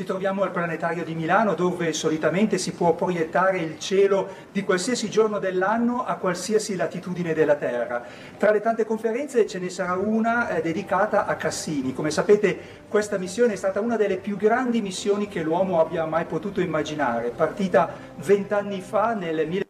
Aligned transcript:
Ci 0.00 0.06
troviamo 0.06 0.44
al 0.44 0.50
Planetario 0.50 1.04
di 1.04 1.14
Milano 1.14 1.52
dove 1.52 1.92
solitamente 1.92 2.56
si 2.56 2.72
può 2.72 2.94
proiettare 2.94 3.58
il 3.58 3.78
cielo 3.78 4.28
di 4.50 4.64
qualsiasi 4.64 5.10
giorno 5.10 5.38
dell'anno 5.38 6.06
a 6.06 6.14
qualsiasi 6.14 6.74
latitudine 6.74 7.34
della 7.34 7.56
Terra. 7.56 8.02
Tra 8.38 8.50
le 8.50 8.62
tante 8.62 8.86
conferenze 8.86 9.46
ce 9.46 9.58
ne 9.58 9.68
sarà 9.68 9.92
una 9.96 10.56
eh, 10.56 10.62
dedicata 10.62 11.26
a 11.26 11.36
Cassini. 11.36 11.92
Come 11.92 12.10
sapete 12.10 12.58
questa 12.88 13.18
missione 13.18 13.52
è 13.52 13.56
stata 13.56 13.80
una 13.80 13.98
delle 13.98 14.16
più 14.16 14.38
grandi 14.38 14.80
missioni 14.80 15.28
che 15.28 15.42
l'uomo 15.42 15.82
abbia 15.82 16.06
mai 16.06 16.24
potuto 16.24 16.62
immaginare, 16.62 17.28
partita 17.28 17.92
vent'anni 18.16 18.80
fa 18.80 19.12
nel 19.12 19.46
1000 19.46 19.69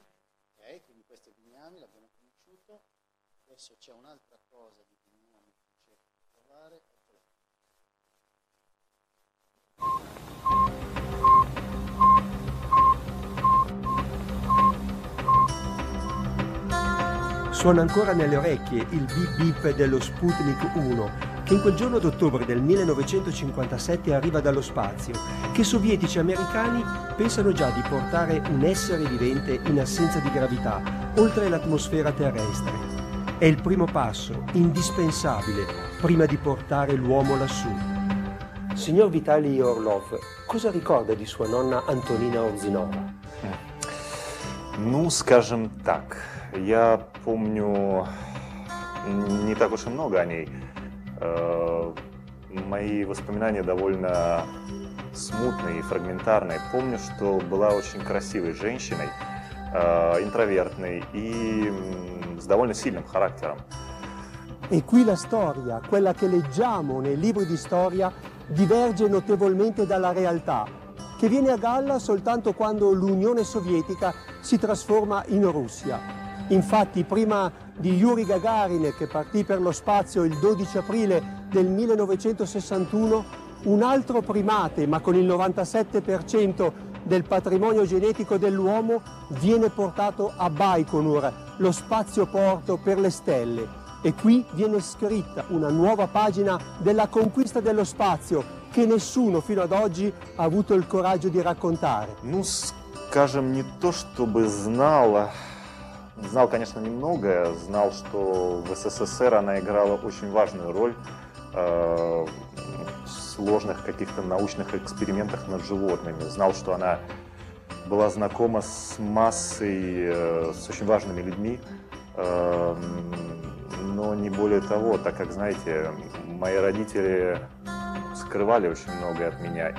Suona 17.59 17.81
ancora 17.81 18.13
nelle 18.13 18.35
orecchie 18.35 18.85
il 18.89 19.05
bip 19.05 19.35
bip 19.37 19.75
dello 19.75 19.99
Sputnik 19.99 20.75
1, 20.75 21.09
che 21.43 21.53
in 21.53 21.61
quel 21.61 21.75
giorno 21.75 21.99
d'ottobre 21.99 22.45
del 22.45 22.61
1957 22.61 24.13
arriva 24.13 24.41
dallo 24.41 24.61
spazio, 24.61 25.13
che 25.53 25.63
sovietici 25.63 26.17
e 26.17 26.21
americani 26.21 26.83
pensano 27.15 27.51
già 27.51 27.69
di 27.69 27.81
portare 27.87 28.41
un 28.49 28.63
essere 28.63 29.05
vivente 29.05 29.59
in 29.65 29.79
assenza 29.79 30.19
di 30.19 30.31
gravità, 30.31 30.81
oltre 31.15 31.47
l'atmosfera 31.47 32.11
terrestre. 32.11 32.73
È 33.37 33.45
il 33.45 33.61
primo 33.61 33.85
passo, 33.85 34.43
indispensabile, 34.53 35.65
prima 36.01 36.25
di 36.25 36.37
portare 36.37 36.93
l'uomo 36.93 37.37
lassù. 37.37 37.69
Signor 38.73 39.09
Vitali 39.09 39.61
Orlov, 39.61 40.19
cosa 40.45 40.71
ricorda 40.71 41.13
di 41.13 41.25
sua 41.25 41.47
nonna 41.47 41.83
Antonina 41.85 42.41
Orzinova? 42.41 43.13
Ну, 44.77 45.09
скажем 45.09 45.69
так, 45.85 46.17
Я 46.54 47.00
помню 47.24 48.06
не 49.06 49.54
так 49.54 49.72
уж 49.72 49.86
и 49.86 49.90
много 49.90 50.20
о 50.20 50.24
ней. 50.24 50.48
Э, 51.20 51.92
Мои 52.52 53.04
воспоминания 53.04 53.62
довольно 53.62 54.44
смутные 55.12 55.78
и 55.78 55.82
фрагментарные. 55.82 56.60
Помню, 56.72 56.98
что 56.98 57.38
была 57.38 57.68
очень 57.68 58.00
красивой 58.00 58.54
женщиной, 58.54 59.08
э, 59.72 60.24
интровертной 60.24 61.04
и 61.12 61.72
с 62.40 62.46
довольно 62.46 62.74
сильным 62.74 63.04
характером. 63.04 63.58
E 64.68 64.82
qui 64.84 65.04
la 65.04 65.16
storia, 65.16 65.80
quella 65.88 66.12
che 66.12 66.28
leggiamo 66.28 67.00
nei 67.00 67.16
libri 67.16 67.44
di 67.44 67.56
storia, 67.56 68.12
diverge 68.46 69.08
notevolmente 69.08 69.84
dalla 69.84 70.12
realtà, 70.12 70.66
che 71.18 71.28
viene 71.28 71.50
a 71.50 71.56
galla 71.56 71.98
soltanto 71.98 72.52
quando 72.52 72.92
l'Unione 72.92 73.44
Sovietica 73.44 74.12
si 74.40 74.58
trasforma 74.58 75.24
in 75.26 75.50
Russia. 75.50 76.19
Infatti, 76.49 77.03
prima 77.03 77.51
di 77.77 77.95
Yuri 77.95 78.23
Gagarin, 78.23 78.93
che 78.97 79.07
partì 79.07 79.43
per 79.43 79.59
lo 79.61 79.71
spazio 79.71 80.23
il 80.23 80.37
12 80.37 80.77
aprile 80.77 81.43
del 81.49 81.67
1961, 81.67 83.43
un 83.63 83.81
altro 83.81 84.21
primate, 84.21 84.85
ma 84.85 84.99
con 84.99 85.15
il 85.15 85.25
97% 85.25 86.71
del 87.03 87.23
patrimonio 87.23 87.85
genetico 87.85 88.37
dell'uomo, 88.37 89.01
viene 89.29 89.69
portato 89.69 90.31
a 90.35 90.49
Baikonur, 90.49 91.31
lo 91.57 91.71
spazioporto 91.71 92.77
per 92.77 92.99
le 92.99 93.09
stelle. 93.09 93.83
E 94.01 94.13
qui 94.13 94.45
viene 94.51 94.79
scritta 94.81 95.45
una 95.47 95.69
nuova 95.69 96.05
pagina 96.05 96.59
della 96.77 97.07
conquista 97.07 97.59
dello 97.59 97.83
spazio 97.83 98.63
che 98.71 98.85
nessuno 98.85 99.41
fino 99.41 99.61
ad 99.61 99.71
oggi 99.71 100.13
ha 100.35 100.43
avuto 100.43 100.73
il 100.75 100.85
coraggio 100.85 101.29
di 101.29 101.41
raccontare. 101.41 102.15
Ну, 102.21 102.43
скажем, 102.43 103.53
не 103.53 103.63
то 103.79 103.91
чтобы 103.91 104.47
знал, 104.47 105.29
знал, 106.28 106.48
конечно, 106.48 106.80
немного, 106.80 107.54
знал, 107.66 107.92
что 107.92 108.62
в 108.66 108.74
СССР 108.74 109.34
она 109.34 109.58
играла 109.60 109.96
очень 109.96 110.30
важную 110.30 110.72
роль 110.72 110.94
э, 111.54 112.26
в 113.04 113.08
сложных 113.08 113.84
каких-то 113.84 114.22
научных 114.22 114.74
экспериментах 114.74 115.48
над 115.48 115.64
животными. 115.64 116.22
Знал, 116.28 116.52
что 116.52 116.74
она 116.74 116.98
была 117.86 118.10
знакома 118.10 118.62
с 118.62 118.96
массой, 118.98 120.10
э, 120.12 120.52
с 120.54 120.68
очень 120.68 120.86
важными 120.86 121.22
людьми, 121.22 121.58
э, 122.16 122.76
но 123.82 124.14
не 124.14 124.30
более 124.30 124.60
того, 124.60 124.98
так 124.98 125.16
как, 125.16 125.32
знаете, 125.32 125.90
мои 126.26 126.56
родители 126.56 127.40
скрывали 128.14 128.68
очень 128.68 128.92
многое 128.98 129.28
от 129.28 129.40
меня. 129.40 129.74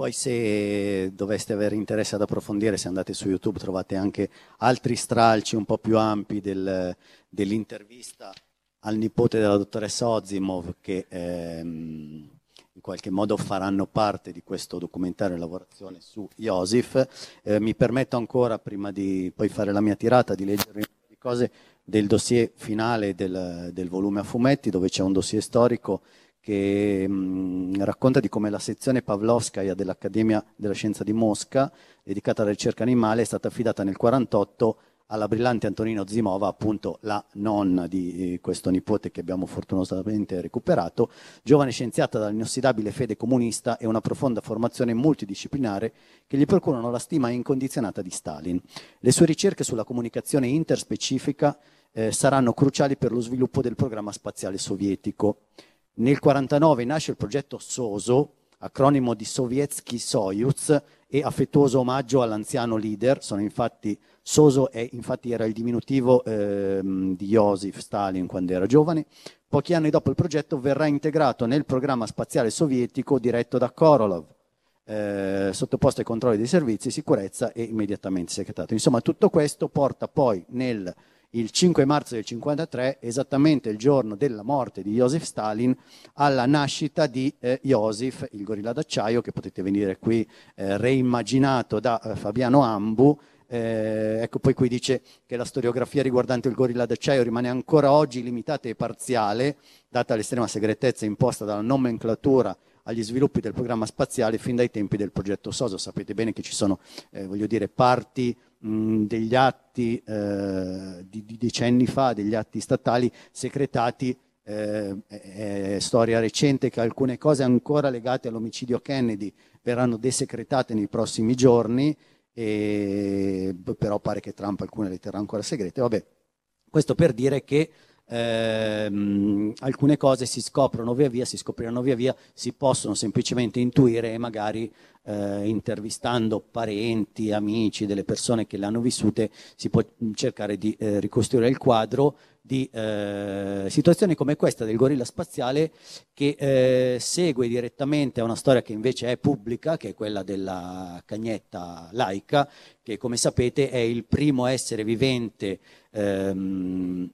Poi 0.00 0.12
se 0.12 1.12
doveste 1.14 1.52
avere 1.52 1.74
interesse 1.74 2.14
ad 2.14 2.22
approfondire, 2.22 2.78
se 2.78 2.88
andate 2.88 3.12
su 3.12 3.28
YouTube 3.28 3.58
trovate 3.58 3.96
anche 3.96 4.30
altri 4.60 4.96
stralci 4.96 5.56
un 5.56 5.66
po' 5.66 5.76
più 5.76 5.98
ampi 5.98 6.40
del- 6.40 6.96
dell'intervista 7.28 8.32
al 8.78 8.96
nipote 8.96 9.38
della 9.38 9.58
dottoressa 9.58 10.08
Ozimov 10.08 10.76
che 10.80 11.04
ehm, 11.06 12.30
in 12.72 12.80
qualche 12.80 13.10
modo 13.10 13.36
faranno 13.36 13.84
parte 13.84 14.32
di 14.32 14.42
questo 14.42 14.78
documentario 14.78 15.34
in 15.34 15.40
lavorazione 15.42 15.98
su 16.00 16.26
Iosif. 16.36 17.06
Eh, 17.42 17.60
mi 17.60 17.74
permetto 17.74 18.16
ancora, 18.16 18.58
prima 18.58 18.90
di 18.90 19.30
poi 19.36 19.50
fare 19.50 19.70
la 19.70 19.82
mia 19.82 19.96
tirata, 19.96 20.34
di 20.34 20.46
leggere 20.46 20.78
un 20.78 20.84
po' 20.84 21.06
di 21.08 21.18
cose 21.18 21.50
del 21.84 22.06
dossier 22.06 22.50
finale 22.54 23.14
del, 23.14 23.68
del 23.74 23.90
volume 23.90 24.20
a 24.20 24.24
fumetti, 24.24 24.70
dove 24.70 24.88
c'è 24.88 25.02
un 25.02 25.12
dossier 25.12 25.42
storico 25.42 26.00
che 26.40 27.06
mh, 27.06 27.84
racconta 27.84 28.20
di 28.20 28.28
come 28.28 28.50
la 28.50 28.58
sezione 28.58 29.02
Pavlovskaya 29.02 29.74
dell'Accademia 29.74 30.44
della 30.56 30.74
Scienza 30.74 31.04
di 31.04 31.12
Mosca, 31.12 31.70
dedicata 32.02 32.42
alla 32.42 32.50
ricerca 32.50 32.82
animale, 32.82 33.22
è 33.22 33.26
stata 33.26 33.48
affidata 33.48 33.84
nel 33.84 33.96
1948 33.98 34.88
alla 35.10 35.28
brillante 35.28 35.66
Antonino 35.66 36.06
Zimova, 36.06 36.48
appunto 36.48 36.98
la 37.02 37.22
nonna 37.34 37.86
di 37.86 38.34
eh, 38.34 38.40
questo 38.40 38.70
nipote 38.70 39.10
che 39.10 39.20
abbiamo 39.20 39.46
fortunosamente 39.46 40.40
recuperato, 40.40 41.10
giovane 41.42 41.72
scienziata 41.72 42.18
dall'inossidabile 42.18 42.92
fede 42.92 43.16
comunista 43.16 43.76
e 43.76 43.86
una 43.86 44.00
profonda 44.00 44.40
formazione 44.40 44.94
multidisciplinare 44.94 45.92
che 46.26 46.36
gli 46.36 46.46
procurano 46.46 46.90
la 46.90 46.98
stima 46.98 47.30
incondizionata 47.30 48.02
di 48.02 48.10
Stalin. 48.10 48.60
Le 49.00 49.12
sue 49.12 49.26
ricerche 49.26 49.64
sulla 49.64 49.84
comunicazione 49.84 50.46
interspecifica 50.46 51.58
eh, 51.92 52.12
saranno 52.12 52.52
cruciali 52.52 52.96
per 52.96 53.10
lo 53.10 53.20
sviluppo 53.20 53.62
del 53.62 53.74
programma 53.74 54.12
spaziale 54.12 54.58
sovietico. 54.58 55.38
Nel 56.00 56.16
1949 56.22 56.84
nasce 56.86 57.10
il 57.10 57.18
progetto 57.18 57.58
SOSO, 57.58 58.32
acronimo 58.60 59.12
di 59.12 59.26
Sovietsky 59.26 59.98
Soyuz, 59.98 60.82
e 61.06 61.22
affettuoso 61.22 61.80
omaggio 61.80 62.22
all'anziano 62.22 62.76
leader. 62.76 63.22
Sono 63.22 63.42
infatti, 63.42 63.98
Soso 64.22 64.70
è, 64.70 64.88
infatti 64.92 65.30
era 65.30 65.44
il 65.44 65.52
diminutivo 65.52 66.24
ehm, 66.24 67.16
di 67.16 67.26
Joseph 67.26 67.76
Stalin 67.76 68.26
quando 68.26 68.54
era 68.54 68.64
giovane. 68.64 69.04
Pochi 69.46 69.74
anni 69.74 69.90
dopo 69.90 70.08
il 70.08 70.16
progetto 70.16 70.58
verrà 70.58 70.86
integrato 70.86 71.44
nel 71.44 71.66
programma 71.66 72.06
spaziale 72.06 72.48
sovietico 72.48 73.18
diretto 73.18 73.58
da 73.58 73.70
Korolov, 73.70 74.24
eh, 74.84 75.50
sottoposto 75.52 76.00
ai 76.00 76.06
controlli 76.06 76.38
dei 76.38 76.46
servizi, 76.46 76.90
sicurezza 76.90 77.52
e 77.52 77.64
immediatamente 77.64 78.32
segretato. 78.32 78.72
Insomma, 78.72 79.02
tutto 79.02 79.28
questo 79.28 79.68
porta 79.68 80.08
poi 80.08 80.42
nel 80.48 80.94
il 81.30 81.50
5 81.50 81.84
marzo 81.84 82.14
del 82.14 82.24
1953, 82.28 82.98
esattamente 83.00 83.68
il 83.68 83.78
giorno 83.78 84.16
della 84.16 84.42
morte 84.42 84.82
di 84.82 84.94
Joseph 84.94 85.22
Stalin, 85.22 85.76
alla 86.14 86.46
nascita 86.46 87.06
di 87.06 87.32
eh, 87.38 87.60
Joseph, 87.62 88.26
il 88.32 88.42
gorilla 88.42 88.72
d'acciaio, 88.72 89.20
che 89.20 89.32
potete 89.32 89.62
venire 89.62 89.98
qui 89.98 90.26
eh, 90.56 90.76
reimmaginato 90.76 91.78
da 91.78 92.00
eh, 92.00 92.16
Fabiano 92.16 92.62
Ambu. 92.62 93.18
Eh, 93.46 94.20
ecco 94.22 94.38
poi 94.38 94.54
qui 94.54 94.68
dice 94.68 95.02
che 95.26 95.36
la 95.36 95.44
storiografia 95.44 96.02
riguardante 96.02 96.48
il 96.48 96.54
gorilla 96.54 96.86
d'acciaio 96.86 97.22
rimane 97.22 97.48
ancora 97.48 97.92
oggi 97.92 98.22
limitata 98.22 98.68
e 98.68 98.74
parziale, 98.74 99.56
data 99.88 100.14
l'estrema 100.14 100.46
segretezza 100.46 101.04
imposta 101.04 101.44
dalla 101.44 101.60
nomenclatura 101.60 102.56
agli 102.84 103.02
sviluppi 103.02 103.40
del 103.40 103.52
programma 103.52 103.86
spaziale 103.86 104.38
fin 104.38 104.56
dai 104.56 104.70
tempi 104.70 104.96
del 104.96 105.12
progetto 105.12 105.50
SOSO. 105.50 105.78
Sapete 105.78 106.14
bene 106.14 106.32
che 106.32 106.42
ci 106.42 106.52
sono, 106.52 106.80
eh, 107.10 107.26
voglio 107.26 107.46
dire, 107.46 107.68
parti 107.68 108.36
degli 108.62 109.34
atti 109.34 110.02
eh, 110.04 111.06
di, 111.08 111.24
di, 111.24 111.38
decenni 111.38 111.86
fa, 111.86 112.12
degli 112.12 112.34
atti 112.34 112.60
statali 112.60 113.10
secretati. 113.30 114.16
Eh, 114.42 114.96
è 115.06 115.76
storia 115.80 116.18
recente 116.18 116.70
che 116.70 116.80
alcune 116.80 117.18
cose 117.18 117.42
ancora 117.42 117.88
legate 117.88 118.28
all'omicidio 118.28 118.80
Kennedy 118.80 119.32
verranno 119.62 119.96
desecretate 119.96 120.74
nei 120.74 120.88
prossimi 120.88 121.34
giorni, 121.34 121.96
e, 122.32 123.54
però 123.78 123.98
pare 123.98 124.20
che 124.20 124.32
Trump 124.32 124.60
alcune 124.60 124.88
le 124.88 124.98
terrà 124.98 125.18
ancora 125.18 125.42
segrete. 125.42 125.80
Vabbè, 125.80 126.04
questo 126.70 126.94
per 126.94 127.12
dire 127.12 127.44
che 127.44 127.70
ehm, 128.10 129.52
alcune 129.60 129.96
cose 129.96 130.26
si 130.26 130.42
scoprono 130.42 130.94
via 130.94 131.08
via, 131.08 131.24
si 131.24 131.36
scopriranno 131.36 131.80
via 131.80 131.94
via, 131.94 132.14
si 132.34 132.52
possono 132.52 132.94
semplicemente 132.94 133.60
intuire 133.60 134.12
e 134.12 134.18
magari 134.18 134.70
eh, 135.04 135.46
intervistando 135.46 136.40
parenti, 136.40 137.32
amici, 137.32 137.86
delle 137.86 138.04
persone 138.04 138.46
che 138.46 138.56
le 138.56 138.66
hanno 138.66 138.80
vissute, 138.80 139.30
si 139.56 139.70
può 139.70 139.82
cercare 140.14 140.58
di 140.58 140.76
eh, 140.78 141.00
ricostruire 141.00 141.48
il 141.48 141.58
quadro 141.58 142.16
di 142.42 142.68
eh, 142.72 143.66
situazioni 143.68 144.14
come 144.14 144.34
questa 144.34 144.64
del 144.64 144.74
gorilla 144.74 145.04
spaziale 145.04 145.70
che 146.12 146.34
eh, 146.36 146.98
segue 146.98 147.46
direttamente 147.46 148.20
a 148.20 148.24
una 148.24 148.34
storia 148.34 148.62
che 148.62 148.72
invece 148.72 149.10
è 149.10 149.18
pubblica, 149.18 149.76
che 149.76 149.90
è 149.90 149.94
quella 149.94 150.22
della 150.22 151.00
cagnetta 151.04 151.88
laica, 151.92 152.50
che 152.82 152.96
come 152.96 153.16
sapete 153.16 153.70
è 153.70 153.76
il 153.76 154.04
primo 154.04 154.46
essere 154.46 154.82
vivente 154.84 155.60
ehm, 155.92 157.10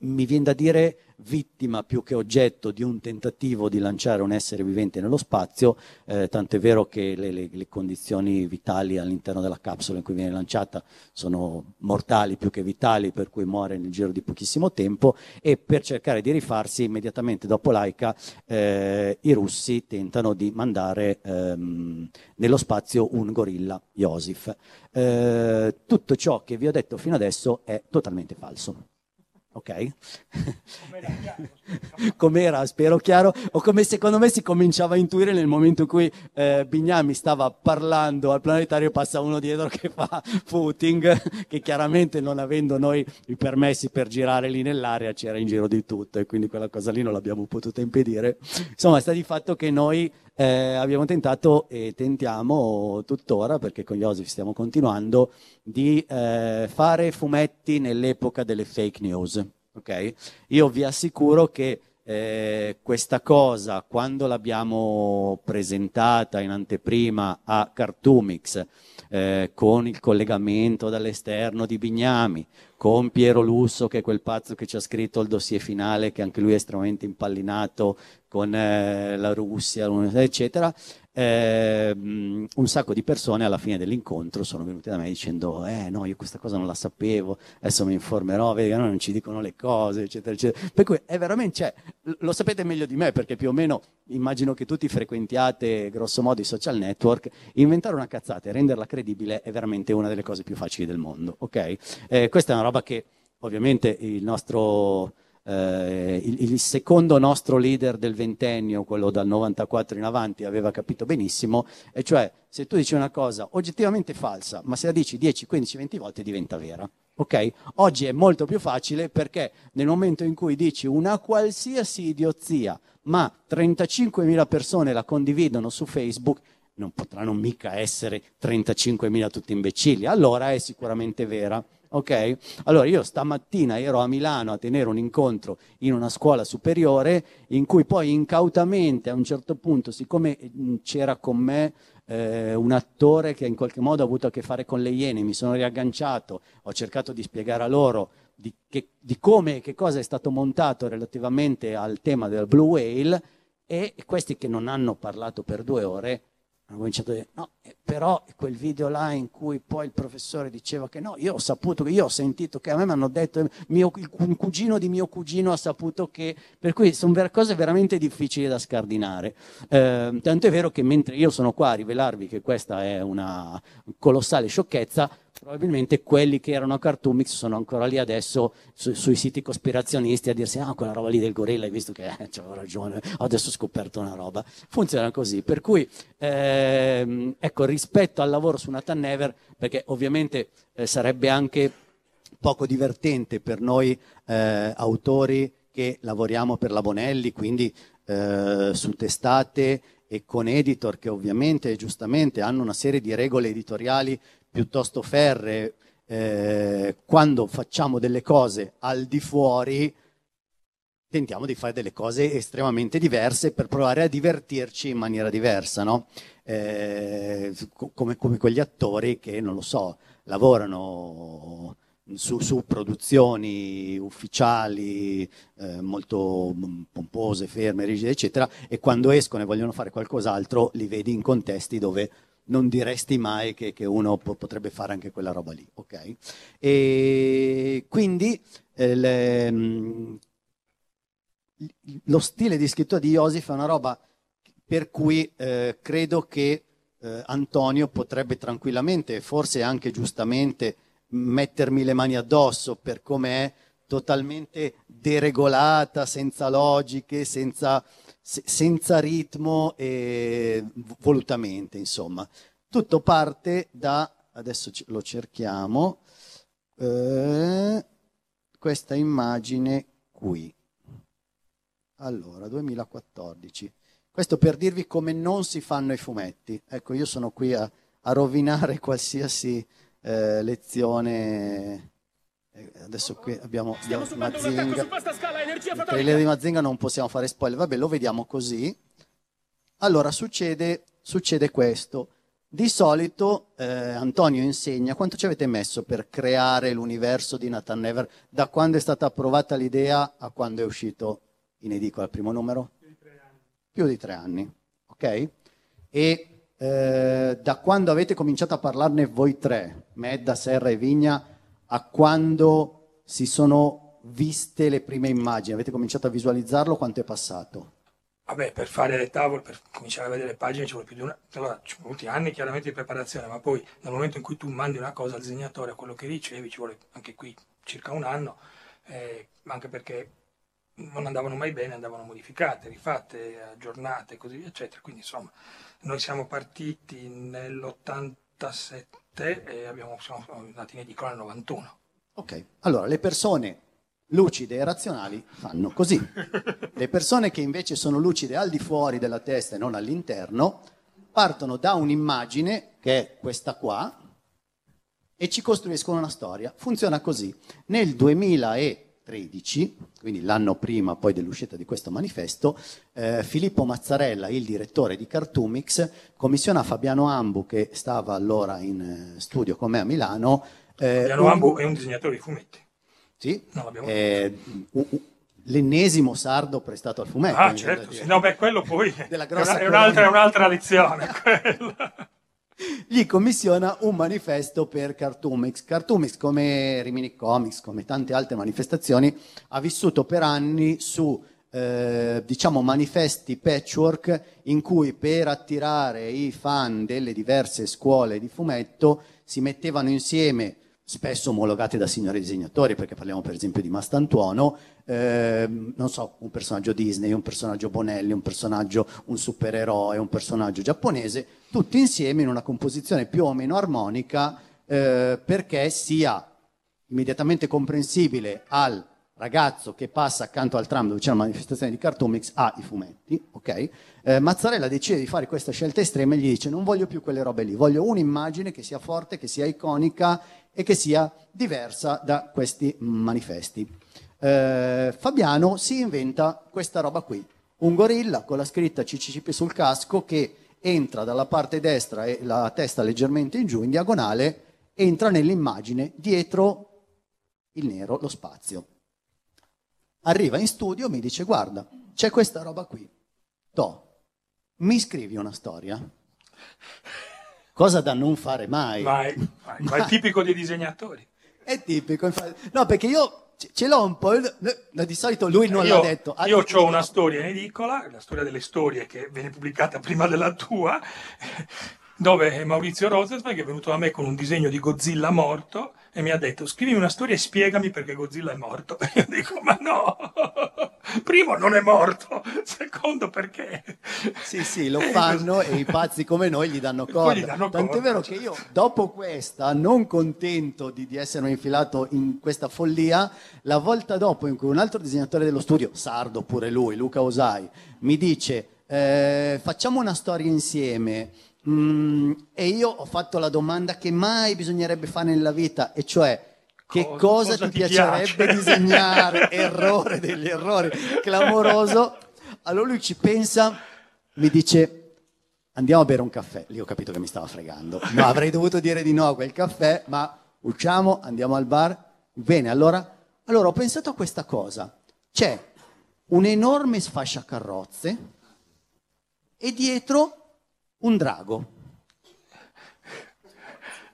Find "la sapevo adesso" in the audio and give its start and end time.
86.66-87.84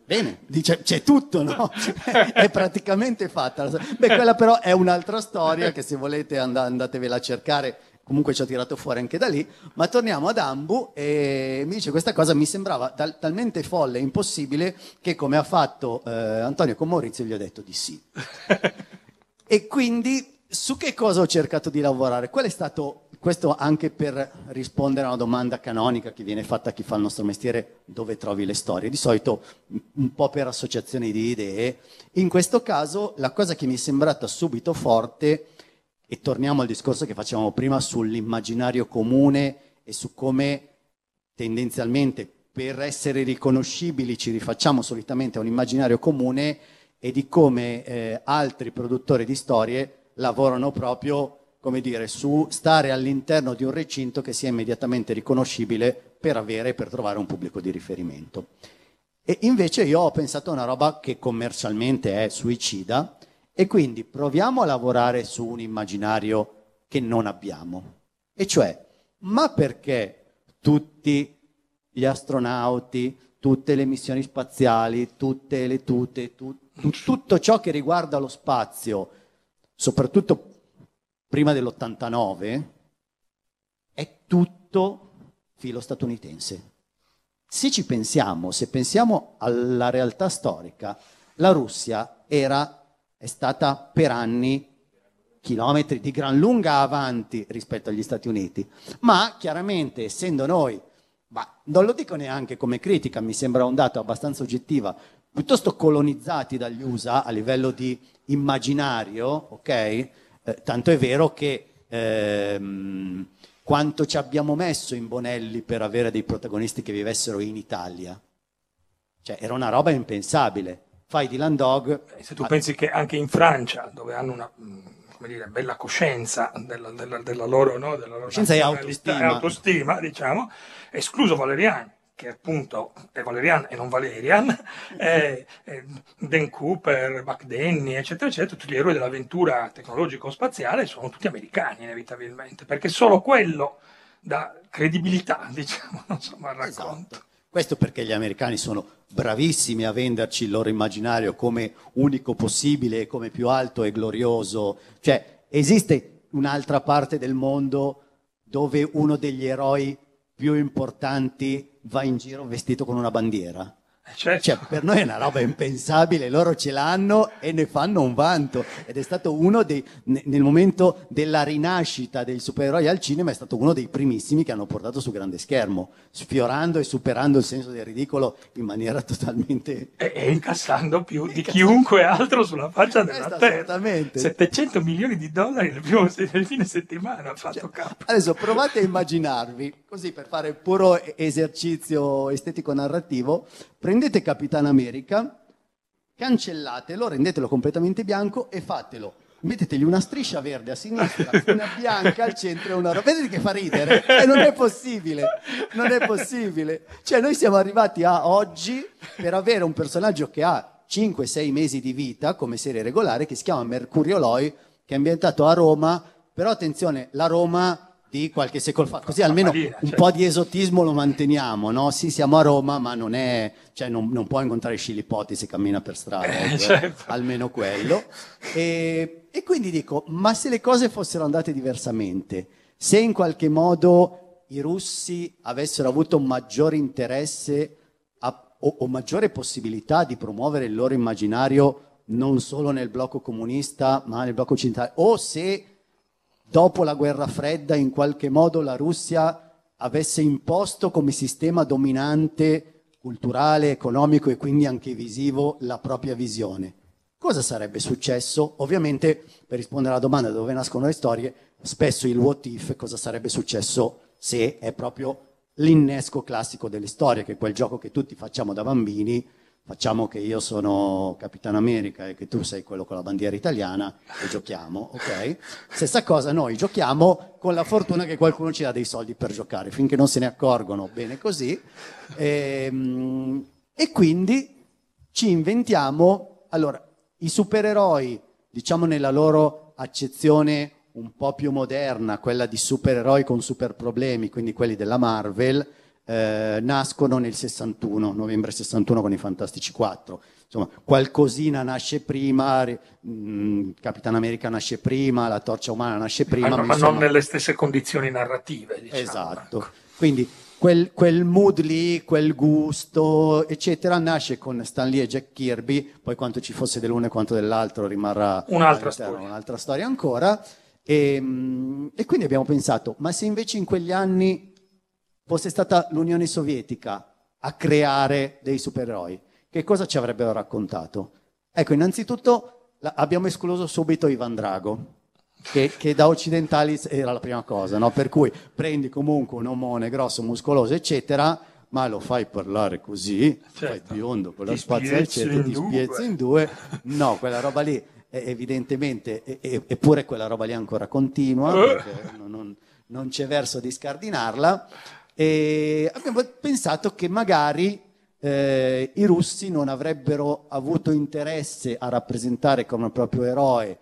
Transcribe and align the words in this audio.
Bene, 0.04 0.38
dice, 0.46 0.80
c'è 0.82 1.02
tutto, 1.02 1.42
no? 1.42 1.70
È 2.32 2.48
praticamente 2.50 3.28
fatta. 3.28 3.68
Beh, 3.68 4.06
quella 4.06 4.34
però 4.34 4.58
è 4.58 4.72
un'altra 4.72 5.20
storia 5.20 5.70
che 5.70 5.82
se 5.82 5.96
volete 5.96 6.38
and- 6.38 6.56
andatevela 6.56 7.16
a 7.16 7.20
cercare. 7.20 7.78
Comunque 8.02 8.32
ci 8.32 8.40
ho 8.40 8.46
tirato 8.46 8.74
fuori 8.74 9.00
anche 9.00 9.18
da 9.18 9.28
lì. 9.28 9.46
Ma 9.74 9.86
torniamo 9.86 10.28
ad 10.28 10.38
Ambu 10.38 10.92
e 10.94 11.64
mi 11.66 11.74
dice 11.74 11.90
questa 11.90 12.14
cosa 12.14 12.32
mi 12.32 12.46
sembrava 12.46 12.88
tal- 12.92 13.18
talmente 13.18 13.62
folle 13.62 13.98
e 13.98 14.00
impossibile 14.00 14.74
che 15.02 15.14
come 15.14 15.36
ha 15.36 15.42
fatto 15.42 16.02
eh, 16.06 16.10
Antonio 16.10 16.74
con 16.74 16.88
Maurizio 16.88 17.24
gli 17.26 17.34
ho 17.34 17.38
detto 17.38 17.60
di 17.60 17.74
sì. 17.74 18.00
E 19.50 19.66
quindi 19.66 20.37
su 20.50 20.76
che 20.78 20.94
cosa 20.94 21.20
ho 21.20 21.26
cercato 21.26 21.68
di 21.68 21.80
lavorare? 21.80 22.30
Qual 22.30 22.44
è 22.44 22.48
stato, 22.48 23.08
questo 23.18 23.54
anche 23.54 23.90
per 23.90 24.30
rispondere 24.48 25.04
a 25.04 25.10
una 25.10 25.18
domanda 25.18 25.60
canonica 25.60 26.12
che 26.12 26.24
viene 26.24 26.42
fatta 26.42 26.70
a 26.70 26.72
chi 26.72 26.82
fa 26.82 26.96
il 26.96 27.02
nostro 27.02 27.24
mestiere, 27.24 27.80
dove 27.84 28.16
trovi 28.16 28.46
le 28.46 28.54
storie? 28.54 28.88
Di 28.88 28.96
solito 28.96 29.42
un 29.94 30.14
po' 30.14 30.30
per 30.30 30.46
associazione 30.46 31.10
di 31.10 31.30
idee. 31.30 31.78
In 32.12 32.28
questo 32.28 32.62
caso 32.62 33.12
la 33.18 33.32
cosa 33.32 33.54
che 33.54 33.66
mi 33.66 33.74
è 33.74 33.76
sembrata 33.76 34.26
subito 34.26 34.72
forte, 34.72 35.48
e 36.10 36.22
torniamo 36.22 36.62
al 36.62 36.66
discorso 36.66 37.04
che 37.04 37.12
facevamo 37.12 37.52
prima 37.52 37.78
sull'immaginario 37.80 38.86
comune 38.86 39.56
e 39.84 39.92
su 39.92 40.14
come 40.14 40.68
tendenzialmente 41.34 42.26
per 42.50 42.80
essere 42.80 43.22
riconoscibili 43.22 44.16
ci 44.16 44.30
rifacciamo 44.30 44.80
solitamente 44.80 45.36
a 45.36 45.42
un 45.42 45.46
immaginario 45.46 45.98
comune 45.98 46.58
e 46.98 47.12
di 47.12 47.28
come 47.28 47.84
eh, 47.84 48.20
altri 48.24 48.70
produttori 48.70 49.26
di 49.26 49.34
storie 49.34 49.97
lavorano 50.18 50.70
proprio, 50.70 51.56
come 51.60 51.80
dire, 51.80 52.06
su 52.06 52.46
stare 52.50 52.90
all'interno 52.90 53.54
di 53.54 53.64
un 53.64 53.70
recinto 53.70 54.22
che 54.22 54.32
sia 54.32 54.48
immediatamente 54.48 55.12
riconoscibile 55.12 55.92
per 56.20 56.36
avere, 56.36 56.74
per 56.74 56.88
trovare 56.88 57.18
un 57.18 57.26
pubblico 57.26 57.60
di 57.60 57.70
riferimento. 57.70 58.48
E 59.24 59.38
invece 59.42 59.84
io 59.84 60.00
ho 60.00 60.10
pensato 60.10 60.50
a 60.50 60.54
una 60.54 60.64
roba 60.64 61.00
che 61.00 61.18
commercialmente 61.18 62.24
è 62.24 62.28
suicida 62.28 63.18
e 63.52 63.66
quindi 63.66 64.04
proviamo 64.04 64.62
a 64.62 64.66
lavorare 64.66 65.24
su 65.24 65.44
un 65.46 65.60
immaginario 65.60 66.54
che 66.88 67.00
non 67.00 67.26
abbiamo. 67.26 67.96
E 68.34 68.46
cioè, 68.46 68.86
ma 69.18 69.50
perché 69.50 70.46
tutti 70.60 71.36
gli 71.90 72.04
astronauti, 72.04 73.18
tutte 73.38 73.74
le 73.74 73.84
missioni 73.84 74.22
spaziali, 74.22 75.10
tutte 75.16 75.66
le 75.66 75.84
tute, 75.84 76.34
tu- 76.34 76.56
tu- 76.72 76.90
tutto 76.90 77.38
ciò 77.38 77.60
che 77.60 77.70
riguarda 77.70 78.18
lo 78.18 78.28
spazio, 78.28 79.10
soprattutto 79.80 80.54
prima 81.28 81.52
dell'89, 81.52 82.62
è 83.94 84.16
tutto 84.26 85.10
filo 85.54 85.78
statunitense. 85.78 86.70
Se 87.46 87.70
ci 87.70 87.86
pensiamo, 87.86 88.50
se 88.50 88.68
pensiamo 88.70 89.36
alla 89.38 89.90
realtà 89.90 90.28
storica, 90.28 90.98
la 91.34 91.52
Russia 91.52 92.24
era, 92.26 92.84
è 93.16 93.26
stata 93.26 93.76
per 93.76 94.10
anni 94.10 94.66
chilometri 95.40 96.00
di 96.00 96.10
gran 96.10 96.36
lunga 96.36 96.80
avanti 96.80 97.46
rispetto 97.48 97.90
agli 97.90 98.02
Stati 98.02 98.26
Uniti, 98.26 98.68
ma 99.00 99.36
chiaramente 99.38 100.02
essendo 100.02 100.44
noi, 100.44 100.78
ma 101.28 101.48
non 101.64 101.84
lo 101.84 101.92
dico 101.92 102.16
neanche 102.16 102.56
come 102.56 102.80
critica, 102.80 103.20
mi 103.20 103.32
sembra 103.32 103.64
un 103.64 103.76
dato 103.76 104.00
abbastanza 104.00 104.42
oggettiva, 104.42 104.94
piuttosto 105.32 105.76
colonizzati 105.76 106.56
dagli 106.56 106.82
USA 106.82 107.22
a 107.22 107.30
livello 107.30 107.70
di 107.70 108.16
immaginario, 108.28 109.26
ok? 109.28 109.68
Eh, 109.68 110.10
tanto 110.64 110.90
è 110.90 110.96
vero 110.98 111.32
che 111.34 111.84
ehm, 111.88 113.26
quanto 113.62 114.06
ci 114.06 114.16
abbiamo 114.16 114.54
messo 114.54 114.94
in 114.94 115.08
Bonelli 115.08 115.62
per 115.62 115.82
avere 115.82 116.10
dei 116.10 116.22
protagonisti 116.22 116.82
che 116.82 116.92
vivessero 116.92 117.40
in 117.40 117.56
Italia. 117.56 118.18
Cioè, 119.22 119.36
era 119.40 119.52
una 119.54 119.68
roba 119.68 119.90
impensabile. 119.90 120.82
Fai 121.06 121.28
Dylan 121.28 121.56
Dog, 121.56 122.00
E 122.16 122.22
Se 122.22 122.34
tu 122.34 122.44
pensi 122.46 122.74
che 122.74 122.88
anche 122.90 123.16
in 123.16 123.28
Francia, 123.28 123.90
dove 123.92 124.14
hanno 124.14 124.32
una 124.32 124.50
mh, 124.54 124.78
come 125.16 125.28
dire, 125.28 125.46
bella 125.46 125.76
coscienza 125.76 126.52
della, 126.54 126.90
della- 126.90 127.22
della 127.22 127.46
loro, 127.46 127.76
no, 127.78 127.96
della 127.96 128.14
loro 128.14 128.24
Coscienza 128.26 128.54
e 128.54 128.60
autostima. 128.60 129.26
autostima, 129.26 130.00
diciamo, 130.00 130.50
escluso 130.90 131.34
Valerian, 131.34 131.90
che 132.18 132.30
appunto 132.30 132.92
è 133.12 133.22
Valerian 133.22 133.68
e 133.70 133.76
non 133.76 133.88
Valerian, 133.88 134.50
eh, 134.98 135.46
eh, 135.62 135.84
Dan 136.18 136.50
Cooper, 136.50 137.22
Buck 137.22 137.44
Denny, 137.44 137.94
eccetera, 137.94 138.28
eccetera, 138.28 138.56
tutti 138.56 138.72
gli 138.72 138.76
eroi 138.76 138.92
dell'avventura 138.92 139.70
tecnologico-spaziale 139.72 140.84
sono 140.86 141.10
tutti 141.10 141.28
americani 141.28 141.84
inevitabilmente, 141.84 142.64
perché 142.64 142.88
solo 142.88 143.20
quello 143.20 143.78
dà 144.18 144.52
credibilità, 144.68 145.46
diciamo, 145.54 146.06
insomma, 146.08 146.48
al 146.48 146.56
racconto. 146.56 147.14
Esatto. 147.14 147.26
Questo 147.48 147.76
perché 147.76 148.04
gli 148.04 148.12
americani 148.12 148.56
sono 148.56 148.84
bravissimi 149.10 149.86
a 149.86 149.92
venderci 149.92 150.44
il 150.44 150.50
loro 150.50 150.68
immaginario 150.68 151.36
come 151.36 151.74
unico 151.94 152.34
possibile, 152.34 153.06
come 153.06 153.30
più 153.30 153.48
alto 153.48 153.84
e 153.84 153.92
glorioso. 153.92 154.78
Cioè, 154.98 155.44
esiste 155.48 156.22
un'altra 156.30 156.80
parte 156.80 157.16
del 157.16 157.34
mondo 157.34 158.02
dove 158.42 158.88
uno 158.92 159.16
degli 159.16 159.46
eroi 159.46 159.96
più 160.38 160.54
importanti 160.54 161.77
va 161.88 162.02
in 162.04 162.18
giro 162.18 162.44
vestito 162.44 162.84
con 162.84 162.96
una 162.96 163.10
bandiera? 163.10 163.77
Eh, 164.10 164.16
certo. 164.16 164.42
Cioè, 164.42 164.58
per 164.68 164.84
noi 164.84 164.98
è 164.98 165.02
una 165.02 165.18
roba 165.18 165.40
impensabile, 165.40 166.28
loro 166.28 166.54
ce 166.54 166.70
l'hanno 166.70 167.30
e 167.40 167.52
ne 167.52 167.66
fanno 167.66 168.02
un 168.02 168.14
vanto. 168.14 168.64
Ed 168.86 168.96
è 168.96 169.02
stato 169.02 169.32
uno 169.32 169.62
dei, 169.62 169.84
ne- 170.04 170.22
nel 170.26 170.42
momento 170.42 171.06
della 171.08 171.42
rinascita 171.42 172.24
dei 172.24 172.40
supereroi 172.40 172.88
al 172.88 173.00
cinema, 173.00 173.30
è 173.30 173.34
stato 173.34 173.56
uno 173.56 173.72
dei 173.72 173.88
primissimi 173.88 174.44
che 174.44 174.52
hanno 174.52 174.66
portato 174.66 175.00
su 175.00 175.10
grande 175.12 175.38
schermo, 175.38 175.90
sfiorando 176.10 176.78
e 176.78 176.84
superando 176.84 177.38
il 177.38 177.44
senso 177.44 177.70
del 177.70 177.84
ridicolo 177.84 178.36
in 178.54 178.64
maniera 178.64 179.02
totalmente... 179.02 179.90
e, 179.96 180.12
e 180.14 180.30
incassando 180.32 181.02
più 181.04 181.26
di 181.26 181.42
chiunque 181.42 182.04
altro 182.04 182.44
sulla 182.44 182.70
faccia 182.70 183.02
della 183.02 183.18
Questo 183.26 183.36
terra. 183.38 183.54
assolutamente. 183.74 184.18
700 184.18 184.80
milioni 184.80 185.16
di 185.16 185.30
dollari 185.30 185.70
nel, 185.72 185.80
primo, 185.80 186.08
nel 186.32 186.46
fine 186.46 186.64
settimana 186.64 187.30
ha 187.32 187.36
fatto 187.36 187.68
capo. 187.68 188.04
Adesso 188.06 188.34
provate 188.34 188.78
a 188.80 188.82
immaginarvi, 188.82 189.84
così 189.88 190.12
per 190.12 190.26
fare 190.28 190.54
puro 190.54 190.98
esercizio 191.16 192.30
estetico-narrativo, 192.30 193.46
prendete 193.78 193.97
Capitan 194.22 194.66
America, 194.66 195.44
cancellatelo, 196.16 197.08
rendetelo 197.08 197.48
completamente 197.48 198.04
bianco 198.04 198.50
e 198.50 198.60
fatelo. 198.60 199.14
Mettetegli 199.40 199.84
una 199.84 200.00
striscia 200.00 200.40
verde 200.40 200.72
a 200.72 200.74
sinistra, 200.74 201.30
una 201.52 201.68
bianca 201.76 202.24
al 202.24 202.34
centro 202.34 202.70
e 202.70 202.74
una 202.74 202.92
rosa. 202.92 203.04
Vedete 203.04 203.28
che 203.28 203.40
fa 203.40 203.50
ridere? 203.50 204.04
E 204.04 204.26
non 204.26 204.38
è 204.38 204.52
possibile, 204.52 205.24
non 205.72 205.92
è 205.92 206.04
possibile. 206.06 206.86
Cioè 207.02 207.20
noi 207.20 207.34
siamo 207.34 207.56
arrivati 207.56 208.02
a 208.04 208.26
oggi 208.26 208.84
per 209.16 209.34
avere 209.34 209.64
un 209.64 209.72
personaggio 209.72 210.30
che 210.30 210.42
ha 210.42 210.82
5-6 210.88 211.52
mesi 211.52 211.80
di 211.80 211.92
vita 211.92 212.34
come 212.34 212.56
serie 212.56 212.82
regolare 212.82 213.26
che 213.26 213.34
si 213.34 213.44
chiama 213.44 213.62
Mercurio 213.64 214.18
Loi, 214.18 214.50
che 214.84 214.94
è 214.94 214.96
ambientato 214.96 215.46
a 215.46 215.52
Roma, 215.52 216.02
però 216.32 216.50
attenzione, 216.50 217.08
la 217.12 217.26
Roma 217.26 217.87
di 218.10 218.30
qualche 218.30 218.60
secolo 218.60 218.86
fa, 218.86 219.00
così 219.00 219.22
almeno 219.22 219.50
un 219.50 219.60
certo. 219.60 219.96
po' 219.96 220.10
di 220.10 220.24
esotismo 220.24 220.82
lo 220.82 220.92
manteniamo, 220.92 221.70
no? 221.70 221.90
Sì, 221.90 222.10
siamo 222.10 222.38
a 222.38 222.42
Roma, 222.42 222.78
ma 222.78 222.94
non 222.94 223.14
è, 223.14 223.52
cioè 223.72 223.88
non, 223.88 224.08
non 224.10 224.26
può 224.26 224.40
incontrare 224.40 224.76
Scilipoti 224.76 225.34
se 225.34 225.46
cammina 225.46 225.80
per 225.80 225.96
strada, 225.96 226.26
Eh, 226.26 226.46
ecco, 226.46 226.58
certo. 226.58 227.04
almeno 227.06 227.50
quello. 227.50 228.04
E, 228.54 229.26
e 229.30 229.42
quindi 229.42 229.70
dico, 229.70 230.04
ma 230.08 230.34
se 230.34 230.48
le 230.48 230.60
cose 230.60 230.88
fossero 230.88 231.24
andate 231.24 231.52
diversamente, 231.52 232.48
se 232.76 232.98
in 232.98 233.12
qualche 233.12 233.48
modo 233.48 234.44
i 234.48 234.60
russi 234.60 235.36
avessero 235.42 235.88
avuto 235.88 236.18
maggiore 236.18 236.76
interesse 236.76 237.76
o, 238.60 238.74
o 238.78 238.86
maggiore 238.88 239.30
possibilità 239.30 240.04
di 240.04 240.16
promuovere 240.16 240.64
il 240.64 240.74
loro 240.74 240.94
immaginario 240.94 241.82
non 242.06 242.40
solo 242.40 242.70
nel 242.70 242.88
blocco 242.88 243.20
comunista 243.20 244.02
ma 244.06 244.24
nel 244.24 244.34
blocco 244.34 244.54
occidentale, 244.54 244.92
o 244.96 245.16
se 245.16 245.77
dopo 246.50 246.82
la 246.84 246.94
guerra 246.94 247.26
fredda 247.26 247.74
in 247.74 247.90
qualche 247.90 248.28
modo 248.28 248.60
la 248.60 248.76
Russia 248.76 249.52
avesse 249.76 250.22
imposto 250.22 250.90
come 250.90 251.12
sistema 251.12 251.64
dominante 251.64 252.84
culturale, 252.98 253.70
economico 253.70 254.30
e 254.30 254.36
quindi 254.36 254.66
anche 254.66 254.94
visivo 254.94 255.56
la 255.60 255.78
propria 255.78 256.14
visione. 256.14 256.74
Cosa 257.18 257.42
sarebbe 257.42 257.78
successo? 257.78 258.54
Ovviamente, 258.58 259.24
per 259.46 259.58
rispondere 259.58 259.92
alla 259.92 260.02
domanda 260.02 260.30
dove 260.30 260.52
nascono 260.52 260.86
le 260.86 260.92
storie, 260.92 261.34
spesso 261.62 262.06
il 262.06 262.16
what 262.16 262.46
if, 262.46 262.76
cosa 262.76 262.96
sarebbe 262.96 263.28
successo 263.28 264.00
se 264.18 264.58
è 264.58 264.72
proprio 264.72 265.26
l'innesco 265.54 266.22
classico 266.22 266.68
delle 266.68 266.86
storie, 266.86 267.24
che 267.24 267.32
è 267.32 267.38
quel 267.38 267.54
gioco 267.54 267.78
che 267.78 267.90
tutti 267.90 268.14
facciamo 268.14 268.52
da 268.52 268.62
bambini, 268.62 269.26
facciamo 269.68 270.08
che 270.08 270.18
io 270.18 270.40
sono 270.40 271.14
Capitano 271.18 271.58
America 271.58 272.08
e 272.08 272.14
che 272.14 272.26
tu 272.26 272.42
sei 272.42 272.62
quello 272.62 272.86
con 272.86 272.96
la 272.96 273.02
bandiera 273.02 273.36
italiana 273.36 273.94
e 274.24 274.26
giochiamo, 274.26 274.92
ok? 274.94 275.36
Stessa 275.68 276.02
cosa, 276.04 276.32
noi 276.32 276.56
giochiamo 276.56 277.36
con 277.38 277.52
la 277.52 277.64
fortuna 277.64 278.06
che 278.06 278.16
qualcuno 278.16 278.50
ci 278.50 278.62
dà 278.62 278.72
dei 278.72 278.86
soldi 278.86 279.12
per 279.12 279.30
giocare, 279.30 279.70
finché 279.70 279.94
non 279.94 280.08
se 280.08 280.20
ne 280.20 280.26
accorgono, 280.26 280.88
bene 280.90 281.18
così. 281.18 281.60
Ehm, 282.16 283.46
E, 283.74 283.92
quindi 283.92 284.64
ci 285.12 285.28
inventiamo, 285.28 286.46
allora, 286.48 286.82
i 287.18 287.28
supereroi, 287.28 288.18
diciamo 288.50 288.86
nella 288.86 289.10
loro 289.10 289.74
accezione 289.76 290.72
un 290.92 291.14
po' 291.14 291.34
più 291.34 291.52
moderna, 291.52 292.18
quella 292.20 292.46
di 292.46 292.56
supereroi 292.56 293.22
con 293.22 293.42
super 293.42 293.74
problemi, 293.74 294.30
quindi 294.30 294.54
quelli 294.54 294.76
della 294.76 294.96
Marvel, 294.96 295.64
eh, 296.10 296.58
nascono 296.62 297.18
nel 297.18 297.34
61, 297.34 298.12
novembre 298.12 298.50
61 298.50 299.02
con 299.02 299.12
i 299.12 299.18
Fantastici 299.18 299.72
4. 299.72 300.22
Insomma, 300.46 300.66
qualcosina 300.82 301.62
nasce 301.62 302.00
prima, 302.00 302.62
ri- 302.62 302.78
mh, 303.00 303.72
Capitan 303.80 304.14
America 304.14 304.48
nasce 304.48 304.78
prima, 304.78 305.28
la 305.28 305.40
torcia 305.40 305.70
umana 305.72 305.98
nasce 305.98 306.24
prima. 306.24 306.48
ma, 306.48 306.56
non- 306.56 306.66
ma 306.66 306.72
insomma- 306.72 306.92
non 306.92 307.02
nelle 307.02 307.20
stesse 307.20 307.52
condizioni 307.52 308.10
narrative. 308.10 308.80
Diciamo. 308.80 309.02
Esatto. 309.02 309.66
Quindi 309.98 310.26
quel, 310.56 310.92
quel 310.94 311.24
mood 311.24 311.60
lì, 311.60 312.02
quel 312.04 312.34
gusto, 312.34 313.46
eccetera, 313.46 313.98
nasce 313.98 314.38
con 314.38 314.64
Stan 314.64 314.88
Lee 314.88 315.02
e 315.02 315.06
Jack 315.06 315.32
Kirby, 315.34 315.92
poi 316.02 316.14
quanto 316.14 316.40
ci 316.40 316.54
fosse 316.54 316.80
dell'uno 316.80 317.04
e 317.06 317.08
quanto 317.10 317.34
dell'altro 317.34 317.86
rimarrà 317.86 318.42
Un'altra 318.48 318.90
storia. 318.90 319.18
un'altra 319.26 319.56
storia 319.58 319.84
ancora. 319.84 320.42
E, 320.82 321.18
mm, 321.20 321.88
e 321.94 322.06
quindi 322.06 322.24
abbiamo 322.24 322.46
pensato, 322.46 322.94
ma 323.00 323.12
se 323.12 323.26
invece 323.26 323.58
in 323.58 323.66
quegli 323.66 323.92
anni 323.92 324.47
fosse 325.28 325.50
stata 325.50 325.86
l'Unione 325.90 326.26
Sovietica 326.26 327.12
a 327.40 327.52
creare 327.52 328.38
dei 328.42 328.58
supereroi, 328.58 329.20
che 329.50 329.62
cosa 329.62 329.84
ci 329.86 329.98
avrebbero 329.98 330.32
raccontato? 330.32 331.10
Ecco, 331.52 331.74
innanzitutto 331.74 332.70
la- 332.78 332.94
abbiamo 332.96 333.26
escluso 333.26 333.66
subito 333.66 334.06
Ivan 334.08 334.34
Drago, 334.34 334.96
che, 335.42 335.70
che 335.76 335.94
da 335.94 336.08
occidentali 336.08 336.80
era 336.88 337.12
la 337.12 337.20
prima 337.20 337.42
cosa, 337.42 337.76
no? 337.76 337.90
per 337.90 338.08
cui 338.08 338.32
prendi 338.54 338.88
comunque 338.88 339.36
un 339.36 339.46
omone 339.46 339.90
grosso, 339.90 340.22
muscoloso, 340.22 340.72
eccetera, 340.72 341.38
ma 341.70 341.86
lo 341.88 342.00
fai 342.00 342.24
parlare 342.24 342.80
così, 342.80 343.38
fai 343.52 343.68
Certo. 343.68 343.92
biondo 343.94 344.32
con 344.32 344.46
la 344.46 344.56
spazia, 344.56 344.96
eccetera, 344.96 345.42
ti 345.42 345.54
spiezzi 345.54 346.04
in 346.06 346.16
due, 346.16 346.48
no, 346.84 347.16
quella 347.18 347.40
roba 347.40 347.60
lì 347.60 347.76
è 348.08 348.22
evidentemente, 348.26 349.22
eppure 349.42 350.06
quella 350.06 350.26
roba 350.26 350.46
lì 350.46 350.54
ancora 350.54 350.86
continua, 350.86 351.52
Eh. 351.52 351.66
perché 351.66 352.16
non, 352.16 352.30
non- 352.30 352.56
non 352.90 353.08
c'è 353.10 353.26
verso 353.26 353.60
di 353.60 353.70
scardinarla, 353.70 354.66
e 355.20 355.90
abbiamo 355.92 356.22
pensato 356.40 356.94
che 356.94 357.08
magari 357.08 357.82
eh, 358.20 358.92
i 358.94 359.04
russi 359.04 359.50
non 359.50 359.66
avrebbero 359.66 360.44
avuto 360.46 360.92
interesse 360.92 361.76
a 361.76 361.88
rappresentare 361.88 362.66
come 362.66 362.90
proprio 362.90 363.24
eroe 363.24 363.78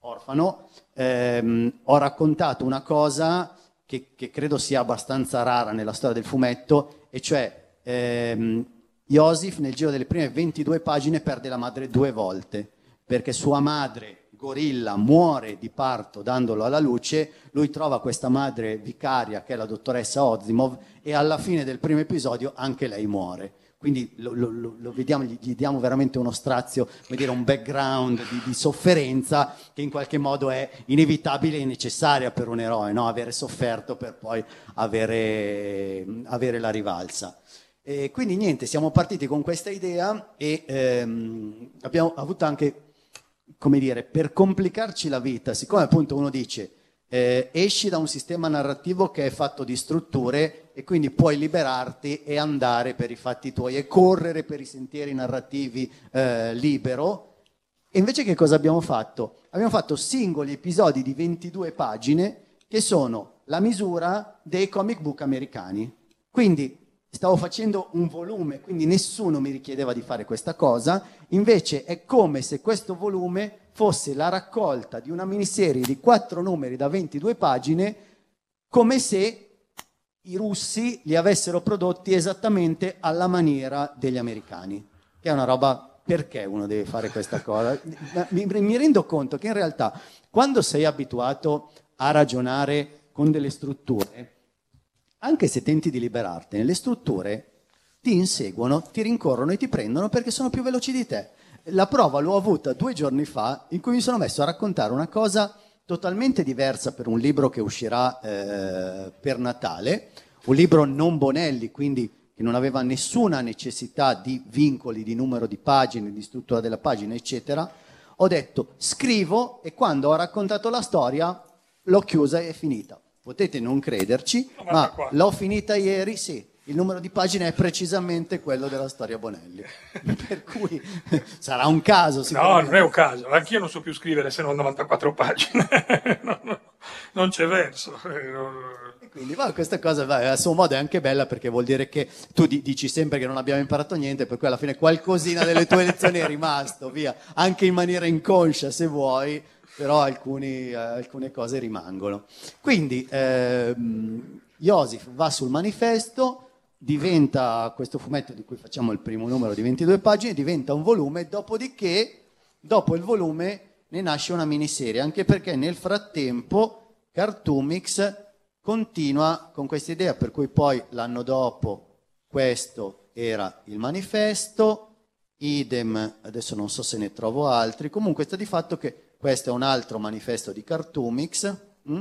orfano 0.00 0.68
ehm, 0.94 1.80
ho 1.84 1.98
raccontato 1.98 2.64
una 2.64 2.82
cosa 2.82 3.56
che, 3.86 4.14
che 4.14 4.30
credo 4.30 4.58
sia 4.58 4.80
abbastanza 4.80 5.42
rara 5.42 5.72
nella 5.72 5.92
storia 5.92 6.14
del 6.14 6.24
fumetto, 6.24 7.06
e 7.10 7.20
cioè 7.20 7.76
ehm, 7.82 8.64
Joseph 9.06 9.58
nel 9.58 9.74
giro 9.74 9.90
delle 9.90 10.06
prime 10.06 10.30
22 10.30 10.80
pagine 10.80 11.20
perde 11.20 11.48
la 11.48 11.56
madre 11.56 11.88
due 11.88 12.10
volte, 12.10 12.70
perché 13.04 13.32
sua 13.32 13.60
madre, 13.60 14.28
gorilla, 14.30 14.96
muore 14.96 15.58
di 15.58 15.70
parto 15.70 16.22
dandolo 16.22 16.64
alla 16.64 16.80
luce, 16.80 17.32
lui 17.52 17.70
trova 17.70 18.00
questa 18.00 18.28
madre 18.28 18.76
vicaria 18.76 19.42
che 19.42 19.54
è 19.54 19.56
la 19.56 19.66
dottoressa 19.66 20.24
Ozimov 20.24 20.78
e 21.02 21.12
alla 21.14 21.38
fine 21.38 21.64
del 21.64 21.78
primo 21.78 22.00
episodio 22.00 22.52
anche 22.54 22.86
lei 22.86 23.06
muore. 23.06 23.52
Quindi 23.84 24.12
lo, 24.16 24.32
lo- 24.32 24.76
lo- 24.78 24.92
vediamo, 24.92 25.24
gli, 25.24 25.36
gli 25.38 25.54
diamo 25.54 25.78
veramente 25.78 26.16
uno 26.18 26.30
strazio, 26.30 26.86
come 27.04 27.18
dire, 27.18 27.30
un 27.30 27.44
background 27.44 28.18
di, 28.30 28.40
di 28.46 28.54
sofferenza 28.54 29.54
che 29.74 29.82
in 29.82 29.90
qualche 29.90 30.16
modo 30.16 30.48
è 30.48 30.70
inevitabile 30.86 31.58
e 31.58 31.66
necessaria 31.66 32.30
per 32.30 32.48
un 32.48 32.60
eroe, 32.60 32.94
no? 32.94 33.06
avere 33.08 33.30
sofferto 33.30 33.96
per 33.96 34.14
poi 34.14 34.42
avere, 34.76 36.06
avere 36.24 36.58
la 36.60 36.70
rivalsa. 36.70 37.38
E 37.82 38.10
quindi 38.10 38.36
niente, 38.36 38.64
siamo 38.64 38.90
partiti 38.90 39.26
con 39.26 39.42
questa 39.42 39.68
idea 39.68 40.32
e 40.38 40.64
ehm, 40.66 41.72
abbiamo 41.82 42.14
avuto 42.16 42.46
anche, 42.46 42.94
come 43.58 43.78
dire, 43.78 44.02
per 44.02 44.32
complicarci 44.32 45.10
la 45.10 45.20
vita, 45.20 45.52
siccome 45.52 45.82
appunto 45.82 46.16
uno 46.16 46.30
dice 46.30 46.70
eh, 47.06 47.50
esci 47.52 47.90
da 47.90 47.98
un 47.98 48.08
sistema 48.08 48.48
narrativo 48.48 49.10
che 49.10 49.26
è 49.26 49.30
fatto 49.30 49.62
di 49.62 49.76
strutture 49.76 50.63
e 50.76 50.82
quindi 50.82 51.10
puoi 51.10 51.38
liberarti 51.38 52.24
e 52.24 52.36
andare 52.36 52.94
per 52.94 53.12
i 53.12 53.16
fatti 53.16 53.52
tuoi 53.52 53.76
e 53.76 53.86
correre 53.86 54.42
per 54.42 54.60
i 54.60 54.64
sentieri 54.64 55.14
narrativi 55.14 55.90
eh, 56.10 56.52
libero. 56.52 57.36
E 57.88 58.00
invece 58.00 58.24
che 58.24 58.34
cosa 58.34 58.56
abbiamo 58.56 58.80
fatto? 58.80 59.36
Abbiamo 59.50 59.70
fatto 59.70 59.94
singoli 59.94 60.52
episodi 60.52 61.02
di 61.02 61.14
22 61.14 61.70
pagine 61.70 62.42
che 62.66 62.80
sono 62.80 63.34
la 63.44 63.60
misura 63.60 64.40
dei 64.42 64.68
comic 64.68 65.00
book 65.00 65.20
americani. 65.20 65.94
Quindi 66.28 66.76
stavo 67.08 67.36
facendo 67.36 67.90
un 67.92 68.08
volume, 68.08 68.60
quindi 68.60 68.84
nessuno 68.84 69.38
mi 69.38 69.50
richiedeva 69.50 69.92
di 69.92 70.00
fare 70.00 70.24
questa 70.24 70.54
cosa, 70.54 71.06
invece 71.28 71.84
è 71.84 72.04
come 72.04 72.42
se 72.42 72.60
questo 72.60 72.96
volume 72.96 73.58
fosse 73.70 74.12
la 74.12 74.28
raccolta 74.28 74.98
di 74.98 75.12
una 75.12 75.24
miniserie 75.24 75.82
di 75.82 76.00
quattro 76.00 76.42
numeri 76.42 76.74
da 76.74 76.88
22 76.88 77.36
pagine, 77.36 77.96
come 78.68 78.98
se 78.98 79.53
i 80.26 80.36
russi 80.36 81.00
li 81.04 81.16
avessero 81.16 81.60
prodotti 81.60 82.14
esattamente 82.14 82.96
alla 83.00 83.26
maniera 83.26 83.92
degli 83.96 84.16
americani, 84.16 84.86
che 85.20 85.28
è 85.28 85.32
una 85.32 85.44
roba 85.44 85.98
perché 86.02 86.44
uno 86.44 86.66
deve 86.66 86.84
fare 86.84 87.10
questa 87.10 87.42
cosa? 87.42 87.78
Mi, 88.28 88.46
mi 88.46 88.76
rendo 88.76 89.04
conto 89.04 89.36
che 89.38 89.48
in 89.48 89.52
realtà 89.52 89.98
quando 90.30 90.62
sei 90.62 90.84
abituato 90.84 91.70
a 91.96 92.10
ragionare 92.10 93.08
con 93.12 93.30
delle 93.30 93.50
strutture, 93.50 94.32
anche 95.18 95.46
se 95.46 95.62
tenti 95.62 95.90
di 95.90 96.00
liberartene, 96.00 96.64
le 96.64 96.74
strutture 96.74 97.50
ti 98.00 98.14
inseguono, 98.14 98.82
ti 98.82 99.02
rincorrono 99.02 99.52
e 99.52 99.56
ti 99.56 99.68
prendono 99.68 100.08
perché 100.08 100.30
sono 100.30 100.50
più 100.50 100.62
veloci 100.62 100.92
di 100.92 101.06
te. 101.06 101.30
La 101.68 101.86
prova 101.86 102.20
l'ho 102.20 102.36
avuta 102.36 102.72
due 102.74 102.92
giorni 102.92 103.24
fa 103.24 103.66
in 103.70 103.80
cui 103.80 103.92
mi 103.92 104.00
sono 104.00 104.18
messo 104.18 104.42
a 104.42 104.46
raccontare 104.46 104.92
una 104.92 105.08
cosa 105.08 105.54
totalmente 105.84 106.42
diversa 106.42 106.92
per 106.92 107.06
un 107.06 107.18
libro 107.18 107.50
che 107.50 107.60
uscirà 107.60 108.20
eh, 108.20 109.12
per 109.20 109.38
Natale, 109.38 110.10
un 110.46 110.54
libro 110.54 110.84
non 110.84 111.18
Bonelli, 111.18 111.70
quindi 111.70 112.10
che 112.34 112.42
non 112.42 112.54
aveva 112.54 112.82
nessuna 112.82 113.40
necessità 113.40 114.14
di 114.14 114.42
vincoli, 114.46 115.02
di 115.02 115.14
numero 115.14 115.46
di 115.46 115.56
pagine, 115.56 116.12
di 116.12 116.22
struttura 116.22 116.60
della 116.60 116.78
pagina, 116.78 117.14
eccetera. 117.14 117.70
Ho 118.16 118.28
detto 118.28 118.74
scrivo 118.76 119.62
e 119.62 119.74
quando 119.74 120.08
ho 120.08 120.16
raccontato 120.16 120.68
la 120.70 120.82
storia 120.82 121.40
l'ho 121.82 122.00
chiusa 122.00 122.40
e 122.40 122.48
è 122.48 122.52
finita. 122.52 123.00
Potete 123.22 123.60
non 123.60 123.78
crederci, 123.78 124.50
ma 124.70 124.90
94. 124.94 125.08
l'ho 125.16 125.30
finita 125.30 125.76
ieri, 125.76 126.16
sì. 126.16 126.52
Il 126.64 126.76
numero 126.76 126.98
di 126.98 127.10
pagine 127.10 127.48
è 127.48 127.52
precisamente 127.52 128.40
quello 128.40 128.68
della 128.68 128.88
storia 128.88 129.18
Bonelli. 129.18 129.62
per 130.28 130.44
cui 130.44 130.80
sarà 131.38 131.66
un 131.66 131.82
caso, 131.82 132.24
No, 132.30 132.60
non 132.60 132.74
è 132.74 132.80
un 132.80 132.88
caso, 132.90 133.28
anch'io 133.28 133.58
non 133.58 133.68
so 133.68 133.82
più 133.82 133.92
scrivere 133.92 134.30
se 134.30 134.40
non 134.42 134.56
94 134.56 135.12
pagine, 135.12 135.68
No, 136.22 136.40
no, 136.42 136.60
non 137.12 137.28
c'è 137.28 137.46
verso. 137.46 137.98
eh. 138.06 139.04
E 139.04 139.08
Quindi 139.10 139.34
va, 139.34 139.52
questa 139.52 139.78
cosa 139.78 140.06
va, 140.06 140.30
a 140.30 140.36
suo 140.36 140.54
modo 140.54 140.74
è 140.74 140.78
anche 140.78 141.02
bella 141.02 141.26
perché 141.26 141.50
vuol 141.50 141.64
dire 141.64 141.88
che 141.90 142.08
tu 142.32 142.46
di- 142.46 142.62
dici 142.62 142.88
sempre 142.88 143.18
che 143.18 143.26
non 143.26 143.36
abbiamo 143.36 143.60
imparato 143.60 143.94
niente, 143.94 144.24
per 144.24 144.38
cui 144.38 144.46
alla 144.46 144.56
fine 144.56 144.76
qualcosina 144.76 145.44
delle 145.44 145.66
tue 145.66 145.84
lezioni 145.84 146.18
è 146.20 146.26
rimasto, 146.26 146.88
via, 146.90 147.14
anche 147.34 147.66
in 147.66 147.74
maniera 147.74 148.06
inconscia 148.06 148.70
se 148.70 148.86
vuoi, 148.86 149.42
però 149.76 150.00
alcuni, 150.00 150.70
eh, 150.70 150.74
alcune 150.76 151.30
cose 151.30 151.58
rimangono. 151.58 152.24
Quindi 152.62 153.06
ehm, 153.10 154.40
Joseph 154.56 155.08
va 155.10 155.28
sul 155.30 155.50
manifesto, 155.50 156.43
diventa 156.84 157.72
questo 157.74 157.98
fumetto 157.98 158.34
di 158.34 158.44
cui 158.44 158.56
facciamo 158.56 158.92
il 158.92 158.98
primo 158.98 159.26
numero 159.26 159.54
di 159.54 159.62
22 159.62 159.98
pagine, 160.00 160.34
diventa 160.34 160.74
un 160.74 160.82
volume, 160.82 161.28
dopodiché, 161.28 162.24
dopo 162.60 162.94
il 162.94 163.00
volume, 163.00 163.60
ne 163.88 164.00
nasce 164.02 164.34
una 164.34 164.44
miniserie, 164.44 165.00
anche 165.00 165.24
perché 165.24 165.56
nel 165.56 165.76
frattempo 165.76 167.06
Cartoomix 167.10 168.14
continua 168.60 169.50
con 169.54 169.66
questa 169.66 169.92
idea, 169.92 170.14
per 170.14 170.30
cui 170.30 170.48
poi 170.48 170.82
l'anno 170.90 171.22
dopo 171.22 172.00
questo 172.26 173.08
era 173.14 173.62
il 173.64 173.78
manifesto, 173.78 174.88
idem, 175.38 176.16
adesso 176.20 176.54
non 176.54 176.68
so 176.68 176.82
se 176.82 176.98
ne 176.98 177.14
trovo 177.14 177.48
altri, 177.48 177.88
comunque 177.88 178.24
sta 178.24 178.36
di 178.36 178.44
fatto 178.44 178.76
che 178.76 179.14
questo 179.16 179.48
è 179.48 179.52
un 179.52 179.62
altro 179.62 179.98
manifesto 179.98 180.52
di 180.52 180.62
Cartoomix. 180.62 181.56
mm? 181.88 182.00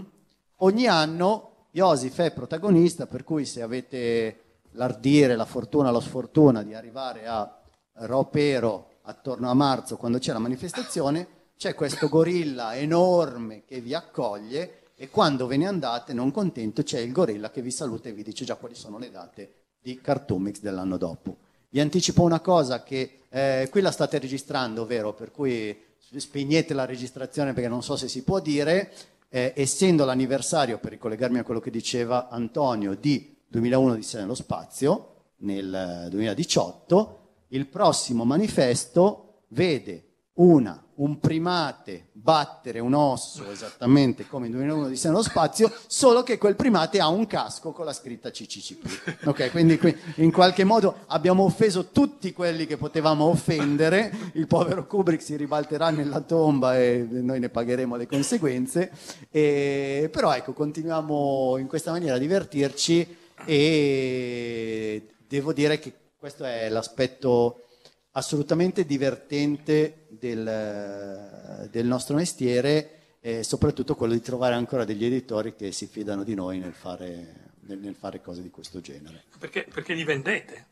Ogni 0.58 0.88
anno 0.88 1.68
Joseph 1.72 2.20
è 2.20 2.34
protagonista, 2.34 3.08
per 3.08 3.24
cui 3.24 3.46
se 3.46 3.62
avete 3.62 4.43
l'ardire, 4.74 5.36
la 5.36 5.46
fortuna, 5.46 5.92
la 5.92 6.00
sfortuna 6.00 6.64
di 6.64 6.74
arrivare 6.74 7.26
a 7.26 7.60
Ropero 7.94 8.90
attorno 9.04 9.50
a 9.50 9.54
marzo, 9.54 9.98
quando 9.98 10.20
c'è 10.20 10.34
la 10.34 10.40
manifestazione, 10.40 11.28
c'è 11.58 11.76
questo 11.76 12.10
gorilla 12.10 12.76
enorme 12.76 13.64
che 13.66 13.80
vi 13.80 13.94
accoglie 13.94 14.90
e 14.96 15.10
quando 15.10 15.48
ve 15.48 15.58
ne 15.58 15.68
andate 15.68 16.14
non 16.14 16.32
contento 16.32 16.84
c'è 16.84 17.00
il 17.00 17.12
gorilla 17.12 17.52
che 17.52 17.62
vi 17.62 17.72
saluta 17.72 18.10
e 18.10 18.14
vi 18.14 18.24
dice 18.24 18.46
già 18.46 18.56
quali 18.56 18.76
sono 18.76 18.98
le 18.98 19.12
date 19.12 19.54
di 19.80 20.00
Cartoomix 20.00 20.60
dell'anno 20.60 20.98
dopo. 20.98 21.38
Vi 21.70 21.80
anticipo 21.80 22.22
una 22.22 22.40
cosa 22.40 22.84
che 22.84 23.22
eh, 23.30 23.68
qui 23.72 23.82
la 23.82 23.92
state 23.92 24.20
registrando, 24.20 24.86
vero? 24.86 25.14
Per 25.14 25.32
cui 25.32 25.76
spegnete 26.16 26.74
la 26.74 26.86
registrazione 26.86 27.54
perché 27.54 27.68
non 27.68 27.82
so 27.82 27.96
se 27.96 28.08
si 28.08 28.24
può 28.24 28.40
dire, 28.40 28.92
eh, 29.30 29.54
essendo 29.56 30.06
l'anniversario, 30.06 30.78
per 30.78 30.92
ricollegarmi 30.92 31.40
a 31.40 31.44
quello 31.44 31.60
che 31.60 31.72
diceva 31.72 32.30
Antonio, 32.30 32.96
di 32.96 33.33
2001 33.54 33.96
di 33.96 34.08
nello 34.14 34.34
spazio, 34.34 35.10
nel 35.42 36.08
2018, 36.10 37.20
il 37.50 37.68
prossimo 37.68 38.26
manifesto 38.26 39.44
vede 39.50 40.32
una, 40.36 40.84
un 40.96 41.20
primate 41.20 42.10
battere 42.14 42.80
un 42.80 42.96
osso 42.96 43.52
esattamente 43.52 44.26
come 44.26 44.48
in 44.48 44.54
2001 44.54 44.88
di 44.88 45.00
nello 45.04 45.22
spazio, 45.22 45.72
solo 45.86 46.24
che 46.24 46.40
quel 46.40 46.56
primate 46.56 47.00
ha 47.00 47.10
un 47.10 47.28
casco 47.28 47.72
con 47.74 47.86
la 47.86 47.94
scritta 47.94 48.32
CCCP. 48.32 49.26
Ok, 49.26 49.52
quindi 49.52 49.78
qui 49.78 49.96
in 50.16 50.32
qualche 50.32 50.64
modo 50.64 50.96
abbiamo 51.08 51.44
offeso 51.44 51.90
tutti 51.92 52.34
quelli 52.34 52.66
che 52.66 52.78
potevamo 52.78 53.26
offendere, 53.26 54.32
il 54.34 54.48
povero 54.48 54.88
Kubrick 54.88 55.22
si 55.22 55.36
ribalterà 55.36 55.92
nella 55.92 56.22
tomba 56.22 56.80
e 56.80 57.06
noi 57.08 57.40
ne 57.40 57.50
pagheremo 57.50 57.96
le 57.96 58.08
conseguenze, 58.08 58.92
E- 59.30 60.10
però 60.12 60.34
ecco, 60.36 60.54
continuiamo 60.54 61.58
in 61.58 61.68
questa 61.68 61.92
maniera 61.92 62.16
a 62.16 62.20
divertirci 62.20 63.22
e 63.46 65.08
devo 65.28 65.54
dire 65.54 65.80
che 65.80 65.94
questo 66.18 66.44
è 66.46 66.70
l'aspetto 66.70 67.66
assolutamente 68.12 68.86
divertente 68.86 70.06
del, 70.10 71.68
del 71.72 71.86
nostro 71.86 72.16
mestiere 72.16 73.18
e 73.20 73.44
soprattutto 73.44 73.96
quello 73.96 74.14
di 74.14 74.22
trovare 74.22 74.54
ancora 74.56 74.86
degli 74.86 75.06
editori 75.06 75.56
che 75.56 75.72
si 75.72 75.88
fidano 75.88 76.24
di 76.24 76.36
noi 76.36 76.60
nel 76.60 76.74
fare, 76.74 77.52
nel- 77.62 77.80
nel 77.80 77.96
fare 77.96 78.22
cose 78.22 78.42
di 78.42 78.50
questo 78.50 78.82
genere. 78.82 79.24
Perché, 79.40 79.66
perché 79.72 79.94
li 79.94 80.04
vendete? 80.04 80.68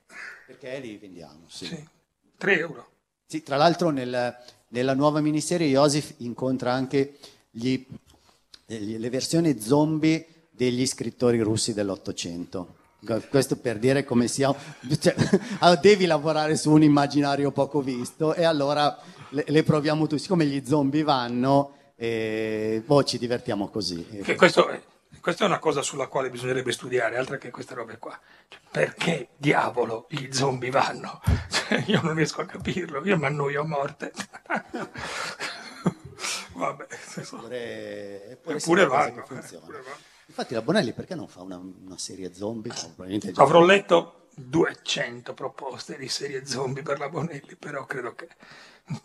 Perché 0.46 0.80
li 0.80 0.98
vendiamo, 0.98 1.46
sì. 1.48 1.66
Sì. 1.66 1.88
3 2.38 2.60
euro. 2.60 2.90
Sì, 3.26 3.42
tra 3.44 3.56
l'altro 3.56 3.90
nel- 3.90 4.36
nella 4.70 4.94
nuova 4.94 5.22
miniserie 5.22 5.68
Joseph 5.70 6.16
incontra 6.18 6.74
anche 6.74 7.18
gli- 7.50 7.84
le 8.68 9.10
versioni 9.10 9.60
zombie 9.60 10.26
degli 10.62 10.86
scrittori 10.86 11.40
russi 11.40 11.74
dell'Ottocento. 11.74 12.76
Questo 13.32 13.58
per 13.58 13.80
dire 13.80 14.04
come 14.04 14.28
sia... 14.28 14.54
cioè, 15.00 15.16
allora 15.58 15.80
devi 15.82 16.06
lavorare 16.06 16.56
su 16.56 16.70
un 16.72 16.84
immaginario 16.84 17.50
poco 17.50 17.82
visto 17.82 18.36
e 18.36 18.44
allora 18.44 18.96
le, 19.30 19.44
le 19.48 19.64
proviamo 19.64 20.06
tutti. 20.06 20.22
Siccome 20.22 20.46
gli 20.46 20.64
zombie 20.64 21.02
vanno, 21.02 21.78
eh, 21.96 22.84
boh, 22.86 23.04
ci 23.04 23.18
divertiamo 23.18 23.70
così. 23.70 24.06
Che 24.06 24.36
questo, 24.36 24.70
questa 25.20 25.46
è 25.46 25.48
una 25.48 25.58
cosa 25.58 25.82
sulla 25.82 26.06
quale 26.06 26.30
bisognerebbe 26.30 26.72
studiare, 26.72 27.18
altra 27.18 27.40
che 27.40 27.50
queste 27.50 27.74
robe 27.74 27.98
qua. 27.98 28.16
Cioè, 28.48 28.60
perché 28.70 29.30
diavolo 29.38 30.06
gli 30.10 30.32
zombie 30.32 30.70
vanno? 30.70 31.22
Cioè, 31.50 31.86
io 31.88 32.02
non 32.04 32.14
riesco 32.14 32.42
a 32.42 32.46
capirlo, 32.46 33.04
io 33.04 33.18
mi 33.18 33.26
annoio 33.26 33.62
a 33.62 33.66
morte. 33.66 34.12
Vabbè, 36.54 36.86
adesso- 37.16 37.38
Eppure, 37.38 38.30
eppure 38.30 38.86
vanno, 38.86 39.24
funziona. 39.26 39.64
eppure 39.64 39.82
vanno. 39.82 40.10
Infatti 40.32 40.54
la 40.54 40.62
Bonelli 40.62 40.94
perché 40.94 41.14
non 41.14 41.28
fa 41.28 41.42
una, 41.42 41.58
una 41.58 41.98
serie 41.98 42.34
zombie? 42.34 42.72
Probabilmente 42.74 43.34
già- 43.34 43.42
Avrò 43.42 43.62
letto 43.66 44.28
200 44.36 45.34
proposte 45.34 45.98
di 45.98 46.08
serie 46.08 46.46
zombie 46.46 46.84
per 46.84 47.00
la 47.00 47.10
Bonelli, 47.10 47.58
però 47.60 47.86
credo 47.86 48.16
che 48.16 48.30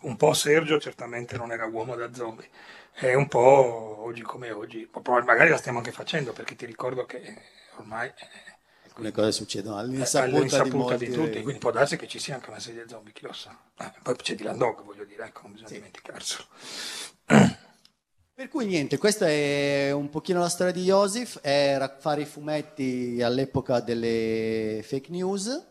un 0.01 0.15
po' 0.15 0.33
Sergio 0.33 0.79
certamente 0.79 1.35
non 1.35 1.51
era 1.51 1.65
uomo 1.65 1.95
da 1.95 2.13
zombie, 2.13 2.47
è 2.93 3.13
un 3.13 3.27
po' 3.27 4.03
oggi 4.05 4.21
come 4.21 4.51
oggi, 4.51 4.89
magari 5.25 5.49
la 5.49 5.57
stiamo 5.57 5.79
anche 5.79 5.91
facendo 5.91 6.31
perché 6.31 6.55
ti 6.55 6.65
ricordo 6.65 7.05
che 7.05 7.41
ormai 7.75 8.07
è 8.07 8.85
alcune 8.85 9.11
cose 9.11 9.33
succedono 9.33 9.77
all'insaputa, 9.77 10.37
all'insaputa 10.37 10.95
di, 10.95 11.07
di, 11.07 11.13
tutti, 11.13 11.41
quindi 11.41 11.59
può 11.59 11.71
darsi 11.71 11.97
che 11.97 12.07
ci 12.07 12.19
sia 12.19 12.35
anche 12.35 12.49
una 12.49 12.59
serie 12.59 12.87
zombie, 12.87 13.11
chi 13.11 13.25
lo 13.25 13.33
sa. 13.33 13.55
Eh, 13.79 13.91
poi 14.01 14.15
c'è 14.15 14.33
Dylan 14.33 14.57
Dog, 14.57 14.81
voglio 14.83 15.03
dire, 15.03 15.25
ecco, 15.25 15.41
non 15.43 15.51
bisogna 15.51 15.71
dimenticarselo. 15.71 16.45
Per 18.37 18.49
cui 18.49 18.67
niente, 18.67 18.99
questa 18.99 19.27
è 19.27 19.91
un 19.91 20.11
pochino 20.11 20.39
la 20.39 20.47
storia 20.47 20.71
di 20.71 20.83
Joseph, 20.83 21.39
era 21.41 21.97
fare 21.97 22.21
i 22.21 22.25
fumetti 22.25 23.19
all'epoca 23.19 23.79
delle 23.79 24.81
fake 24.83 25.09
news 25.09 25.65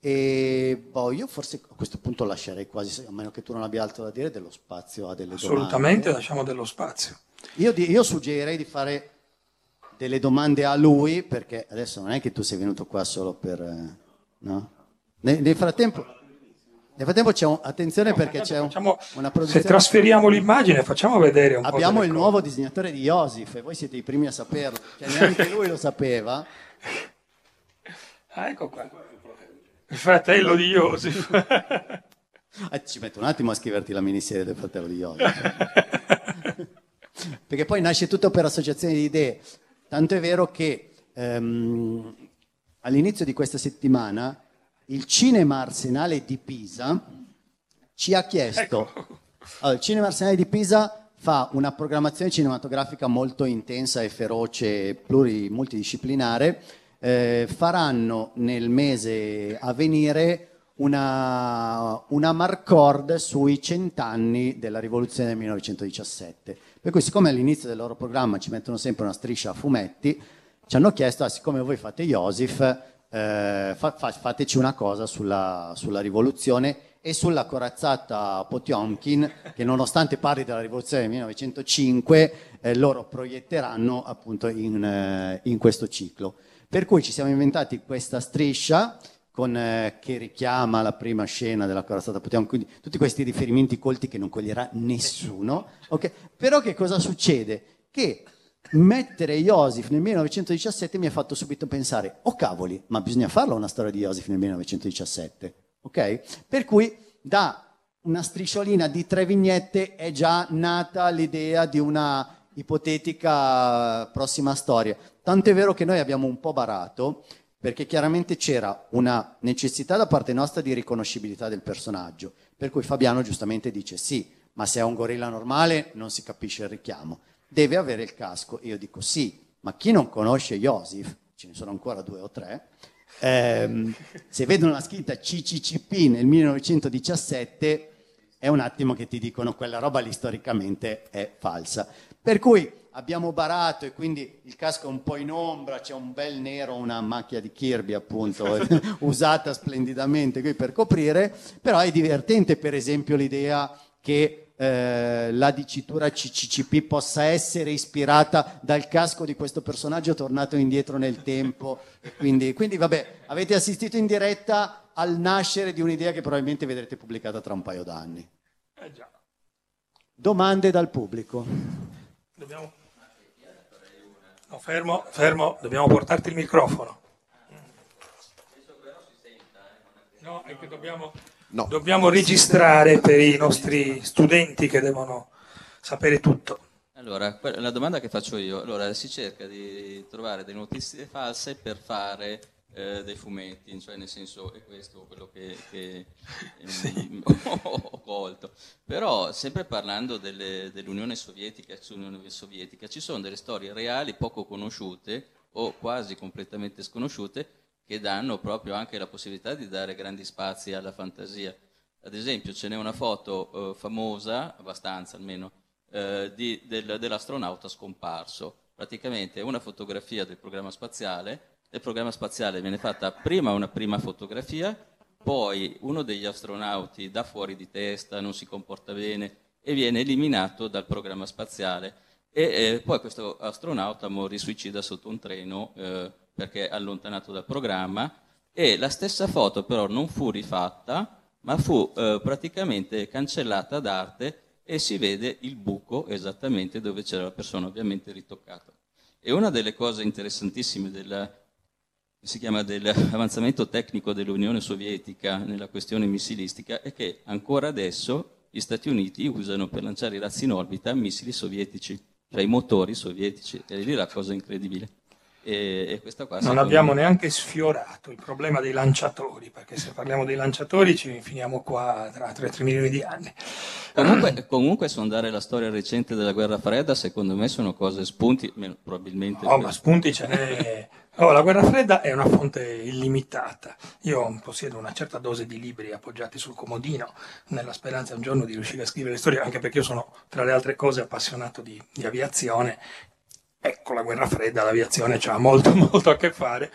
e 0.00 0.86
boh, 0.90 1.12
io 1.12 1.26
forse 1.26 1.62
a 1.66 1.74
questo 1.74 1.96
punto 1.96 2.24
lascerei 2.24 2.66
quasi, 2.66 3.06
a 3.06 3.10
meno 3.10 3.30
che 3.30 3.42
tu 3.42 3.54
non 3.54 3.62
abbia 3.62 3.82
altro 3.82 4.04
da 4.04 4.10
dire, 4.10 4.30
dello 4.30 4.50
spazio 4.50 5.08
a 5.08 5.14
delle 5.14 5.32
Assolutamente 5.32 6.00
domande. 6.00 6.12
lasciamo 6.12 6.42
dello 6.42 6.66
spazio. 6.66 7.18
Io, 7.54 7.72
io 7.74 8.02
suggerirei 8.02 8.58
di 8.58 8.66
fare 8.66 9.10
delle 9.96 10.18
domande 10.18 10.66
a 10.66 10.74
lui, 10.76 11.22
perché 11.22 11.66
adesso 11.70 12.02
non 12.02 12.10
è 12.10 12.20
che 12.20 12.32
tu 12.32 12.42
sei 12.42 12.58
venuto 12.58 12.84
qua 12.84 13.02
solo 13.04 13.32
per... 13.32 13.62
eh, 13.62 13.96
no? 14.40 14.70
Nel, 15.20 15.40
nel 15.40 15.56
frattempo... 15.56 16.04
Nel 16.96 17.04
frattempo 17.06 17.32
c'è 17.32 17.44
un, 17.46 17.58
attenzione 17.60 18.12
perché 18.14 18.40
c'è 18.40 18.58
un- 18.60 18.66
Facciamo- 18.68 18.96
una 19.14 19.26
se 19.26 19.32
produzione... 19.32 19.64
trasferiamo 19.64 20.28
l'immagine, 20.28 20.82
facciamo 20.84 21.18
vedere 21.18 21.56
un 21.56 21.62
po'. 21.62 21.68
Abbiamo 21.68 22.02
il 22.02 22.08
cose. 22.08 22.18
nuovo 22.20 22.40
disegnatore 22.40 22.92
di 22.92 23.02
Joseph 23.02 23.52
e 23.56 23.62
voi 23.62 23.74
siete 23.74 23.96
i 23.96 24.02
primi 24.02 24.28
a 24.28 24.30
saperlo, 24.30 24.78
cioè 24.98 25.08
neanche 25.08 25.48
lui 25.48 25.66
lo 25.68 25.76
sapeva. 25.76 26.44
Ah, 28.36 28.48
ecco 28.48 28.68
qua. 28.68 28.90
Il 29.86 29.96
fratello 29.96 30.56
di 30.56 30.70
Joseph. 30.70 31.30
Eh, 32.72 32.82
ci 32.84 32.98
metto 32.98 33.20
un 33.20 33.24
attimo 33.26 33.52
a 33.52 33.54
scriverti 33.54 33.92
la 33.92 34.00
miniserie 34.00 34.42
del 34.44 34.56
fratello 34.56 34.88
di 34.88 34.96
Joseph. 34.96 35.54
Perché 37.46 37.64
poi 37.64 37.80
nasce 37.80 38.08
tutto 38.08 38.30
per 38.30 38.44
associazione 38.44 38.94
di 38.94 39.04
idee. 39.04 39.40
Tanto 39.88 40.16
è 40.16 40.20
vero 40.20 40.50
che 40.50 40.90
ehm, 41.14 42.12
all'inizio 42.80 43.24
di 43.24 43.32
questa 43.32 43.56
settimana 43.56 44.43
il 44.86 45.04
Cinema 45.06 45.60
Arsenale 45.60 46.24
di 46.24 46.36
Pisa 46.36 47.02
ci 47.94 48.12
ha 48.12 48.24
chiesto. 48.24 48.90
Allora, 49.60 49.78
il 49.78 49.80
Cinema 49.80 50.06
Arsenale 50.06 50.36
di 50.36 50.46
Pisa 50.46 51.08
fa 51.16 51.48
una 51.52 51.72
programmazione 51.72 52.30
cinematografica 52.30 53.06
molto 53.06 53.44
intensa 53.44 54.02
e 54.02 54.10
feroce, 54.10 54.94
pluri, 54.94 55.48
multidisciplinare. 55.48 56.60
Eh, 56.98 57.48
faranno 57.48 58.32
nel 58.34 58.68
mese 58.68 59.56
a 59.58 59.72
venire 59.72 60.48
una, 60.76 62.02
una 62.08 62.32
marcord 62.32 63.14
sui 63.14 63.62
cent'anni 63.62 64.58
della 64.58 64.80
rivoluzione 64.80 65.30
del 65.30 65.38
1917. 65.38 66.58
Per 66.80 66.92
cui, 66.92 67.00
siccome 67.00 67.30
all'inizio 67.30 67.68
del 67.68 67.78
loro 67.78 67.94
programma 67.94 68.38
ci 68.38 68.50
mettono 68.50 68.76
sempre 68.76 69.04
una 69.04 69.14
striscia 69.14 69.50
a 69.50 69.54
fumetti, 69.54 70.20
ci 70.66 70.76
hanno 70.76 70.92
chiesto, 70.92 71.24
ah, 71.24 71.28
siccome 71.28 71.60
voi 71.60 71.76
fate 71.76 72.04
Joseph, 72.04 72.93
eh, 73.14 73.74
fa- 73.76 73.92
fa- 73.92 74.10
fateci 74.10 74.58
una 74.58 74.72
cosa 74.72 75.06
sulla, 75.06 75.72
sulla 75.76 76.00
rivoluzione 76.00 76.76
e 77.00 77.12
sulla 77.12 77.44
corazzata 77.44 78.44
Potiomkin, 78.48 79.30
che 79.54 79.62
nonostante 79.62 80.16
parli 80.16 80.42
della 80.42 80.60
rivoluzione 80.60 81.02
del 81.02 81.12
1905, 81.12 82.32
eh, 82.60 82.74
loro 82.74 83.04
proietteranno 83.04 84.02
appunto 84.02 84.48
in, 84.48 84.82
eh, 84.82 85.40
in 85.44 85.58
questo 85.58 85.86
ciclo. 85.86 86.34
Per 86.68 86.86
cui 86.86 87.02
ci 87.02 87.12
siamo 87.12 87.30
inventati 87.30 87.82
questa 87.86 88.18
striscia 88.18 88.98
con, 89.30 89.56
eh, 89.56 89.98
che 90.00 90.16
richiama 90.16 90.82
la 90.82 90.94
prima 90.94 91.22
scena 91.24 91.66
della 91.66 91.84
corazzata 91.84 92.18
Potiomkin, 92.18 92.48
quindi 92.48 92.80
tutti 92.80 92.98
questi 92.98 93.22
riferimenti 93.22 93.78
colti 93.78 94.08
che 94.08 94.18
non 94.18 94.28
coglierà 94.28 94.70
nessuno. 94.72 95.68
ok? 95.88 96.10
Però 96.36 96.60
che 96.60 96.74
cosa 96.74 96.98
succede? 96.98 97.62
Che 97.92 98.24
mettere 98.72 99.36
Joseph 99.38 99.88
nel 99.90 100.00
1917 100.00 100.98
mi 100.98 101.06
ha 101.06 101.10
fatto 101.10 101.34
subito 101.34 101.66
pensare, 101.66 102.18
oh 102.22 102.34
cavoli, 102.34 102.82
ma 102.88 103.00
bisogna 103.00 103.28
farla 103.28 103.54
una 103.54 103.68
storia 103.68 103.90
di 103.90 104.00
Joseph 104.00 104.26
nel 104.28 104.38
1917, 104.38 105.54
ok? 105.82 106.44
Per 106.48 106.64
cui 106.64 106.96
da 107.20 107.64
una 108.02 108.22
strisciolina 108.22 108.86
di 108.88 109.06
tre 109.06 109.24
vignette 109.26 109.94
è 109.94 110.10
già 110.10 110.46
nata 110.50 111.08
l'idea 111.08 111.66
di 111.66 111.78
una 111.78 112.46
ipotetica 112.54 114.06
prossima 114.06 114.54
storia. 114.54 114.96
Tanto 115.22 115.50
è 115.50 115.54
vero 115.54 115.74
che 115.74 115.84
noi 115.84 115.98
abbiamo 115.98 116.26
un 116.26 116.38
po' 116.38 116.52
barato, 116.52 117.24
perché 117.58 117.86
chiaramente 117.86 118.36
c'era 118.36 118.88
una 118.90 119.38
necessità 119.40 119.96
da 119.96 120.06
parte 120.06 120.34
nostra 120.34 120.60
di 120.60 120.74
riconoscibilità 120.74 121.48
del 121.48 121.62
personaggio, 121.62 122.34
per 122.56 122.70
cui 122.70 122.82
Fabiano 122.82 123.22
giustamente 123.22 123.70
dice 123.70 123.96
sì, 123.96 124.30
ma 124.52 124.66
se 124.66 124.80
è 124.80 124.82
un 124.82 124.94
gorilla 124.94 125.30
normale 125.30 125.90
non 125.94 126.10
si 126.10 126.22
capisce 126.22 126.64
il 126.64 126.68
richiamo, 126.68 127.20
deve 127.54 127.76
avere 127.76 128.02
il 128.02 128.14
casco. 128.14 128.58
Io 128.62 128.76
dico 128.76 129.00
sì, 129.00 129.40
ma 129.60 129.74
chi 129.76 129.92
non 129.92 130.10
conosce 130.10 130.58
Joseph, 130.58 131.16
ce 131.36 131.46
ne 131.46 131.54
sono 131.54 131.70
ancora 131.70 132.02
due 132.02 132.20
o 132.20 132.30
tre, 132.30 132.68
ehm, 133.20 133.94
se 134.28 134.44
vedono 134.44 134.72
la 134.72 134.80
scritta 134.80 135.16
CCCP 135.16 136.10
nel 136.10 136.26
1917 136.26 137.90
è 138.38 138.48
un 138.48 138.60
attimo 138.60 138.92
che 138.92 139.06
ti 139.06 139.18
dicono 139.18 139.54
quella 139.54 139.78
roba 139.78 140.00
lì 140.00 140.12
storicamente 140.12 141.04
è 141.08 141.32
falsa. 141.38 141.88
Per 142.20 142.38
cui 142.40 142.70
abbiamo 142.90 143.32
barato 143.32 143.86
e 143.86 143.92
quindi 143.92 144.40
il 144.42 144.56
casco 144.56 144.86
è 144.86 144.90
un 144.90 145.02
po' 145.02 145.16
in 145.16 145.30
ombra, 145.30 145.80
c'è 145.80 145.94
un 145.94 146.12
bel 146.12 146.40
nero, 146.40 146.76
una 146.76 147.00
macchia 147.00 147.40
di 147.40 147.52
Kirby 147.52 147.94
appunto, 147.94 148.58
usata 149.00 149.52
splendidamente 149.52 150.40
qui 150.40 150.54
per 150.54 150.72
coprire, 150.72 151.34
però 151.60 151.78
è 151.78 151.90
divertente 151.90 152.56
per 152.56 152.74
esempio 152.74 153.16
l'idea 153.16 153.78
che 154.00 154.43
eh, 154.56 155.32
la 155.32 155.50
dicitura 155.50 156.10
CCCP 156.10 156.86
possa 156.86 157.24
essere 157.24 157.70
ispirata 157.70 158.58
dal 158.62 158.86
casco 158.86 159.24
di 159.24 159.34
questo 159.34 159.62
personaggio 159.62 160.14
tornato 160.14 160.56
indietro 160.56 160.96
nel 160.96 161.22
tempo. 161.22 161.80
Quindi, 162.18 162.52
quindi 162.52 162.76
vabbè, 162.76 163.22
avete 163.26 163.54
assistito 163.54 163.96
in 163.96 164.06
diretta 164.06 164.90
al 164.92 165.18
nascere 165.18 165.72
di 165.72 165.80
un'idea 165.80 166.12
che 166.12 166.20
probabilmente 166.20 166.66
vedrete 166.66 166.96
pubblicata 166.96 167.40
tra 167.40 167.52
un 167.52 167.62
paio 167.62 167.82
d'anni. 167.82 168.28
Eh 168.74 168.92
già. 168.92 169.10
Domande 170.14 170.70
dal 170.70 170.88
pubblico. 170.88 171.44
Dobbiamo... 172.34 172.72
No, 174.48 174.58
fermo, 174.60 175.04
fermo, 175.08 175.58
dobbiamo 175.60 175.88
portarti 175.88 176.28
il 176.28 176.36
microfono. 176.36 177.00
Mm. 177.52 177.56
Eh, 179.24 179.38
no, 180.20 180.42
è 180.42 180.56
che 180.56 180.68
dobbiamo... 180.68 181.12
No. 181.54 181.66
dobbiamo 181.68 182.08
registrare 182.08 182.98
per 182.98 183.20
i 183.20 183.36
nostri 183.36 184.02
studenti 184.02 184.66
che 184.66 184.80
devono 184.80 185.30
sapere 185.80 186.18
tutto. 186.18 186.58
Allora, 186.94 187.38
la 187.42 187.70
domanda 187.70 188.00
che 188.00 188.08
faccio 188.08 188.36
io, 188.38 188.60
allora 188.60 188.92
si 188.92 189.08
cerca 189.08 189.46
di 189.46 190.04
trovare 190.08 190.42
delle 190.42 190.58
notizie 190.58 191.06
false 191.06 191.54
per 191.54 191.76
fare 191.76 192.40
eh, 192.72 193.04
dei 193.04 193.14
fumetti, 193.14 193.80
cioè 193.80 193.96
nel 193.96 194.08
senso 194.08 194.52
è 194.52 194.64
questo 194.64 195.04
quello 195.06 195.30
che, 195.32 195.56
che, 195.70 196.06
ehm, 196.58 197.22
ho 197.62 198.00
colto. 198.00 198.50
Però 198.84 199.30
sempre 199.30 199.64
parlando 199.64 200.16
delle- 200.16 200.72
dell'Unione 200.72 201.14
Sovietica, 201.14 201.76
Sovietica, 201.78 202.88
ci 202.88 202.98
sono 202.98 203.20
delle 203.20 203.36
storie 203.36 203.72
reali 203.72 204.14
poco 204.14 204.44
conosciute 204.44 205.28
o 205.52 205.72
quasi 205.78 206.16
completamente 206.16 206.82
sconosciute 206.82 207.63
che 207.86 208.00
danno 208.00 208.38
proprio 208.38 208.74
anche 208.74 208.98
la 208.98 209.06
possibilità 209.06 209.54
di 209.54 209.68
dare 209.68 209.94
grandi 209.94 210.24
spazi 210.24 210.72
alla 210.72 210.92
fantasia. 210.92 211.54
Ad 212.02 212.14
esempio 212.14 212.52
ce 212.52 212.68
n'è 212.68 212.76
una 212.76 212.92
foto 212.92 213.72
eh, 213.72 213.74
famosa, 213.74 214.56
abbastanza 214.56 215.16
almeno, 215.16 215.52
eh, 215.90 216.32
di- 216.34 216.62
del- 216.64 216.98
dell'astronauta 216.98 217.68
scomparso. 217.68 218.56
Praticamente 218.74 219.40
è 219.40 219.42
una 219.42 219.60
fotografia 219.60 220.24
del 220.24 220.36
programma 220.36 220.70
spaziale. 220.70 221.58
Nel 221.70 221.80
programma 221.80 222.10
spaziale 222.10 222.60
viene 222.60 222.78
fatta 222.78 223.12
prima 223.12 223.52
una 223.52 223.68
prima 223.68 223.98
fotografia, 223.98 224.76
poi 225.22 225.76
uno 225.80 226.02
degli 226.02 226.24
astronauti 226.24 227.10
dà 227.10 227.22
fuori 227.24 227.56
di 227.56 227.70
testa, 227.70 228.20
non 228.20 228.34
si 228.34 228.46
comporta 228.46 228.92
bene 228.92 229.36
e 229.62 229.72
viene 229.72 230.00
eliminato 230.00 230.68
dal 230.68 230.84
programma 230.84 231.26
spaziale. 231.26 232.02
E 232.30 232.42
eh, 232.42 232.82
poi 232.84 233.00
questo 233.00 233.38
astronauta 233.38 234.08
morì 234.08 234.38
suicida 234.38 234.82
sotto 234.82 235.08
un 235.08 235.18
treno 235.18 235.72
eh, 235.76 236.12
perché 236.34 236.68
allontanato 236.68 237.32
dal 237.32 237.44
programma 237.44 238.12
e 238.52 238.76
la 238.76 238.88
stessa 238.88 239.26
foto 239.26 239.64
però 239.64 239.86
non 239.86 240.08
fu 240.08 240.30
rifatta, 240.30 241.22
ma 241.40 241.56
fu 241.56 241.92
eh, 241.96 242.20
praticamente 242.22 243.08
cancellata 243.08 243.80
d'arte 243.80 244.42
e 244.64 244.78
si 244.78 244.96
vede 244.98 245.38
il 245.40 245.56
buco 245.56 246.06
esattamente 246.06 246.80
dove 246.80 247.02
c'era 247.02 247.24
la 247.24 247.30
persona, 247.30 247.66
ovviamente 247.66 248.12
ritoccato. 248.12 248.72
E 249.20 249.32
una 249.32 249.50
delle 249.50 249.74
cose 249.74 250.02
interessantissime 250.02 250.90
del, 250.90 251.32
si 252.20 252.38
chiama 252.38 252.62
dell'avanzamento 252.62 253.68
tecnico 253.68 254.12
dell'Unione 254.12 254.60
Sovietica 254.60 255.38
nella 255.38 255.68
questione 255.68 256.06
missilistica 256.06 256.80
è 256.80 256.92
che 256.92 257.20
ancora 257.24 257.68
adesso 257.68 258.46
gli 258.50 258.60
Stati 258.60 258.88
Uniti 258.88 259.26
usano 259.26 259.68
per 259.68 259.82
lanciare 259.82 260.16
i 260.16 260.20
razzi 260.20 260.44
in 260.44 260.52
orbita 260.52 260.94
missili 260.94 261.32
sovietici, 261.32 261.98
cioè 262.30 262.40
i 262.40 262.46
motori 262.46 262.94
sovietici, 262.94 263.62
e 263.66 263.78
lì 263.80 263.92
la 263.94 264.06
cosa 264.06 264.32
incredibile. 264.32 264.88
E, 265.46 265.86
e 265.88 266.00
questa 266.00 266.24
qua 266.24 266.40
Non 266.40 266.56
abbiamo 266.56 266.94
me- 266.94 267.02
neanche 267.02 267.28
sfiorato 267.28 268.10
il 268.10 268.16
problema 268.16 268.60
dei 268.60 268.72
lanciatori, 268.72 269.50
perché 269.50 269.76
se 269.76 269.92
parliamo 269.92 270.24
dei 270.24 270.36
lanciatori 270.36 270.96
ci 270.96 271.20
finiamo 271.20 271.62
qua 271.62 272.10
tra 272.12 272.32
3 272.32 272.50
milioni 272.64 272.88
di 272.88 273.02
anni. 273.02 273.32
Comunque, 273.94 274.46
comunque 274.46 274.88
sondare 274.88 275.30
la 275.30 275.40
storia 275.40 275.70
recente 275.70 276.14
della 276.14 276.32
guerra 276.32 276.58
fredda, 276.58 276.94
secondo 276.94 277.36
me 277.36 277.46
sono 277.48 277.74
cose 277.74 278.04
spunti, 278.04 278.52
probabilmente. 278.82 279.46
Oh, 279.46 279.58
ma 279.58 279.70
spunti 279.70 280.12
ce 280.12 280.26
n'è. 280.26 280.88
Oh, 281.18 281.30
la 281.30 281.42
guerra 281.42 281.62
fredda 281.62 282.00
è 282.00 282.12
una 282.12 282.26
fonte 282.26 282.64
illimitata. 282.64 283.76
Io 284.02 284.40
possiedo 284.42 284.78
una 284.78 284.92
certa 284.92 285.18
dose 285.18 285.46
di 285.46 285.60
libri 285.60 285.92
appoggiati 285.92 286.38
sul 286.38 286.56
comodino, 286.56 287.12
nella 287.48 287.72
speranza 287.72 288.16
un 288.16 288.20
giorno 288.20 288.44
di 288.44 288.54
riuscire 288.54 288.82
a 288.82 288.86
scrivere 288.86 289.12
le 289.12 289.20
storie, 289.20 289.38
anche 289.38 289.60
perché 289.60 289.78
io 289.78 289.84
sono, 289.84 290.12
tra 290.28 290.42
le 290.42 290.50
altre 290.50 290.74
cose, 290.74 291.02
appassionato 291.02 291.62
di, 291.62 291.80
di 291.92 292.04
aviazione. 292.04 292.78
Ecco, 293.66 293.94
la 293.94 294.02
guerra 294.02 294.26
fredda, 294.26 294.62
l'aviazione 294.62 295.18
ha 295.24 295.38
molto, 295.38 295.72
molto 295.74 296.10
a 296.10 296.16
che 296.16 296.30
fare, 296.32 296.70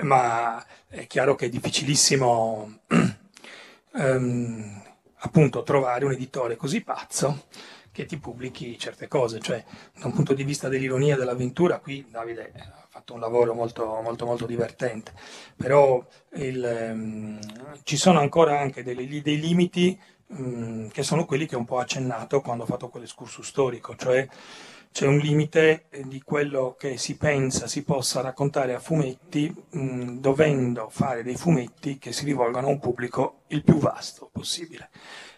ma 0.00 0.64
è 0.88 1.06
chiaro 1.06 1.34
che 1.34 1.44
è 1.44 1.48
difficilissimo 1.50 2.78
ehm, 3.92 4.82
appunto 5.16 5.62
trovare 5.62 6.06
un 6.06 6.12
editore 6.12 6.56
così 6.56 6.80
pazzo 6.80 7.48
che 7.92 8.06
ti 8.06 8.16
pubblichi 8.16 8.78
certe 8.78 9.08
cose, 9.08 9.40
cioè 9.40 9.62
da 9.94 10.06
un 10.06 10.14
punto 10.14 10.32
di 10.32 10.42
vista 10.42 10.70
dell'ironia 10.70 11.16
dell'avventura, 11.16 11.80
qui 11.80 12.06
Davide 12.08 12.50
ha 12.56 12.86
fatto 12.88 13.12
un 13.12 13.20
lavoro 13.20 13.52
molto, 13.52 14.00
molto, 14.02 14.24
molto 14.24 14.46
divertente, 14.46 15.12
però 15.54 16.02
il, 16.36 16.64
ehm, 16.64 17.40
ci 17.82 17.98
sono 17.98 18.20
ancora 18.20 18.58
anche 18.58 18.82
dei, 18.82 19.20
dei 19.20 19.38
limiti 19.38 20.00
mm, 20.32 20.88
che 20.88 21.02
sono 21.02 21.26
quelli 21.26 21.44
che 21.44 21.56
ho 21.56 21.58
un 21.58 21.66
po' 21.66 21.78
accennato 21.78 22.40
quando 22.40 22.62
ho 22.62 22.66
fatto 22.66 22.88
quell'escursus 22.88 23.46
storico, 23.46 23.94
cioè 23.96 24.26
c'è 24.92 25.06
un 25.06 25.18
limite 25.18 25.86
eh, 25.90 26.06
di 26.06 26.22
quello 26.22 26.76
che 26.78 26.98
si 26.98 27.16
pensa 27.16 27.66
si 27.66 27.82
possa 27.82 28.20
raccontare 28.20 28.74
a 28.74 28.78
fumetti, 28.78 29.52
mh, 29.70 30.18
dovendo 30.20 30.88
fare 30.90 31.22
dei 31.22 31.36
fumetti 31.36 31.98
che 31.98 32.12
si 32.12 32.24
rivolgano 32.24 32.68
a 32.68 32.70
un 32.70 32.78
pubblico 32.78 33.42
il 33.48 33.64
più 33.64 33.78
vasto 33.78 34.28
possibile. 34.32 34.90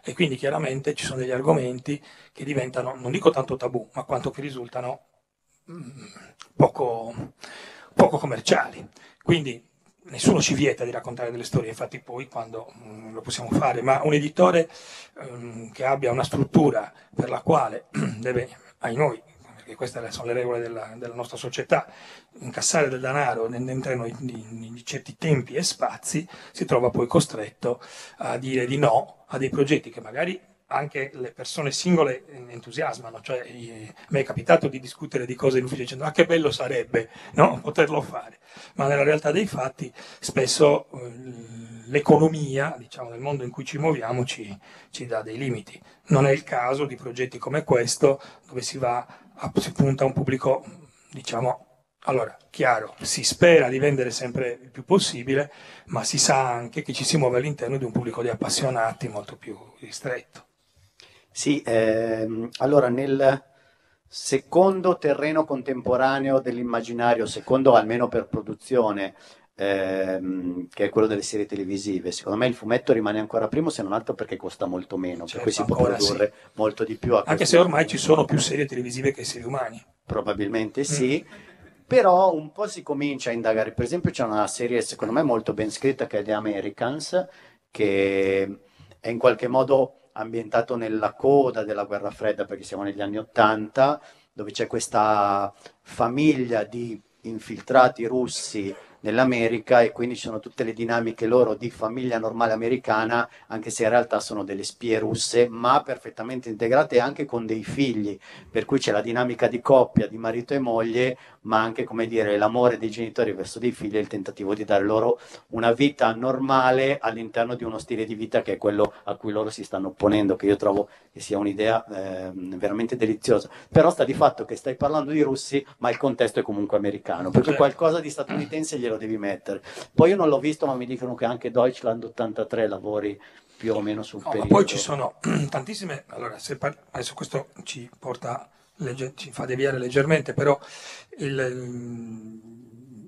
E 0.05 0.13
quindi 0.13 0.37
chiaramente 0.37 0.95
ci 0.95 1.05
sono 1.07 1.21
degli 1.21 1.31
argomenti 1.31 2.03
che 2.33 2.45
diventano, 2.45 2.95
non 2.97 3.13
dico 3.13 3.31
tanto 3.31 3.57
tabù, 3.57 3.89
ma 3.95 4.03
quanto 4.05 4.31
che 4.31 4.41
risultano 4.43 5.01
mh, 5.65 5.91
poco, 6.57 7.33
poco 7.95 8.19
commerciali. 8.19 8.87
Quindi 9.23 9.65
nessuno 10.05 10.41
ci 10.41 10.55
vieta 10.55 10.85
di 10.85 10.91
raccontare 10.91 11.31
delle 11.31 11.45
storie, 11.45 11.71
infatti 11.71 12.01
poi 12.01 12.29
quando 12.29 12.73
mh, 12.75 13.13
lo 13.13 13.21
possiamo 13.21 13.51
fare, 13.51 13.83
ma 13.83 14.01
un 14.05 14.15
editore 14.15 14.69
ehm, 15.21 15.71
che 15.73 15.85
abbia 15.85 16.11
una 16.13 16.25
struttura 16.25 16.93
per 17.15 17.31
la 17.31 17.41
quale 17.41 17.87
deve, 18.19 18.49
ai 18.79 18.95
noi, 18.97 19.23
perché 19.65 19.77
queste 19.77 20.11
sono 20.11 20.27
le 20.27 20.35
regole 20.35 20.61
della, 20.61 20.93
della 20.97 21.15
nostra 21.15 21.39
società, 21.39 21.91
incassare 22.41 22.91
del 22.91 23.01
denaro 23.01 23.47
all'interno 23.47 24.07
di, 24.19 24.83
certi 24.85 25.17
tempi 25.17 25.55
e 25.55 25.63
spazi, 25.63 26.29
si 26.53 26.67
trova 26.67 26.91
poi 26.91 27.07
costretto 27.07 27.81
a 28.19 28.37
dire 28.37 28.67
di 28.67 28.77
no 28.77 29.25
a 29.29 29.39
dei 29.39 29.49
progetti 29.49 29.89
che 29.89 30.03
magari 30.03 30.39
anche 30.67 31.11
le 31.15 31.33
persone 31.33 31.71
singole 31.71 32.25
entusiasmano, 32.49 33.21
cioè 33.23 33.41
a 33.41 34.05
me 34.09 34.21
è 34.21 34.25
capitato 34.25 34.69
di 34.69 34.81
discutere 34.81 35.25
di 35.25 35.35
cose 35.35 35.59
in 35.59 35.65
ufficio 35.65 35.83
dicendo 35.83 36.05
ah 36.05 36.11
che 36.11 36.27
bello 36.27 36.51
sarebbe 36.51 37.09
no? 37.35 37.61
poterlo 37.61 38.03
fare, 38.03 38.39
ma 38.75 38.87
nella 38.87 39.03
realtà 39.03 39.31
dei 39.31 39.47
fatti 39.47 39.91
spesso 40.21 40.89
eh, 40.93 41.13
l'economia 41.87 42.75
diciamo, 42.79 43.11
del 43.11 43.21
mondo 43.21 43.45
in 43.45 43.51
cui 43.51 43.65
ci 43.65 43.79
muoviamo 43.79 44.25
ci, 44.25 44.57
ci 44.91 45.07
dà 45.07 45.23
dei 45.23 45.39
limiti. 45.39 45.81
Non 46.07 46.27
è 46.27 46.31
il 46.31 46.45
caso 46.45 46.85
di 46.85 46.97
progetti 46.97 47.39
come 47.39 47.65
questo 47.65 48.21
dove 48.47 48.61
si 48.61 48.79
va 48.79 49.07
si 49.55 49.73
punta 49.73 50.05
a 50.05 50.07
un 50.07 50.13
pubblico 50.13 50.65
diciamo 51.11 51.75
allora, 52.07 52.37
chiaro, 52.51 52.95
si 53.01 53.25
spera 53.25 53.69
di 53.69 53.79
vendere 53.79 54.11
sempre 54.11 54.59
il 54.63 54.71
più 54.71 54.85
possibile, 54.85 55.51
ma 55.87 56.05
si 56.05 56.19
sa 56.19 56.51
anche 56.51 56.83
che 56.83 56.93
ci 56.93 57.03
si 57.03 57.17
muove 57.17 57.39
all'interno 57.39 57.79
di 57.79 57.85
un 57.85 57.93
pubblico 57.93 58.21
di 58.21 58.29
appassionati 58.29 59.09
molto 59.09 59.37
più 59.37 59.57
ristretto. 59.81 60.45
Sì, 61.31 61.63
ehm, 61.65 62.51
allora 62.59 62.89
nel 62.89 63.43
secondo 64.07 64.99
terreno 64.99 65.45
contemporaneo 65.45 66.41
dell'immaginario, 66.41 67.25
secondo 67.25 67.75
almeno 67.75 68.07
per 68.09 68.27
produzione, 68.27 69.15
ehm, 69.57 70.69
che 70.69 70.85
è 70.85 70.89
quello 70.89 71.07
delle 71.07 71.23
serie 71.23 71.47
televisive, 71.47 72.13
secondo 72.13 72.39
me 72.39 72.47
il 72.47 72.55
fumetto 72.55 72.93
rimane 72.93 73.19
ancora 73.21 73.49
primo, 73.49 73.71
se 73.71 73.83
non 73.83 73.93
altro 73.93 74.15
perché 74.15 74.37
costa 74.37 74.67
molto 74.67 74.97
meno, 74.97 75.25
per 75.25 75.43
cui 75.43 75.51
si 75.51 75.59
Certo, 75.59 75.75
può 75.75 75.85
produrre 75.85 76.33
molto 76.55 76.85
di 76.85 76.97
più. 76.97 77.17
Anche 77.25 77.45
se 77.45 77.59
ormai 77.59 77.87
ci 77.87 77.99
sono 77.99 78.25
più 78.25 78.39
serie 78.39 78.67
televisive 78.67 79.13
che 79.13 79.21
esseri 79.23 79.45
umani. 79.45 79.83
Probabilmente 80.05 80.85
sì, 80.85 81.25
però 81.87 82.35
un 82.35 82.53
po' 82.53 82.67
si 82.67 82.83
comincia 82.83 83.31
a 83.31 83.33
indagare. 83.33 83.73
Per 83.73 83.85
esempio, 83.85 84.11
c'è 84.11 84.25
una 84.25 84.47
serie 84.47 84.81
secondo 84.83 85.15
me 85.15 85.23
molto 85.23 85.55
ben 85.55 85.71
scritta 85.71 86.07
che 86.07 86.19
è 86.19 86.23
The 86.23 86.33
Americans, 86.33 87.27
che 87.71 88.59
è 89.01 89.09
in 89.09 89.19
qualche 89.19 89.49
modo 89.49 90.11
ambientato 90.13 90.77
nella 90.77 91.15
coda 91.15 91.65
della 91.65 91.85
guerra 91.85 92.11
fredda, 92.11 92.45
perché 92.45 92.65
siamo 92.65 92.83
negli 92.83 93.01
anni 93.01 93.17
Ottanta, 93.19 94.01
dove 94.33 94.51
c'è 94.51 94.67
questa 94.67 95.53
famiglia 95.83 96.65
di 96.65 97.01
infiltrati 97.23 98.05
russi 98.05 98.75
nell'America 99.05 99.83
e 99.83 99.93
quindi 99.93 100.17
ci 100.17 100.27
sono 100.27 100.41
tutte 100.41 100.65
le 100.65 100.73
dinamiche 100.73 101.27
loro 101.27 101.55
di 101.55 101.71
famiglia 101.71 102.19
normale 102.19 102.53
americana, 102.53 103.29
anche 103.49 103.71
se 103.71 103.85
in 103.85 103.91
realtà 103.91 104.19
sono 104.19 104.45
delle 104.45 104.65
spie 104.65 104.99
russe, 104.99 105.47
ma 105.49 105.83
perfettamente 105.83 106.49
integrate 106.49 106.99
anche 107.01 107.25
con 107.27 107.47
dei 107.47 107.63
figli, 107.63 108.19
per 108.51 108.65
cui 108.65 108.79
c'è 108.79 108.93
la 108.93 109.03
dinamica 109.03 109.47
di 109.47 109.61
coppia, 109.61 110.07
di 110.07 110.17
marito 110.17 110.55
e 110.55 110.59
moglie, 110.59 111.17
ma 111.43 111.61
anche, 111.61 111.85
come 111.85 112.07
dire, 112.07 112.37
l'amore 112.39 112.79
dei 112.79 112.91
genitori 112.91 113.33
verso 113.33 113.59
dei 113.59 113.73
figli 113.73 113.97
e 113.97 114.01
il 114.01 114.07
tentativo 114.07 114.55
di 114.55 114.65
dare 114.65 114.85
loro 114.85 115.21
una 115.49 115.73
vita 115.73 116.15
normale 116.15 116.99
all'interno 116.99 117.55
di 117.55 117.65
uno 117.65 117.79
stile 117.79 118.07
di 118.07 118.15
vita 118.15 118.41
che 118.41 118.55
è 118.55 118.57
quello 118.57 118.95
a 119.05 119.15
cui 119.17 119.33
loro 119.33 119.51
si 119.51 119.63
stanno 119.63 119.89
opponendo, 119.89 120.37
che 120.37 120.47
io 120.47 120.57
trovo 120.57 120.89
che 121.13 121.21
sia 121.21 121.37
un'idea 121.39 121.85
ehm, 121.85 122.57
veramente 122.57 122.97
deliziosa. 122.97 123.51
Però 123.71 123.91
sta 123.91 124.05
di 124.05 124.15
fatto 124.15 124.47
che 124.47 124.57
stai 124.57 124.75
parlando 124.77 125.13
di 125.13 125.21
russi, 125.21 125.65
ma 125.79 125.91
il 125.91 125.99
contesto 125.99 126.41
è 126.41 126.43
comunque 126.43 126.79
americano, 126.79 127.31
per 127.31 127.43
cui 127.43 127.53
Certo. 127.55 127.57
qualcosa 127.59 128.01
di 128.01 128.09
statunitense 128.09 128.79
glielo 128.79 128.94
devi 128.97 129.17
mettere. 129.19 129.63
Poi 129.95 130.11
io 130.11 130.17
non 130.17 130.29
l'ho 130.29 130.39
visto, 130.39 130.67
ma 130.67 130.75
mi 130.75 130.87
dicono 130.87 131.15
che 131.15 131.25
anche 131.25 131.51
Deutschland 131.51 132.05
83 132.05 132.69
lavori 132.69 133.21
più 133.57 133.75
o 133.75 133.81
meno 133.81 134.03
sul 134.03 134.21
No, 134.25 134.31
periodo. 134.31 134.49
poi 134.55 134.67
ci 134.67 134.79
sono 134.79 135.15
tantissime, 135.49 136.05
allora 136.09 136.39
se 136.39 136.57
par- 136.57 136.77
adesso 136.91 137.15
questo 137.15 137.49
ci 137.63 137.89
porta, 137.99 138.49
legge- 138.77 139.13
ci 139.15 139.31
fa 139.31 139.45
deviare 139.47 139.79
leggermente, 139.79 140.35
però 140.35 140.59
il- 141.19 142.53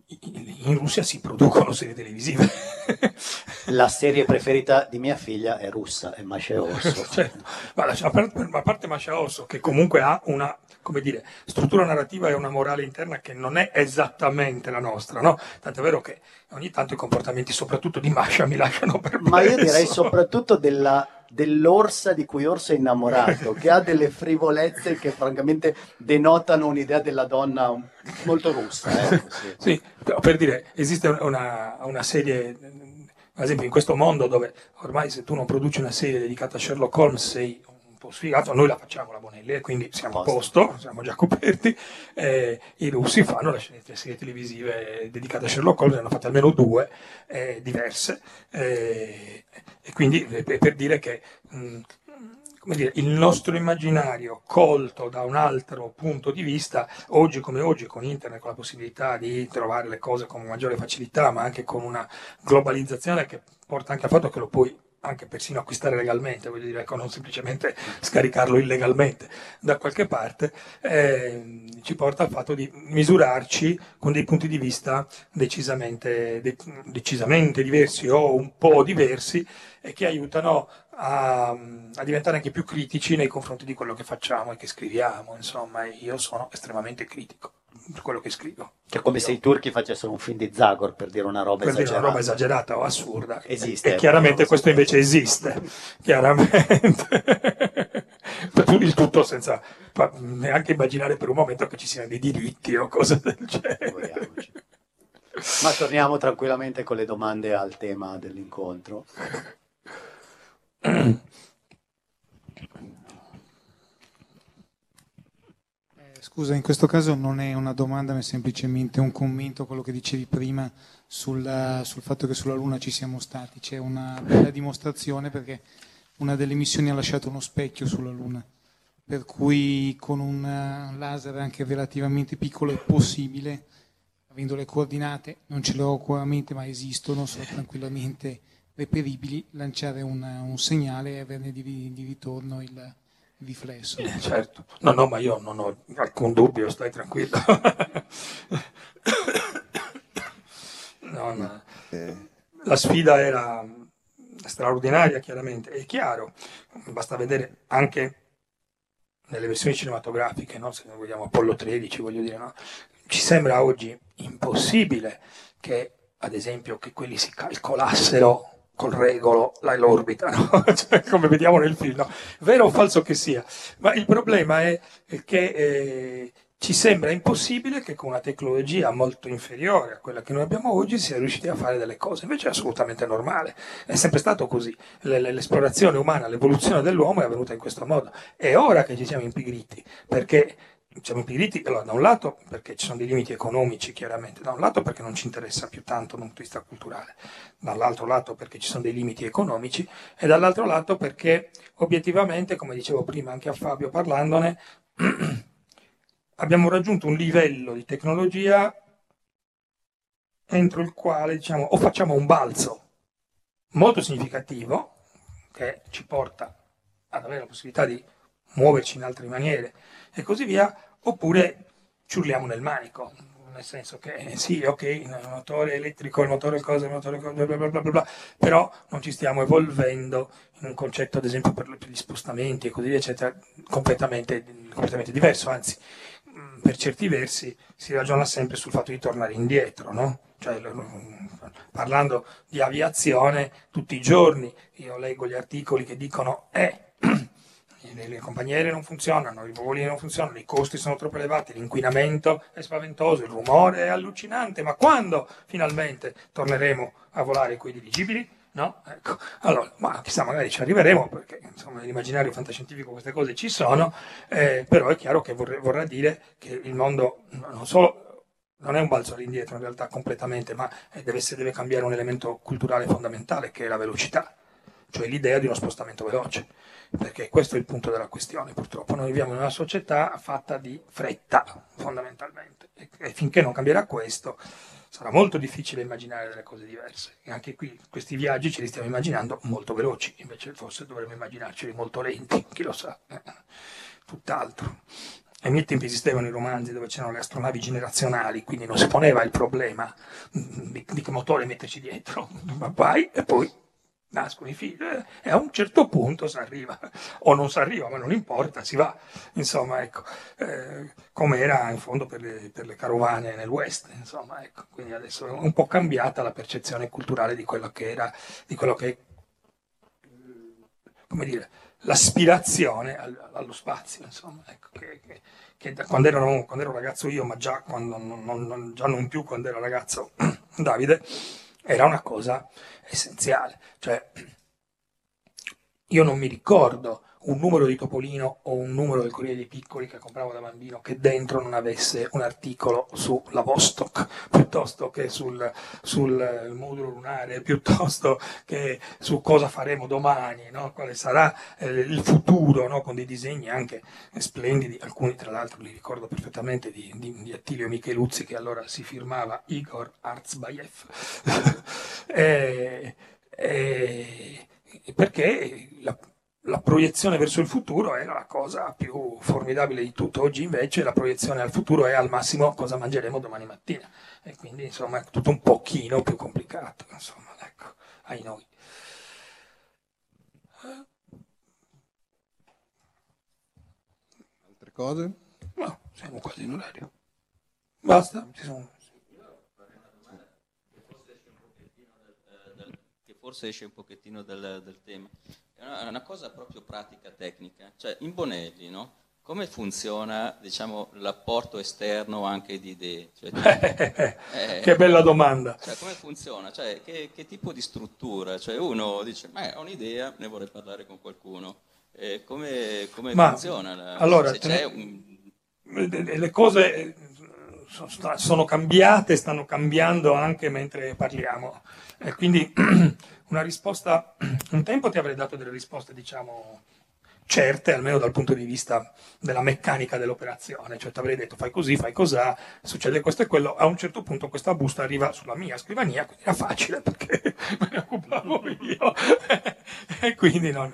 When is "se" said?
35.11-35.24, 89.18-89.32, 160.72-160.84, 414.30-414.38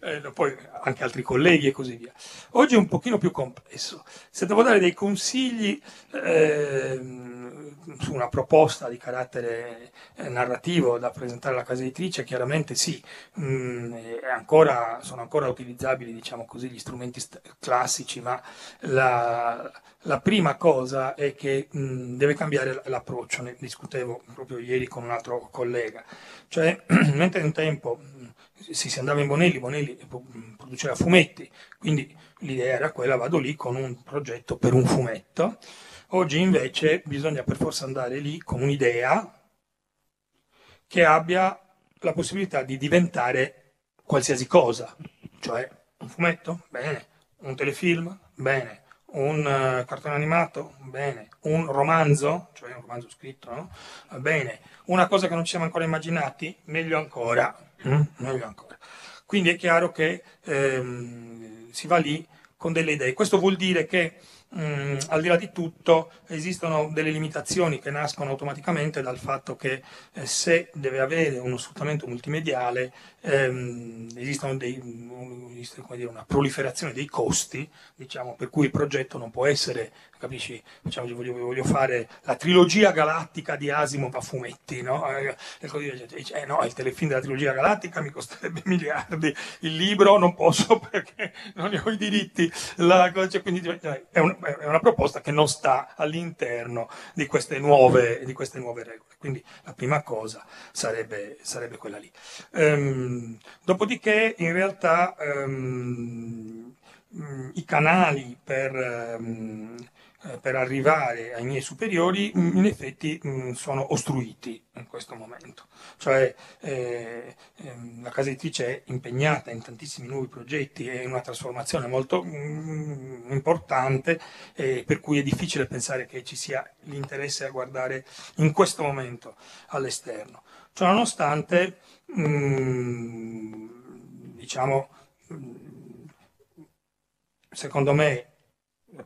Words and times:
eh, 0.00 0.30
poi 0.32 0.56
anche 0.82 1.02
altri 1.02 1.22
colleghi 1.22 1.68
e 1.68 1.72
così 1.72 1.96
via. 1.96 2.12
Oggi 2.52 2.74
è 2.74 2.78
un 2.78 2.88
pochino 2.88 3.18
più 3.18 3.30
complesso, 3.30 4.04
se 4.30 4.46
devo 4.46 4.62
dare 4.62 4.78
dei 4.78 4.94
consigli 4.94 5.80
ehm, 6.12 7.76
su 8.00 8.12
una 8.12 8.28
proposta 8.28 8.88
di 8.88 8.96
carattere 8.96 9.92
eh, 10.16 10.28
narrativo 10.28 10.98
da 10.98 11.10
presentare 11.10 11.54
alla 11.54 11.64
casa 11.64 11.82
editrice, 11.82 12.24
chiaramente 12.24 12.74
sì, 12.74 13.02
mm, 13.38 13.94
ancora- 14.32 15.00
sono 15.02 15.22
ancora 15.22 15.48
utilizzabili 15.48 16.12
diciamo 16.12 16.44
così, 16.44 16.68
gli 16.68 16.78
strumenti 16.78 17.20
st- 17.20 17.40
classici, 17.58 18.20
ma 18.20 18.40
la, 18.80 19.70
la 20.02 20.20
prima 20.20 20.56
cosa 20.56 21.14
è 21.14 21.34
che 21.34 21.68
mh, 21.70 22.16
deve 22.16 22.34
cambiare 22.34 22.82
l'approccio, 22.86 23.42
ne 23.42 23.56
discutevo 23.58 24.22
proprio 24.34 24.58
ieri 24.58 24.86
con 24.86 25.02
un 25.04 25.10
altro 25.10 25.48
collega, 25.50 26.04
cioè 26.48 26.82
mentre 27.14 27.42
un 27.42 27.52
tempo 27.52 27.98
mh, 28.68 28.70
si, 28.72 28.98
andava 28.98 29.20
in 29.20 29.26
Bonelli, 29.26 29.58
Bonelli 29.58 29.98
produceva 30.56 30.94
fumetti, 30.94 31.50
quindi 31.78 32.16
l'idea 32.40 32.74
era 32.74 32.92
quella, 32.92 33.16
vado 33.16 33.38
lì 33.38 33.54
con 33.54 33.76
un 33.76 34.02
progetto 34.02 34.56
per 34.56 34.74
un 34.74 34.84
fumetto, 34.84 35.58
oggi 36.08 36.40
invece 36.40 37.02
bisogna 37.04 37.42
per 37.42 37.56
forza 37.56 37.84
andare 37.84 38.18
lì 38.18 38.38
con 38.38 38.62
un'idea 38.62 39.34
che 40.86 41.04
abbia 41.04 41.58
la 42.00 42.12
possibilità 42.12 42.62
di 42.62 42.76
diventare 42.76 43.74
qualsiasi 44.02 44.46
cosa, 44.46 44.96
cioè 45.40 45.68
un 45.98 46.08
fumetto, 46.08 46.64
bene, 46.68 47.06
un 47.40 47.54
telefilm, 47.54 48.18
bene, 48.34 48.82
un 49.12 49.46
eh, 49.46 49.84
cartone 49.86 50.14
animato, 50.14 50.74
bene, 50.80 51.28
un 51.42 51.66
romanzo, 51.70 52.50
cioè 52.54 52.74
un 52.74 52.82
romanzo 52.82 53.08
scritto, 53.08 53.54
no? 53.54 53.70
bene, 54.18 54.60
una 54.86 55.06
cosa 55.06 55.28
che 55.28 55.34
non 55.34 55.44
ci 55.44 55.50
siamo 55.50 55.64
ancora 55.64 55.84
immaginati, 55.84 56.56
mm? 56.58 56.72
meglio 56.72 56.98
ancora. 56.98 57.69
Quindi 59.26 59.50
è 59.50 59.56
chiaro 59.56 59.92
che 59.92 60.22
ehm, 60.44 61.70
si 61.70 61.86
va 61.86 61.98
lì 61.98 62.26
con 62.56 62.72
delle 62.72 62.92
idee. 62.92 63.14
Questo 63.14 63.38
vuol 63.38 63.56
dire 63.56 63.86
che 63.86 64.14
mh, 64.50 64.96
al 65.08 65.22
di 65.22 65.28
là 65.28 65.36
di 65.36 65.50
tutto 65.52 66.10
esistono 66.26 66.90
delle 66.92 67.10
limitazioni 67.10 67.78
che 67.78 67.90
nascono 67.90 68.30
automaticamente 68.30 69.02
dal 69.02 69.18
fatto 69.18 69.56
che 69.56 69.82
eh, 70.12 70.26
se 70.26 70.70
deve 70.74 71.00
avere 71.00 71.38
uno 71.38 71.56
sfruttamento 71.56 72.06
multimediale 72.06 72.92
ehm, 73.22 74.08
esistono 74.16 74.56
dei, 74.56 74.80
dire, 75.96 76.08
una 76.08 76.24
proliferazione 76.26 76.92
dei 76.92 77.06
costi, 77.06 77.68
diciamo, 77.94 78.34
per 78.36 78.50
cui 78.50 78.66
il 78.66 78.70
progetto 78.70 79.18
non 79.18 79.30
può 79.30 79.46
essere, 79.46 79.92
capisci, 80.18 80.62
diciamo, 80.82 81.06
io 81.08 81.14
voglio, 81.16 81.32
voglio 81.34 81.64
fare 81.64 82.08
la 82.22 82.36
trilogia 82.36 82.90
galattica 82.92 83.56
di 83.56 83.70
Asimov 83.70 84.14
a 84.14 84.20
fumetti, 84.20 84.82
no? 84.82 85.08
Eh, 85.16 85.34
e 85.60 86.06
dice, 86.14 86.42
eh 86.42 86.46
no, 86.46 86.62
il 86.64 86.72
telefilm 86.72 87.08
della 87.10 87.20
trilogia 87.20 87.52
galattica 87.52 88.00
mi 88.00 88.10
costerebbe 88.10 88.62
miliardi, 88.66 89.34
il 89.60 89.76
libro 89.76 90.18
non 90.18 90.34
posso 90.34 90.78
perché 90.90 91.32
non 91.54 91.70
ne 91.70 91.82
ho 91.84 91.90
i 91.90 91.96
diritti, 91.96 92.50
la 92.76 93.12
cioè, 93.28 93.42
quindi 93.42 93.62
cioè, 93.62 94.04
è, 94.10 94.18
un- 94.18 94.36
è 94.40 94.66
una 94.66 94.80
proposta 94.80 95.20
che 95.20 95.30
non 95.30 95.48
sta 95.48 95.94
all'interno 95.96 96.88
di 97.14 97.26
queste 97.26 97.58
nuove, 97.58 98.24
di 98.24 98.32
queste 98.32 98.58
nuove 98.58 98.84
regole. 98.84 99.08
Quindi 99.18 99.44
la 99.64 99.74
prima 99.74 100.02
cosa 100.02 100.44
sarebbe, 100.72 101.36
sarebbe 101.42 101.76
quella 101.76 101.98
lì. 101.98 102.10
Ehm, 103.10 103.38
dopodiché, 103.64 104.34
in 104.38 104.52
realtà, 104.52 105.16
ehm, 105.18 106.74
i 107.54 107.64
canali 107.64 108.38
per, 108.42 108.74
ehm, 108.74 109.76
eh, 110.22 110.38
per 110.38 110.54
arrivare 110.54 111.34
ai 111.34 111.44
miei 111.44 111.60
superiori 111.60 112.30
mh, 112.32 112.56
in 112.58 112.66
effetti 112.66 113.18
mh, 113.20 113.52
sono 113.52 113.92
ostruiti 113.92 114.62
in 114.74 114.86
questo 114.86 115.14
momento. 115.16 115.66
Cioè 115.96 116.34
eh, 116.60 117.34
ehm, 117.56 118.02
la 118.02 118.10
casa 118.10 118.28
editrice 118.28 118.66
è 118.66 118.82
impegnata 118.86 119.50
in 119.50 119.62
tantissimi 119.62 120.06
nuovi 120.06 120.28
progetti 120.28 120.88
e 120.88 121.02
in 121.02 121.10
una 121.10 121.20
trasformazione 121.20 121.86
molto 121.88 122.22
mh, 122.22 123.26
importante, 123.30 124.20
per 124.54 125.00
cui 125.00 125.18
è 125.18 125.22
difficile 125.22 125.66
pensare 125.66 126.06
che 126.06 126.22
ci 126.22 126.36
sia 126.36 126.68
l'interesse 126.84 127.44
a 127.46 127.50
guardare 127.50 128.04
in 128.36 128.52
questo 128.52 128.82
momento 128.82 129.34
all'esterno. 129.68 130.42
Ciononostante, 130.74 131.78
mh, 132.06 133.66
diciamo, 134.36 134.88
mh, 135.28 135.36
secondo 137.50 137.92
me 137.92 138.26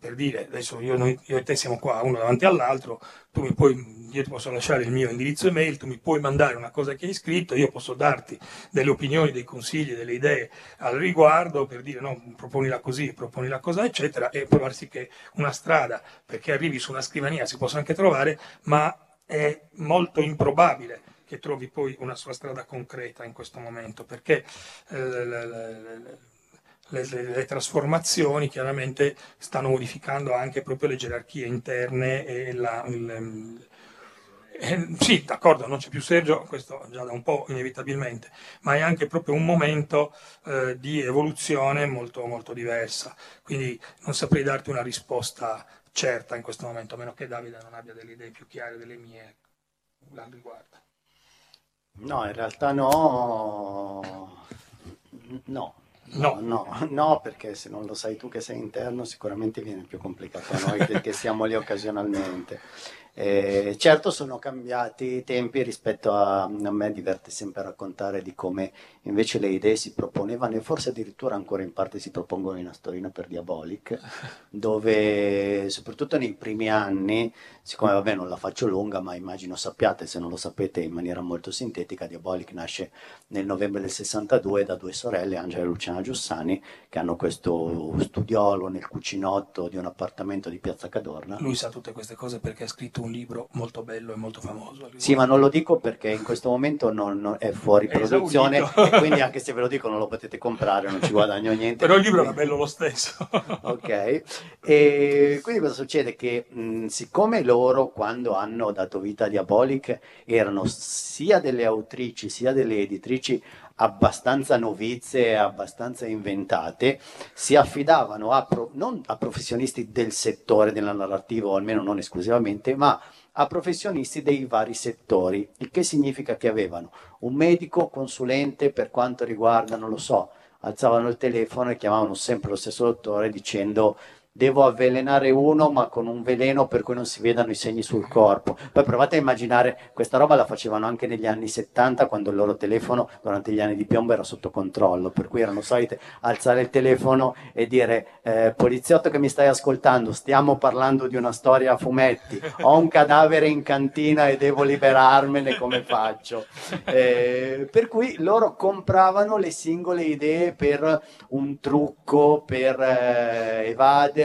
per 0.00 0.14
dire, 0.14 0.46
adesso 0.46 0.80
io, 0.80 0.96
noi- 0.96 1.18
io 1.26 1.36
e 1.36 1.42
te 1.42 1.54
siamo 1.56 1.78
qua 1.78 2.00
uno 2.02 2.16
davanti 2.18 2.46
all'altro, 2.46 2.98
tu 3.30 3.42
mi 3.42 3.52
puoi, 3.52 4.08
io 4.10 4.22
ti 4.22 4.30
posso 4.30 4.50
lasciare 4.50 4.82
il 4.82 4.90
mio 4.90 5.10
indirizzo 5.10 5.46
email, 5.48 5.76
tu 5.76 5.86
mi 5.86 5.98
puoi 5.98 6.20
mandare 6.20 6.54
una 6.54 6.70
cosa 6.70 6.94
che 6.94 7.04
hai 7.06 7.12
scritto, 7.12 7.54
io 7.54 7.70
posso 7.70 7.92
darti 7.92 8.38
delle 8.70 8.88
opinioni, 8.90 9.30
dei 9.30 9.44
consigli, 9.44 9.94
delle 9.94 10.14
idee 10.14 10.50
al 10.78 10.96
riguardo 10.96 11.66
per 11.66 11.82
dire 11.82 12.00
no, 12.00 12.18
proponila 12.34 12.80
così, 12.80 13.12
proponila 13.12 13.60
così, 13.60 13.80
eccetera, 13.80 14.30
e 14.30 14.46
provar 14.46 14.72
sì 14.72 14.88
che 14.88 15.10
una 15.34 15.52
strada 15.52 16.02
perché 16.24 16.52
arrivi 16.52 16.78
su 16.78 16.90
una 16.90 17.02
scrivania 17.02 17.44
si 17.44 17.58
possa 17.58 17.76
anche 17.78 17.92
trovare, 17.94 18.38
ma 18.62 18.96
è 19.26 19.68
molto 19.74 20.20
improbabile 20.22 21.02
che 21.34 21.38
trovi 21.40 21.68
poi 21.68 21.96
una 22.00 22.14
sua 22.14 22.32
strada 22.32 22.64
concreta 22.64 23.24
in 23.24 23.32
questo 23.32 23.58
momento, 23.58 24.04
perché 24.04 24.44
eh, 24.90 24.98
le- 24.98 25.24
le- 25.46 26.18
le- 26.88 27.22
le, 27.34 27.44
trasformazioni 27.46 28.48
chiaramente 28.48 29.16
stanno 29.38 29.68
modificando 29.70 30.34
anche 30.34 30.62
proprio 30.62 30.88
le 30.90 30.96
gerarchie 30.96 31.46
interne 31.46 32.24
e 32.26 32.52
la, 32.52 32.84
il- 32.86 33.66
eh, 34.56 34.86
sì, 35.00 35.24
d'accordo, 35.24 35.66
non 35.66 35.78
c'è 35.78 35.88
più 35.88 36.00
Sergio, 36.00 36.42
questo 36.42 36.86
già 36.90 37.02
da 37.04 37.10
un 37.12 37.22
po' 37.22 37.44
inevitabilmente, 37.48 38.30
ma 38.60 38.76
è 38.76 38.80
anche 38.80 39.06
proprio 39.08 39.34
un 39.34 39.44
momento 39.44 40.14
eh, 40.44 40.78
di 40.78 41.00
evoluzione 41.00 41.86
molto, 41.86 42.24
molto 42.26 42.52
diversa. 42.52 43.16
Quindi 43.42 43.80
non 44.04 44.14
saprei 44.14 44.42
darti 44.44 44.70
una 44.70 44.82
risposta 44.82 45.66
certa 45.92 46.36
in 46.36 46.42
questo 46.42 46.66
momento, 46.66 46.94
a 46.94 46.98
meno 46.98 47.14
che 47.14 47.26
Davide 47.26 47.58
non 47.62 47.74
abbia 47.74 47.94
delle 47.94 48.12
idee 48.12 48.30
più 48.30 48.46
chiare 48.46 48.76
delle 48.76 48.96
mie 48.96 49.36
al 50.16 50.30
riguardo. 50.30 50.82
No, 51.96 52.24
in 52.26 52.32
realtà 52.32 52.72
no. 52.72 54.00
No. 55.44 55.74
No. 56.16 56.38
no, 56.40 56.66
no, 56.90 57.20
perché 57.20 57.54
se 57.54 57.68
non 57.68 57.86
lo 57.86 57.94
sai 57.94 58.16
tu 58.16 58.28
che 58.28 58.40
sei 58.40 58.58
interno 58.58 59.04
sicuramente 59.04 59.62
viene 59.62 59.82
più 59.82 59.98
complicato 59.98 60.52
a 60.52 60.68
noi 60.68 60.86
che, 60.86 61.00
che 61.00 61.12
siamo 61.12 61.44
lì 61.44 61.54
occasionalmente. 61.54 62.60
Eh, 63.14 63.76
certo 63.78 64.10
sono 64.10 64.38
cambiati 64.38 65.04
i 65.04 65.24
tempi 65.24 65.62
rispetto 65.62 66.12
a, 66.12 66.42
a 66.42 66.48
me 66.48 66.92
diverte 66.92 67.30
sempre 67.30 67.62
raccontare 67.62 68.22
di 68.22 68.34
come 68.34 68.72
invece 69.04 69.38
le 69.38 69.48
idee 69.48 69.76
si 69.76 69.92
proponevano 69.92 70.56
e 70.56 70.60
forse 70.60 70.90
addirittura 70.90 71.34
ancora 71.34 71.62
in 71.62 71.72
parte 71.72 71.98
si 71.98 72.10
propongono 72.10 72.58
in 72.58 72.68
Astorino 72.68 73.10
per 73.10 73.26
Diabolic, 73.26 73.98
dove 74.48 75.68
soprattutto 75.70 76.18
nei 76.18 76.34
primi 76.34 76.68
anni, 76.70 77.32
siccome 77.62 77.92
vabbè 77.92 78.14
non 78.14 78.28
la 78.28 78.36
faccio 78.36 78.66
lunga, 78.66 79.00
ma 79.00 79.14
immagino 79.14 79.56
sappiate, 79.56 80.06
se 80.06 80.18
non 80.18 80.30
lo 80.30 80.36
sapete 80.36 80.80
in 80.80 80.92
maniera 80.92 81.20
molto 81.20 81.50
sintetica, 81.50 82.06
Diabolic 82.06 82.52
nasce 82.52 82.90
nel 83.28 83.46
novembre 83.46 83.80
del 83.80 83.90
62 83.90 84.64
da 84.64 84.76
due 84.76 84.92
sorelle, 84.92 85.36
Angela 85.36 85.62
e 85.62 85.66
Luciana 85.66 86.00
Giussani, 86.00 86.62
che 86.88 86.98
hanno 86.98 87.16
questo 87.16 87.94
studiolo 87.98 88.68
nel 88.68 88.86
cucinotto 88.88 89.68
di 89.68 89.76
un 89.76 89.86
appartamento 89.86 90.48
di 90.48 90.58
Piazza 90.58 90.88
Cadorna. 90.88 91.36
Lui 91.40 91.54
sa 91.54 91.68
tutte 91.68 91.92
queste 91.92 92.14
cose 92.14 92.38
perché 92.40 92.64
ha 92.64 92.68
scritto 92.68 93.02
un 93.02 93.10
libro 93.10 93.48
molto 93.52 93.82
bello 93.82 94.12
e 94.12 94.16
molto 94.16 94.40
famoso. 94.40 94.90
Sì, 94.96 95.14
ma 95.14 95.24
non 95.24 95.40
lo 95.40 95.48
dico 95.48 95.78
perché 95.78 96.10
in 96.10 96.22
questo 96.22 96.48
momento 96.48 96.92
non, 96.92 97.20
non- 97.20 97.36
è 97.38 97.50
fuori 97.50 97.86
È 97.86 97.90
produzione 97.90 98.58
esaurito. 98.58 98.92
quindi 98.98 99.20
anche 99.20 99.38
se 99.38 99.52
ve 99.52 99.60
lo 99.60 99.68
dico 99.68 99.88
non 99.88 99.98
lo 99.98 100.06
potete 100.06 100.38
comprare, 100.38 100.90
non 100.90 101.02
ci 101.02 101.10
guadagno 101.10 101.52
niente. 101.52 101.86
Però 101.86 101.96
il 101.96 102.02
libro 102.04 102.22
era 102.22 102.32
bello 102.32 102.56
lo 102.56 102.66
stesso. 102.66 103.12
Ok, 103.64 104.22
e 104.64 105.40
quindi 105.42 105.60
cosa 105.60 105.74
succede? 105.74 106.16
Che 106.16 106.46
mh, 106.48 106.86
siccome 106.86 107.42
loro 107.42 107.88
quando 107.88 108.34
hanno 108.34 108.72
dato 108.72 109.00
vita 109.00 109.24
a 109.24 109.28
Diabolic 109.28 109.98
erano 110.24 110.64
sia 110.66 111.40
delle 111.40 111.64
autrici 111.64 112.28
sia 112.28 112.52
delle 112.52 112.78
editrici 112.78 113.42
abbastanza 113.76 114.56
novizie, 114.56 115.36
abbastanza 115.36 116.06
inventate, 116.06 117.00
si 117.32 117.56
affidavano 117.56 118.30
a, 118.30 118.44
pro- 118.44 118.70
non 118.74 119.00
a 119.06 119.16
professionisti 119.16 119.90
del 119.90 120.12
settore 120.12 120.72
della 120.72 120.92
narrativa, 120.92 121.48
o 121.48 121.56
almeno 121.56 121.82
non 121.82 121.98
esclusivamente, 121.98 122.76
ma 122.76 122.92
a 122.92 123.02
professionisti 123.48 124.22
dei 124.22 124.44
vari 124.44 124.74
settori, 124.74 125.48
il 125.58 125.70
che 125.70 125.82
significa 125.82 126.36
che 126.36 126.48
avevano 126.48 126.92
un 127.20 127.34
medico 127.34 127.88
consulente 127.88 128.70
per 128.70 128.90
quanto 128.90 129.24
riguarda, 129.24 129.76
non 129.76 129.90
lo 129.90 129.96
so, 129.96 130.30
alzavano 130.60 131.08
il 131.08 131.16
telefono 131.16 131.70
e 131.70 131.76
chiamavano 131.76 132.14
sempre 132.14 132.50
lo 132.50 132.56
stesso 132.56 132.84
dottore 132.84 133.30
dicendo 133.30 133.98
devo 134.36 134.64
avvelenare 134.64 135.30
uno 135.30 135.70
ma 135.70 135.86
con 135.86 136.08
un 136.08 136.24
veleno 136.24 136.66
per 136.66 136.82
cui 136.82 136.96
non 136.96 137.06
si 137.06 137.22
vedano 137.22 137.52
i 137.52 137.54
segni 137.54 137.84
sul 137.84 138.08
corpo. 138.08 138.58
Poi 138.72 138.82
provate 138.82 139.14
a 139.14 139.20
immaginare, 139.20 139.78
questa 139.92 140.18
roba 140.18 140.34
la 140.34 140.44
facevano 140.44 140.86
anche 140.86 141.06
negli 141.06 141.24
anni 141.24 141.46
70 141.46 142.06
quando 142.06 142.30
il 142.30 142.36
loro 142.36 142.56
telefono 142.56 143.08
durante 143.22 143.52
gli 143.52 143.60
anni 143.60 143.76
di 143.76 143.84
piombo 143.84 144.12
era 144.12 144.24
sotto 144.24 144.50
controllo, 144.50 145.10
per 145.10 145.28
cui 145.28 145.40
erano 145.40 145.60
solite 145.60 146.00
alzare 146.22 146.62
il 146.62 146.70
telefono 146.70 147.36
e 147.52 147.68
dire 147.68 148.06
eh, 148.22 148.52
poliziotto 148.56 149.08
che 149.08 149.20
mi 149.20 149.28
stai 149.28 149.46
ascoltando, 149.46 150.12
stiamo 150.12 150.58
parlando 150.58 151.06
di 151.06 151.14
una 151.14 151.30
storia 151.30 151.74
a 151.74 151.76
fumetti, 151.76 152.40
ho 152.62 152.76
un 152.76 152.88
cadavere 152.88 153.46
in 153.46 153.62
cantina 153.62 154.26
e 154.26 154.36
devo 154.36 154.64
liberarmene, 154.64 155.56
come 155.56 155.84
faccio? 155.84 156.46
Eh, 156.94 157.68
per 157.70 157.88
cui 157.88 158.16
loro 158.18 158.54
compravano 158.56 159.36
le 159.36 159.50
singole 159.50 160.02
idee 160.02 160.52
per 160.52 161.02
un 161.28 161.58
trucco, 161.60 162.42
per 162.44 162.80
eh, 162.80 163.68
evadere, 163.68 164.23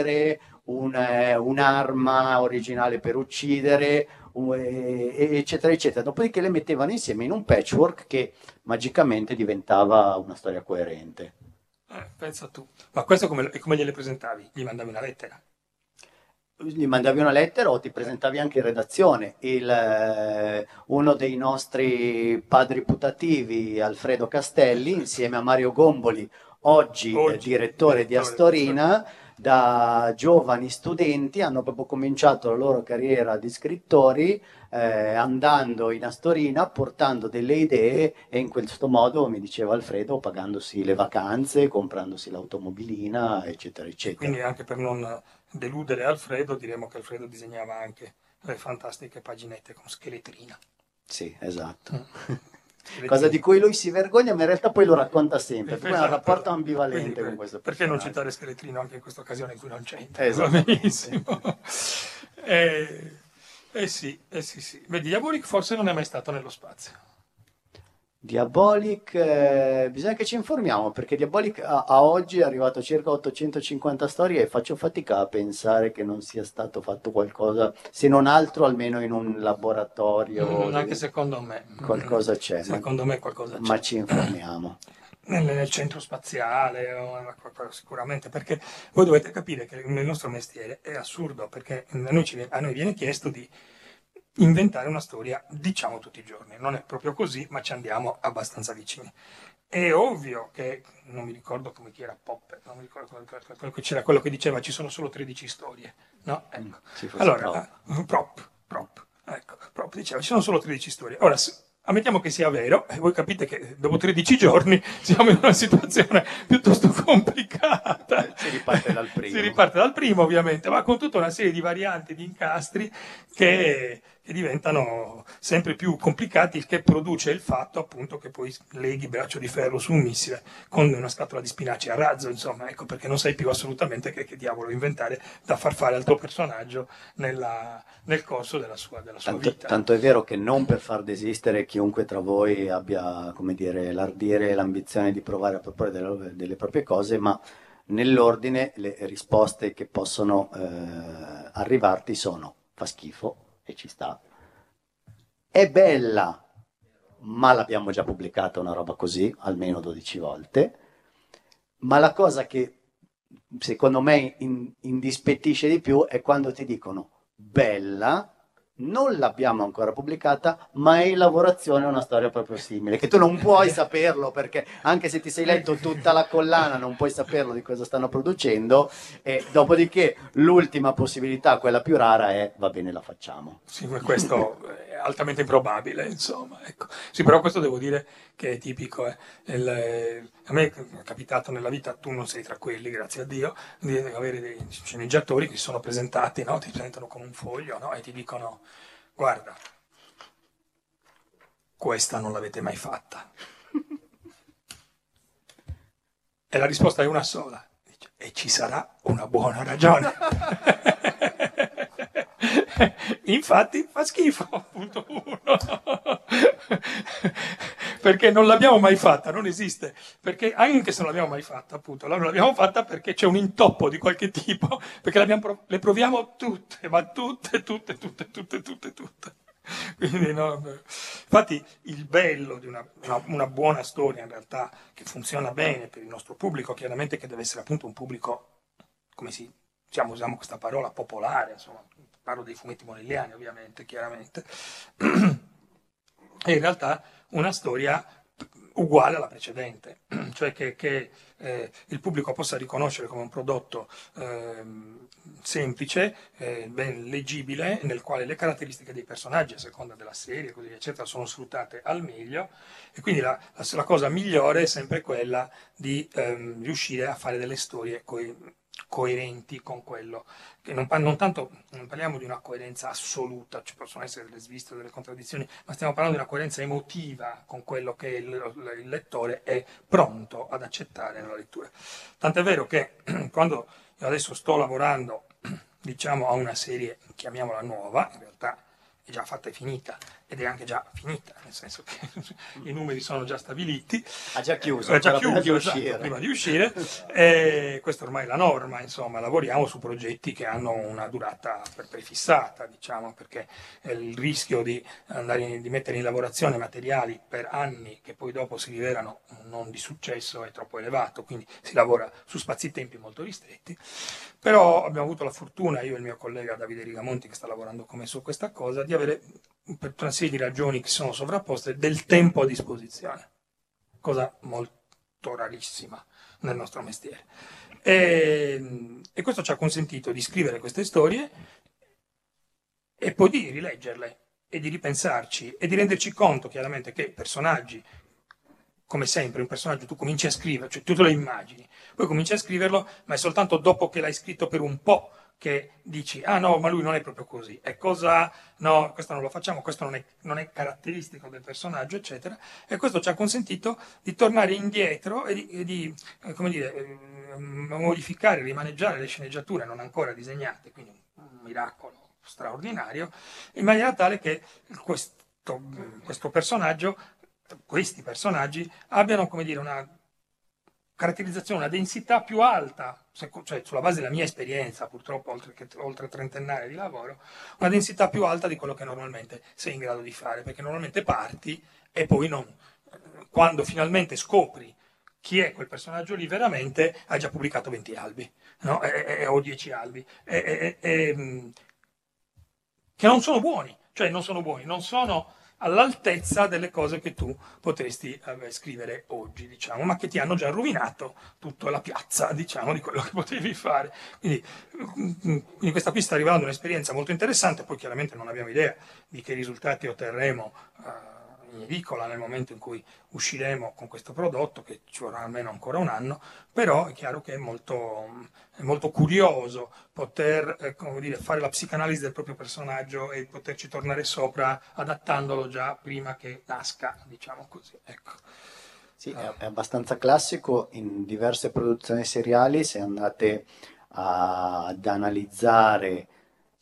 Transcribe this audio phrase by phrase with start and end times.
[0.66, 6.04] un, eh, un'arma originale per uccidere, u- e- eccetera, eccetera.
[6.04, 8.34] Dopodiché le mettevano insieme in un patchwork che
[8.64, 11.34] magicamente diventava una storia coerente.
[11.88, 12.66] Eh, pensa tu.
[12.94, 14.52] Ma questo come, e come gliele presentavi?
[14.54, 15.42] Gli mandavi una lettera?
[16.62, 19.36] gli mandavi una lettera o ti presentavi anche in redazione.
[19.40, 26.30] Il, eh, uno dei nostri padri putativi, Alfredo Castelli, insieme a Mario Gomboli,
[26.62, 29.06] oggi, Oggi, direttore di direttore, Astorina,
[29.40, 36.68] da giovani studenti hanno proprio cominciato la loro carriera di scrittori eh, andando in Astorina,
[36.70, 43.46] portando delle idee e in questo modo, mi diceva Alfredo, pagandosi le vacanze, comprandosi l'automobilina,
[43.46, 44.18] eccetera, eccetera.
[44.18, 49.88] Quindi anche per non deludere Alfredo, diremo che Alfredo disegnava anche le fantastiche paginette con
[49.88, 50.58] scheletrina.
[51.06, 51.92] Sì, esatto.
[51.94, 52.49] Scheletrina.
[53.06, 55.78] Cosa di cui lui si vergogna, ma in realtà poi lo racconta sempre.
[55.78, 56.12] Per ha un Esatto.
[56.16, 59.70] rapporto ambivalente Quindi, con questo Perché non citare Scheletrino anche in questa occasione in cui
[59.70, 60.26] non c'entra?
[60.26, 60.50] Esatto.
[60.64, 61.24] Benissimo.
[62.44, 63.12] eh,
[63.72, 64.84] eh sì, eh sì, sì.
[64.88, 66.94] Vedi, Diabolic forse non è mai stato nello spazio.
[68.22, 73.12] Diabolic, eh, bisogna che ci informiamo perché Diabolic a, a oggi è arrivato a circa
[73.12, 78.28] 850 storie e faccio fatica a pensare che non sia stato fatto qualcosa, se non
[78.28, 80.68] altro almeno in un laboratorio.
[80.68, 81.64] Mm, anche secondo me.
[81.82, 83.62] Qualcosa c'è, ma- Secondo me qualcosa c'è.
[83.62, 84.78] Ma ci informiamo.
[85.28, 86.88] nel, nel centro spaziale,
[87.70, 88.60] sicuramente, perché
[88.92, 92.74] voi dovete capire che nel nostro mestiere è assurdo, perché a noi, ci- a noi
[92.74, 93.48] viene chiesto di
[94.36, 98.74] inventare una storia, diciamo tutti i giorni, non è proprio così, ma ci andiamo abbastanza
[98.74, 99.12] vicini.
[99.68, 103.44] È ovvio che, non mi ricordo come chi era Popper, non mi ricordo quel- quel-
[103.58, 106.48] quel- quel- c'era quello che diceva ci sono solo 13 storie, no?
[106.50, 106.80] Ecco.
[106.96, 111.18] Ci fosse Allora, eh, prop, prop, ecco, prop diceva ci sono solo 13 storie.
[111.20, 111.36] Ora,
[111.84, 116.26] ammettiamo che sia vero, e voi capite che dopo 13 giorni siamo in una situazione
[116.48, 118.34] piuttosto complicata.
[118.36, 119.36] Si riparte dal primo.
[119.36, 122.92] Si riparte dal primo, ovviamente, ma con tutta una serie di varianti, di incastri
[123.36, 128.56] che, che e diventano sempre più complicati, il che produce il fatto appunto che poi
[128.74, 132.70] leghi braccio di ferro su un missile con una scatola di spinaci a razzo, insomma,
[132.70, 136.16] ecco perché non sai più assolutamente che, che diavolo inventare da far fare al tuo
[136.16, 139.68] personaggio nella- nel corso della sua, della sua Tanto, vita.
[139.68, 144.50] tanto è vero che non per far desistere chiunque tra voi abbia, come dire, l'ardire
[144.50, 147.40] e l'ambizione di provare a proporre delle, delle proprie cose, ma
[147.86, 153.36] nell'ordine le risposte che possono eh, arrivarti sono fa schifo
[153.70, 154.20] e ci sta.
[155.50, 156.44] È bella,
[157.20, 160.80] ma l'abbiamo già pubblicata una roba così, almeno 12 volte.
[161.80, 162.80] Ma la cosa che
[163.60, 168.34] secondo me in- indispettisce di più è quando ti dicono bella,
[168.80, 173.38] non l'abbiamo ancora pubblicata, ma è in lavorazione una storia proprio simile, che tu non
[173.38, 177.62] puoi saperlo perché anche se ti sei letto tutta la collana non puoi saperlo di
[177.62, 178.90] cosa stanno producendo
[179.22, 183.60] e dopodiché l'ultima possibilità, quella più rara è va bene la facciamo.
[183.66, 184.58] Sì, que- questo
[185.00, 186.60] altamente improbabile, insomma.
[186.66, 186.88] Ecco.
[187.12, 189.08] Sì, però questo devo dire che è tipico.
[189.08, 189.18] eh.
[189.46, 193.26] Il- eh, a me è capitato nella vita, tu non sei tra quelli, grazie a
[193.26, 196.58] Dio, di avere dei sceneggiatori che si sono presentati, no?
[196.60, 197.94] ti presentano con un foglio no?
[197.94, 198.62] e ti dicono
[199.16, 199.56] guarda,
[201.76, 203.32] questa non l'avete mai fatta.
[206.50, 207.66] E la risposta è una sola.
[208.18, 210.12] E ci sarà una buona ragione.
[213.26, 215.40] Infatti fa schifo, punto uno.
[218.02, 219.94] perché non l'abbiamo mai fatta, non esiste.
[220.20, 223.90] Perché anche se non l'abbiamo mai fatta, appunto, non l'abbiamo fatta perché c'è un intoppo
[223.90, 228.94] di qualche tipo, perché l'abbiamo pro- le proviamo tutte, ma tutte, tutte, tutte, tutte, tutte,
[228.94, 229.34] tutte.
[229.98, 235.52] Quindi, no, infatti il bello di una, una- una buona storia in realtà che funziona
[235.52, 238.62] bene per il nostro pubblico, chiaramente che deve essere appunto un pubblico,
[239.16, 239.52] come si,
[239.88, 241.84] diciamo, usiamo questa parola, popolare, insomma,
[242.30, 244.44] parlo dei fumetti monelliani ovviamente, chiaramente,
[246.46, 248.06] è in realtà una storia
[248.76, 250.02] uguale alla precedente,
[250.34, 255.08] cioè che, che, eh, il pubblico possa riconoscere come un prodotto ehm,
[255.42, 260.72] semplice, eh, ben leggibile, nel quale le caratteristiche dei personaggi, a seconda della serie, così
[260.72, 262.50] eccetera, sono sfruttate al meglio.
[262.94, 267.38] E quindi la, la- la cosa migliore è sempre quella di ehm, riuscire a fare
[267.38, 268.36] delle storie coi-
[268.88, 270.26] coerenti con quello
[270.62, 274.76] che non, non tanto non parliamo di una coerenza assoluta, ci possono essere delle sviste,
[274.76, 279.44] delle contraddizioni, ma stiamo parlando di una coerenza emotiva con quello che il, il lettore
[279.44, 281.70] è pronto ad accettare nella lettura.
[282.18, 282.98] Tant'è vero che
[283.32, 283.68] quando
[283.98, 285.26] io adesso sto lavorando,
[285.82, 288.58] diciamo, a una serie, chiamiamola nuova, in realtà
[289.04, 289.98] è già fatta e finita,
[290.32, 291.98] ed è anche già finita, nel senso che
[292.70, 294.04] i numeri sono già stabiliti,
[294.34, 295.98] Ha già chiuso, è già ancora prima chiuso di esatto, uscire.
[295.98, 296.74] prima di uscire.
[297.12, 301.88] E questa ormai è la norma insomma lavoriamo su progetti che hanno una durata pre-
[301.88, 303.48] prefissata diciamo perché
[303.82, 308.32] eh, il rischio di, andare in- di mettere in lavorazione materiali per anni che poi
[308.32, 313.24] dopo si rivelano non di successo è troppo elevato quindi si lavora su spazi-tempi molto
[313.24, 313.76] ristretti.
[314.40, 317.86] Però abbiamo avuto la fortuna io e il mio collega Davide Rigamonti che sta lavorando
[317.86, 319.22] come su questa cosa di avere
[319.78, 323.32] per una serie di ragioni che sono sovrapposte del tempo a disposizione
[324.00, 326.04] cosa molto rarissima
[326.42, 327.26] nel nostro mestiere.
[327.82, 331.30] E, e questo ci ha consentito di scrivere queste storie
[332.98, 334.18] e poi di rileggerle
[334.50, 337.82] e di ripensarci e di renderci conto chiaramente che personaggi,
[338.86, 342.34] come sempre, un personaggio tu cominci a scrivere, cioè tu te lo immagini, poi cominci
[342.34, 346.38] a scriverlo, ma è soltanto dopo che l'hai scritto per un po' che dici, ah
[346.38, 349.86] no, ma lui non è proprio così, è cosa, no, questo non lo facciamo, questo
[349.86, 352.38] non è, non è caratteristico del personaggio, eccetera,
[352.68, 356.76] e questo ci ha consentito di tornare indietro e di, e di, eh, come dire,
[356.76, 363.10] eh, modificare, rimaneggiare le sceneggiature non ancora disegnate, quindi un miracolo straordinario,
[363.54, 364.44] in maniera tale che
[364.84, 365.24] questo,
[366.04, 366.98] questo personaggio,
[367.66, 369.88] questi personaggi abbiano, come dire, una
[370.96, 373.02] caratterizzazione, una densità più alta,
[373.44, 377.20] cioè sulla base della mia esperienza, purtroppo oltre, che, oltre trentennale di lavoro,
[377.60, 381.04] una densità più alta di quello che normalmente sei in grado di fare, perché normalmente
[381.04, 381.62] parti
[381.92, 382.46] e poi non,
[383.30, 384.74] quando finalmente scopri
[385.22, 388.30] chi è quel personaggio lì veramente, hai già pubblicato 20 albi,
[388.62, 388.82] no?
[388.82, 391.52] E- e- o 10 albi, e- e- e- mh,
[392.96, 397.36] che non sono buoni, cioè non sono buoni, non sono all'altezza delle cose che tu
[397.60, 402.74] potresti eh, scrivere oggi, diciamo, ma che ti hanno già rovinato tutta la piazza, diciamo,
[402.74, 403.92] di quello che potevi fare.
[404.20, 404.44] Quindi,
[404.78, 408.76] mm, quindi questa qui sta arrivando un'esperienza molto interessante, poi chiaramente non abbiamo idea
[409.08, 410.54] di che risultati otterremo
[410.86, 411.19] eh,
[411.54, 415.78] in edicola nel momento in cui usciremo con questo prodotto, che ci vorrà almeno ancora
[415.78, 416.22] un anno,
[416.52, 421.50] però è chiaro che è molto, è molto curioso poter eh, come dire, fare la
[421.50, 427.80] psicanalisi del proprio personaggio e poterci tornare sopra adattandolo già prima che nasca, diciamo così.
[427.84, 428.12] Ecco.
[428.96, 433.46] Sì, è, è abbastanza classico in diverse produzioni seriali, se andate
[433.90, 436.08] a- ad analizzare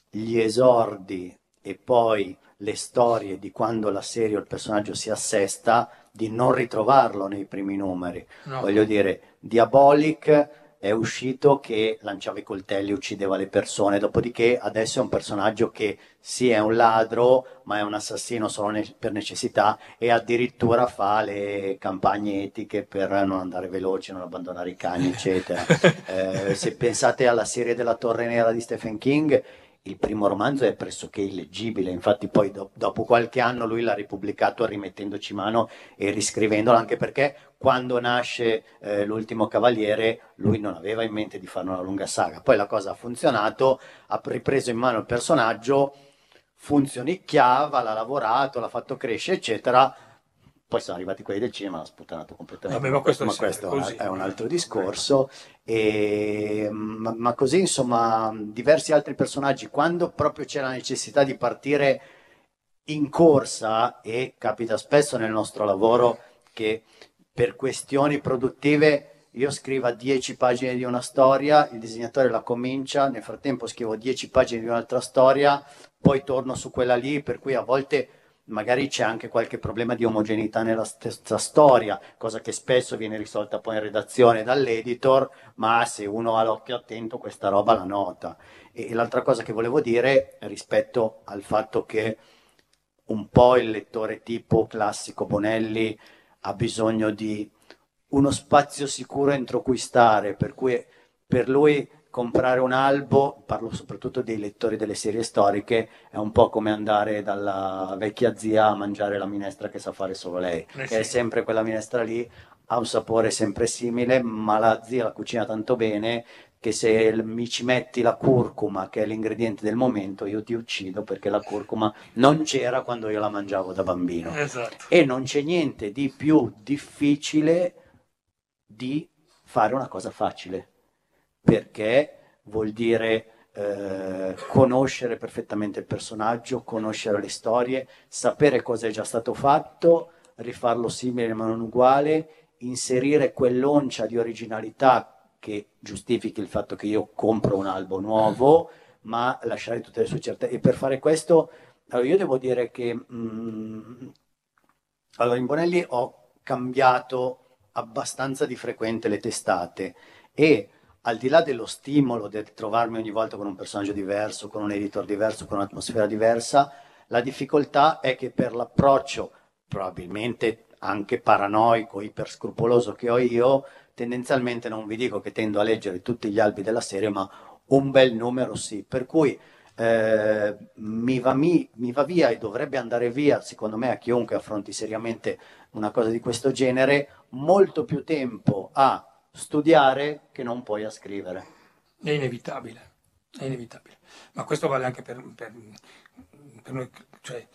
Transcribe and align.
gli 0.09 0.37
esordi 0.39 1.35
e 1.61 1.75
poi 1.75 2.37
le 2.57 2.75
storie 2.75 3.37
di 3.39 3.51
quando 3.51 3.89
la 3.89 4.01
serie 4.01 4.37
o 4.37 4.39
il 4.39 4.47
personaggio 4.47 4.93
si 4.93 5.09
assesta, 5.09 5.89
di 6.11 6.29
non 6.29 6.51
ritrovarlo 6.51 7.27
nei 7.27 7.45
primi 7.45 7.75
numeri. 7.75 8.25
No. 8.45 8.61
Voglio 8.61 8.83
dire, 8.83 9.35
Diabolic 9.39 10.65
è 10.79 10.91
uscito 10.91 11.59
che 11.59 11.97
lanciava 12.01 12.39
i 12.39 12.43
coltelli, 12.43 12.91
uccideva 12.91 13.35
le 13.35 13.47
persone, 13.47 13.97
dopodiché 13.97 14.57
adesso 14.59 14.99
è 14.99 15.01
un 15.01 15.09
personaggio 15.09 15.71
che 15.71 15.97
sì 16.19 16.49
è 16.49 16.59
un 16.59 16.75
ladro, 16.75 17.61
ma 17.63 17.79
è 17.79 17.81
un 17.81 17.95
assassino 17.95 18.47
solo 18.47 18.69
ne- 18.69 18.95
per 18.97 19.11
necessità 19.11 19.77
e 19.97 20.11
addirittura 20.11 20.85
fa 20.85 21.21
le 21.23 21.77
campagne 21.79 22.43
etiche 22.43 22.83
per 22.83 23.09
non 23.09 23.39
andare 23.39 23.69
veloci, 23.69 24.11
non 24.11 24.21
abbandonare 24.21 24.69
i 24.69 24.75
cani, 24.75 25.09
eccetera. 25.09 25.65
Eh, 26.07 26.55
se 26.55 26.75
pensate 26.75 27.27
alla 27.27 27.43
serie 27.43 27.75
della 27.75 27.95
Torre 27.95 28.27
Nera 28.27 28.51
di 28.51 28.61
Stephen 28.61 28.97
King, 28.97 29.43
il 29.87 29.97
primo 29.97 30.27
romanzo 30.27 30.65
è 30.65 30.75
pressoché 30.75 31.21
illeggibile, 31.21 31.89
infatti 31.89 32.27
poi 32.27 32.51
do- 32.51 32.71
dopo 32.73 33.03
qualche 33.03 33.39
anno 33.39 33.65
lui 33.65 33.81
l'ha 33.81 33.93
ripubblicato 33.93 34.65
rimettendoci 34.65 35.33
mano 35.33 35.69
e 35.95 36.11
riscrivendolo, 36.11 36.77
anche 36.77 36.97
perché 36.97 37.35
quando 37.57 37.99
nasce 37.99 38.63
eh, 38.81 39.05
l'ultimo 39.05 39.47
cavaliere 39.47 40.33
lui 40.35 40.59
non 40.59 40.75
aveva 40.75 41.03
in 41.03 41.11
mente 41.11 41.39
di 41.39 41.47
fare 41.47 41.67
una 41.67 41.81
lunga 41.81 42.05
saga, 42.05 42.41
poi 42.41 42.57
la 42.57 42.67
cosa 42.67 42.91
ha 42.91 42.95
funzionato, 42.95 43.79
ha 44.07 44.21
ripreso 44.25 44.69
in 44.69 44.77
mano 44.77 44.99
il 44.99 45.05
personaggio, 45.05 45.93
funzionicchiava, 46.55 47.81
l'ha 47.81 47.93
lavorato, 47.93 48.59
l'ha 48.59 48.67
fatto 48.67 48.97
crescere, 48.97 49.37
eccetera. 49.37 49.95
Poi 50.67 50.81
sono 50.81 50.97
arrivati 50.97 51.23
quelli 51.23 51.39
del 51.39 51.51
cinema, 51.51 51.77
l'ha 51.77 51.85
sputtanato 51.85 52.35
completamente. 52.35 52.83
Vabbè, 52.83 52.93
ma 52.93 53.01
questo 53.01 53.23
è 53.23 53.25
ma 53.25 53.33
questo 53.33 53.69
così. 53.69 53.95
è 53.95 54.07
un 54.07 54.19
altro 54.19 54.47
discorso. 54.47 55.29
E, 55.63 56.67
ma, 56.69 57.13
ma 57.15 57.33
così, 57.33 57.61
insomma, 57.61 58.33
diversi 58.35 58.91
altri 58.91 59.15
personaggi, 59.15 59.67
quando 59.67 60.09
proprio 60.11 60.43
c'è 60.43 60.59
la 60.59 60.71
necessità 60.71 61.23
di 61.23 61.37
partire 61.37 62.01
in 62.85 63.09
corsa, 63.09 64.01
e 64.01 64.35
capita 64.37 64.75
spesso 64.75 65.17
nel 65.17 65.31
nostro 65.31 65.63
lavoro 65.63 66.19
che 66.51 66.83
per 67.31 67.55
questioni 67.55 68.19
produttive 68.19 69.27
io 69.31 69.51
scriva 69.51 69.91
10 69.91 70.35
pagine 70.35 70.75
di 70.75 70.83
una 70.83 71.01
storia, 71.01 71.69
il 71.71 71.79
disegnatore 71.79 72.29
la 72.29 72.41
comincia, 72.41 73.07
nel 73.07 73.23
frattempo 73.23 73.67
scrivo 73.67 73.95
10 73.95 74.29
pagine 74.31 74.61
di 74.61 74.67
un'altra 74.67 74.99
storia, 74.99 75.63
poi 75.97 76.23
torno 76.23 76.55
su 76.55 76.71
quella 76.71 76.95
lì, 76.95 77.21
per 77.21 77.39
cui 77.39 77.53
a 77.53 77.61
volte 77.61 78.09
magari 78.47 78.87
c'è 78.87 79.03
anche 79.03 79.27
qualche 79.27 79.57
problema 79.57 79.95
di 79.95 80.05
omogeneità 80.05 80.63
nella 80.63 80.83
stessa 80.83 81.37
storia, 81.37 81.99
cosa 82.17 82.39
che 82.39 82.51
spesso 82.51 82.97
viene 82.97 83.17
risolta 83.17 83.59
poi 83.59 83.75
in 83.75 83.81
redazione 83.81 84.43
dall'editor, 84.43 85.29
ma 85.55 85.83
se 85.85 86.05
uno 86.05 86.37
ha 86.37 86.43
l'occhio 86.43 86.75
attento 86.75 87.17
questa 87.17 87.49
roba 87.49 87.73
la 87.73 87.83
nota. 87.83 88.37
E, 88.71 88.93
l'altra 88.93 89.21
cosa 89.21 89.43
che 89.43 89.53
volevo 89.53 89.81
dire 89.81 90.37
rispetto 90.41 91.21
al 91.25 91.41
fatto 91.41 91.85
che 91.85 92.17
un 93.05 93.29
po' 93.29 93.57
il 93.57 93.69
lettore 93.69 94.21
tipo 94.21 94.65
classico 94.67 95.25
Bonelli 95.25 95.97
ha 96.41 96.53
bisogno 96.53 97.09
di 97.09 97.49
uno 98.09 98.31
spazio 98.31 98.87
sicuro 98.87 99.31
entro 99.31 99.61
cui 99.61 99.77
stare, 99.77 100.35
per 100.35 100.53
cui 100.53 100.83
per 101.25 101.49
lui 101.49 101.89
comprare 102.17 102.59
un 102.59 102.71
albo, 102.71 103.43
parlo 103.45 103.71
soprattutto 103.71 104.23
dei 104.23 104.39
lettori 104.39 104.75
delle 104.75 104.95
serie 104.95 105.21
storiche, 105.21 105.87
è 106.09 106.17
un 106.17 106.31
po' 106.31 106.49
come 106.49 106.71
andare 106.71 107.21
dalla 107.21 107.95
vecchia 107.95 108.35
zia 108.35 108.65
a 108.65 108.75
mangiare 108.75 109.19
la 109.19 109.27
minestra 109.27 109.69
che 109.69 109.77
sa 109.77 109.91
fare 109.91 110.15
solo 110.15 110.39
lei, 110.39 110.65
Eh 110.77 110.87
che 110.87 110.97
è 110.97 111.03
sì. 111.03 111.11
sempre 111.11 111.43
quella 111.43 111.61
minestra 111.61 112.01
lì, 112.01 112.27
ha 112.69 112.77
un 112.79 112.87
sapore 112.87 113.29
sempre 113.29 113.67
simile, 113.67 114.23
ma 114.23 114.57
la 114.57 114.81
zia 114.83 115.03
la 115.03 115.11
cucina 115.11 115.45
tanto 115.45 115.75
bene 115.75 116.25
che 116.59 116.71
se 116.71 117.21
mi 117.21 117.47
ci 117.47 117.63
metti 117.63 118.01
la 118.01 118.15
curcuma, 118.15 118.89
che 118.89 119.03
è 119.03 119.05
l'ingrediente 119.05 119.63
del 119.63 119.75
momento, 119.75 120.25
io 120.25 120.41
ti 120.41 120.53
uccido 120.55 121.03
perché 121.03 121.29
la 121.29 121.41
curcuma 121.41 121.93
non 122.13 122.41
c'era 122.41 122.81
quando 122.81 123.09
io 123.09 123.19
la 123.19 123.29
mangiavo 123.29 123.73
da 123.73 123.83
bambino. 123.83 124.31
Esatto. 124.33 124.85
E 124.89 125.05
non 125.05 125.21
c'è 125.21 125.43
niente 125.43 125.91
di 125.91 126.09
più 126.09 126.51
difficile 126.63 127.75
di 128.65 129.07
fare 129.43 129.75
una 129.75 129.87
cosa 129.87 130.09
facile, 130.09 130.69
perché 131.47 132.17
vuol 132.43 132.71
dire 132.71 133.47
eh, 133.53 134.35
conoscere 134.49 135.15
perfettamente 135.15 135.79
il 135.79 135.85
personaggio, 135.85 136.63
conoscere 136.63 137.21
le 137.21 137.29
storie, 137.29 137.87
sapere 138.09 138.61
cosa 138.61 138.87
è 138.87 138.89
già 138.89 139.05
stato 139.05 139.33
fatto, 139.33 140.11
rifarlo 140.35 140.89
simile 140.89 141.33
ma 141.33 141.45
non 141.45 141.61
uguale, 141.61 142.49
inserire 142.57 143.31
quell'oncia 143.31 144.05
di 144.05 144.17
originalità 144.17 145.29
che 145.39 145.69
giustifichi 145.79 146.41
il 146.41 146.47
fatto 146.47 146.75
che 146.75 146.87
io 146.87 147.11
compro 147.15 147.55
un 147.55 147.67
albo 147.67 148.01
nuovo, 148.01 148.69
ma 149.03 149.39
lasciare 149.43 149.79
tutte 149.79 150.01
le 150.01 150.07
sue 150.07 150.19
certezze. 150.19 150.51
E 150.51 150.59
per 150.59 150.75
fare 150.75 150.99
questo, 150.99 151.49
allora 151.91 152.09
io 152.09 152.17
devo 152.17 152.37
dire 152.37 152.71
che 152.71 152.93
mm, 152.93 154.07
allora 155.19 155.37
in 155.37 155.45
Bonelli 155.45 155.85
ho 155.87 156.31
cambiato 156.43 157.59
abbastanza 157.71 158.45
di 158.45 158.57
frequente 158.57 159.07
le 159.07 159.19
testate 159.19 159.95
e 160.33 160.69
al 161.07 161.17
di 161.17 161.29
là 161.29 161.41
dello 161.41 161.65
stimolo 161.65 162.27
del 162.27 162.53
trovarmi 162.53 162.97
ogni 162.97 163.11
volta 163.11 163.37
con 163.37 163.47
un 163.47 163.55
personaggio 163.55 163.93
diverso, 163.93 164.49
con 164.49 164.61
un 164.61 164.71
editor 164.73 165.05
diverso, 165.05 165.45
con 165.45 165.57
un'atmosfera 165.57 166.05
diversa, 166.05 166.73
la 167.07 167.21
difficoltà 167.21 168.01
è 168.01 168.17
che 168.17 168.29
per 168.29 168.53
l'approccio, 168.53 169.31
probabilmente 169.69 170.65
anche 170.79 171.21
paranoico, 171.21 172.01
iperscrupoloso 172.01 172.91
che 172.91 173.09
ho 173.09 173.17
io, 173.19 173.63
tendenzialmente 173.93 174.67
non 174.67 174.85
vi 174.85 174.97
dico 174.97 175.21
che 175.21 175.31
tendo 175.31 175.61
a 175.61 175.63
leggere 175.63 176.01
tutti 176.01 176.29
gli 176.29 176.41
albi 176.41 176.61
della 176.61 176.81
serie, 176.81 177.07
ma 177.07 177.29
un 177.67 177.89
bel 177.89 178.13
numero 178.13 178.55
sì. 178.55 178.83
Per 178.85 179.05
cui 179.05 179.39
eh, 179.75 180.57
mi, 180.75 181.19
va 181.21 181.33
mi- 181.33 181.69
mi 181.75 181.93
va 181.93 182.03
via 182.03 182.27
e 182.27 182.37
dovrebbe 182.37 182.77
andare 182.77 183.09
via, 183.11 183.39
secondo 183.39 183.77
me, 183.77 183.91
a 183.91 183.97
chiunque 183.97 184.35
affronti 184.35 184.73
seriamente 184.73 185.39
una 185.71 185.91
cosa 185.91 186.09
di 186.09 186.19
questo 186.19 186.51
genere, 186.51 187.07
molto 187.29 187.85
più 187.85 188.03
tempo 188.03 188.71
a 188.73 189.07
studiare 189.37 190.27
che 190.31 190.43
non 190.43 190.63
poi 190.63 190.83
a 190.83 190.89
scrivere. 190.89 191.55
È 192.01 192.09
inevitabile, 192.09 192.91
è 193.37 193.45
inevitabile. 193.45 193.97
Ma 194.33 194.43
questo 194.43 194.67
vale 194.67 194.85
anche 194.85 195.01
per, 195.01 195.23
per- 195.33 195.53
per 196.61 196.73
noi. 196.73 196.89
Cioè, 197.21 197.47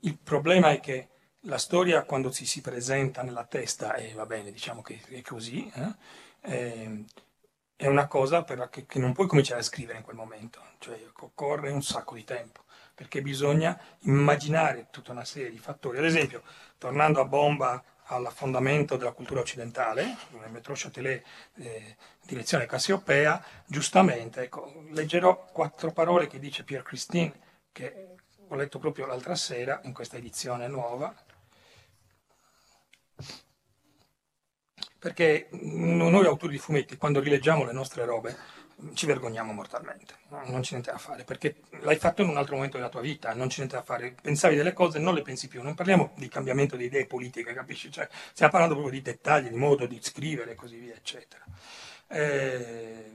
il 0.00 0.18
problema 0.18 0.70
è 0.70 0.80
che 0.80 1.08
la 1.42 1.58
storia 1.58 2.04
quando 2.04 2.30
ci 2.30 2.44
si 2.44 2.60
presenta 2.60 3.22
nella 3.22 3.44
testa, 3.44 3.94
e 3.94 4.12
va 4.12 4.26
bene, 4.26 4.52
diciamo 4.52 4.82
che 4.82 5.00
è 5.08 5.22
così, 5.22 5.70
eh, 5.74 5.94
eh, 6.42 7.04
è 7.76 7.86
una 7.86 8.06
cosa 8.08 8.44
che, 8.44 8.86
che 8.86 8.98
non 8.98 9.12
puoi 9.12 9.28
cominciare 9.28 9.60
a 9.60 9.64
scrivere 9.64 9.98
in 9.98 10.04
quel 10.04 10.16
momento, 10.16 10.60
cioè 10.78 11.00
occorre 11.20 11.70
un 11.70 11.82
sacco 11.82 12.14
di 12.14 12.24
tempo, 12.24 12.64
perché 12.94 13.22
bisogna 13.22 13.80
immaginare 14.00 14.88
tutta 14.90 15.12
una 15.12 15.24
serie 15.24 15.50
di 15.50 15.58
fattori. 15.58 15.98
Ad 15.98 16.04
esempio, 16.04 16.42
tornando 16.76 17.20
a 17.20 17.24
bomba 17.24 17.82
all'affondamento 18.08 18.96
della 18.96 19.12
cultura 19.12 19.40
occidentale, 19.40 20.16
nel 20.30 20.50
Metro 20.50 20.74
Châtelet, 20.76 21.24
eh, 21.56 21.96
direzione 22.24 22.66
Cassiopea, 22.66 23.42
giustamente, 23.66 24.42
ecco, 24.42 24.84
leggerò 24.90 25.46
quattro 25.52 25.92
parole 25.92 26.26
che 26.26 26.38
dice 26.38 26.64
Pierre 26.64 26.84
Christine, 26.84 27.32
che 27.72 28.16
ho 28.48 28.54
letto 28.54 28.78
proprio 28.78 29.06
l'altra 29.06 29.34
sera 29.34 29.80
in 29.84 29.92
questa 29.92 30.16
edizione 30.16 30.68
nuova, 30.68 31.14
perché 34.98 35.48
noi 35.50 36.26
autori 36.26 36.52
di 36.52 36.58
fumetti, 36.58 36.96
quando 36.96 37.20
rileggiamo 37.20 37.64
le 37.64 37.72
nostre 37.72 38.04
robe, 38.04 38.36
ci 38.94 39.06
vergogniamo 39.06 39.52
mortalmente, 39.52 40.14
no? 40.28 40.42
non 40.46 40.60
c'è 40.60 40.72
niente 40.72 40.90
da 40.90 40.98
fare, 40.98 41.24
perché 41.24 41.56
l'hai 41.80 41.96
fatto 41.96 42.22
in 42.22 42.28
un 42.28 42.36
altro 42.36 42.54
momento 42.54 42.76
della 42.76 42.88
tua 42.88 43.00
vita, 43.00 43.34
non 43.34 43.48
c'è 43.48 43.58
niente 43.58 43.76
da 43.76 43.82
fare, 43.82 44.14
pensavi 44.20 44.54
delle 44.54 44.72
cose, 44.72 44.98
non 44.98 45.14
le 45.14 45.22
pensi 45.22 45.48
più, 45.48 45.62
non 45.62 45.74
parliamo 45.74 46.12
di 46.16 46.28
cambiamento 46.28 46.76
di 46.76 46.84
idee 46.84 47.06
politiche, 47.06 47.52
capisci? 47.52 47.90
Cioè, 47.90 48.08
stiamo 48.32 48.52
parlando 48.52 48.76
proprio 48.76 48.98
di 48.98 49.02
dettagli, 49.02 49.48
di 49.48 49.56
modo 49.56 49.86
di 49.86 49.98
scrivere 50.00 50.52
e 50.52 50.54
così 50.54 50.76
via, 50.76 50.94
eccetera. 50.94 51.44
Eh, 52.08 53.12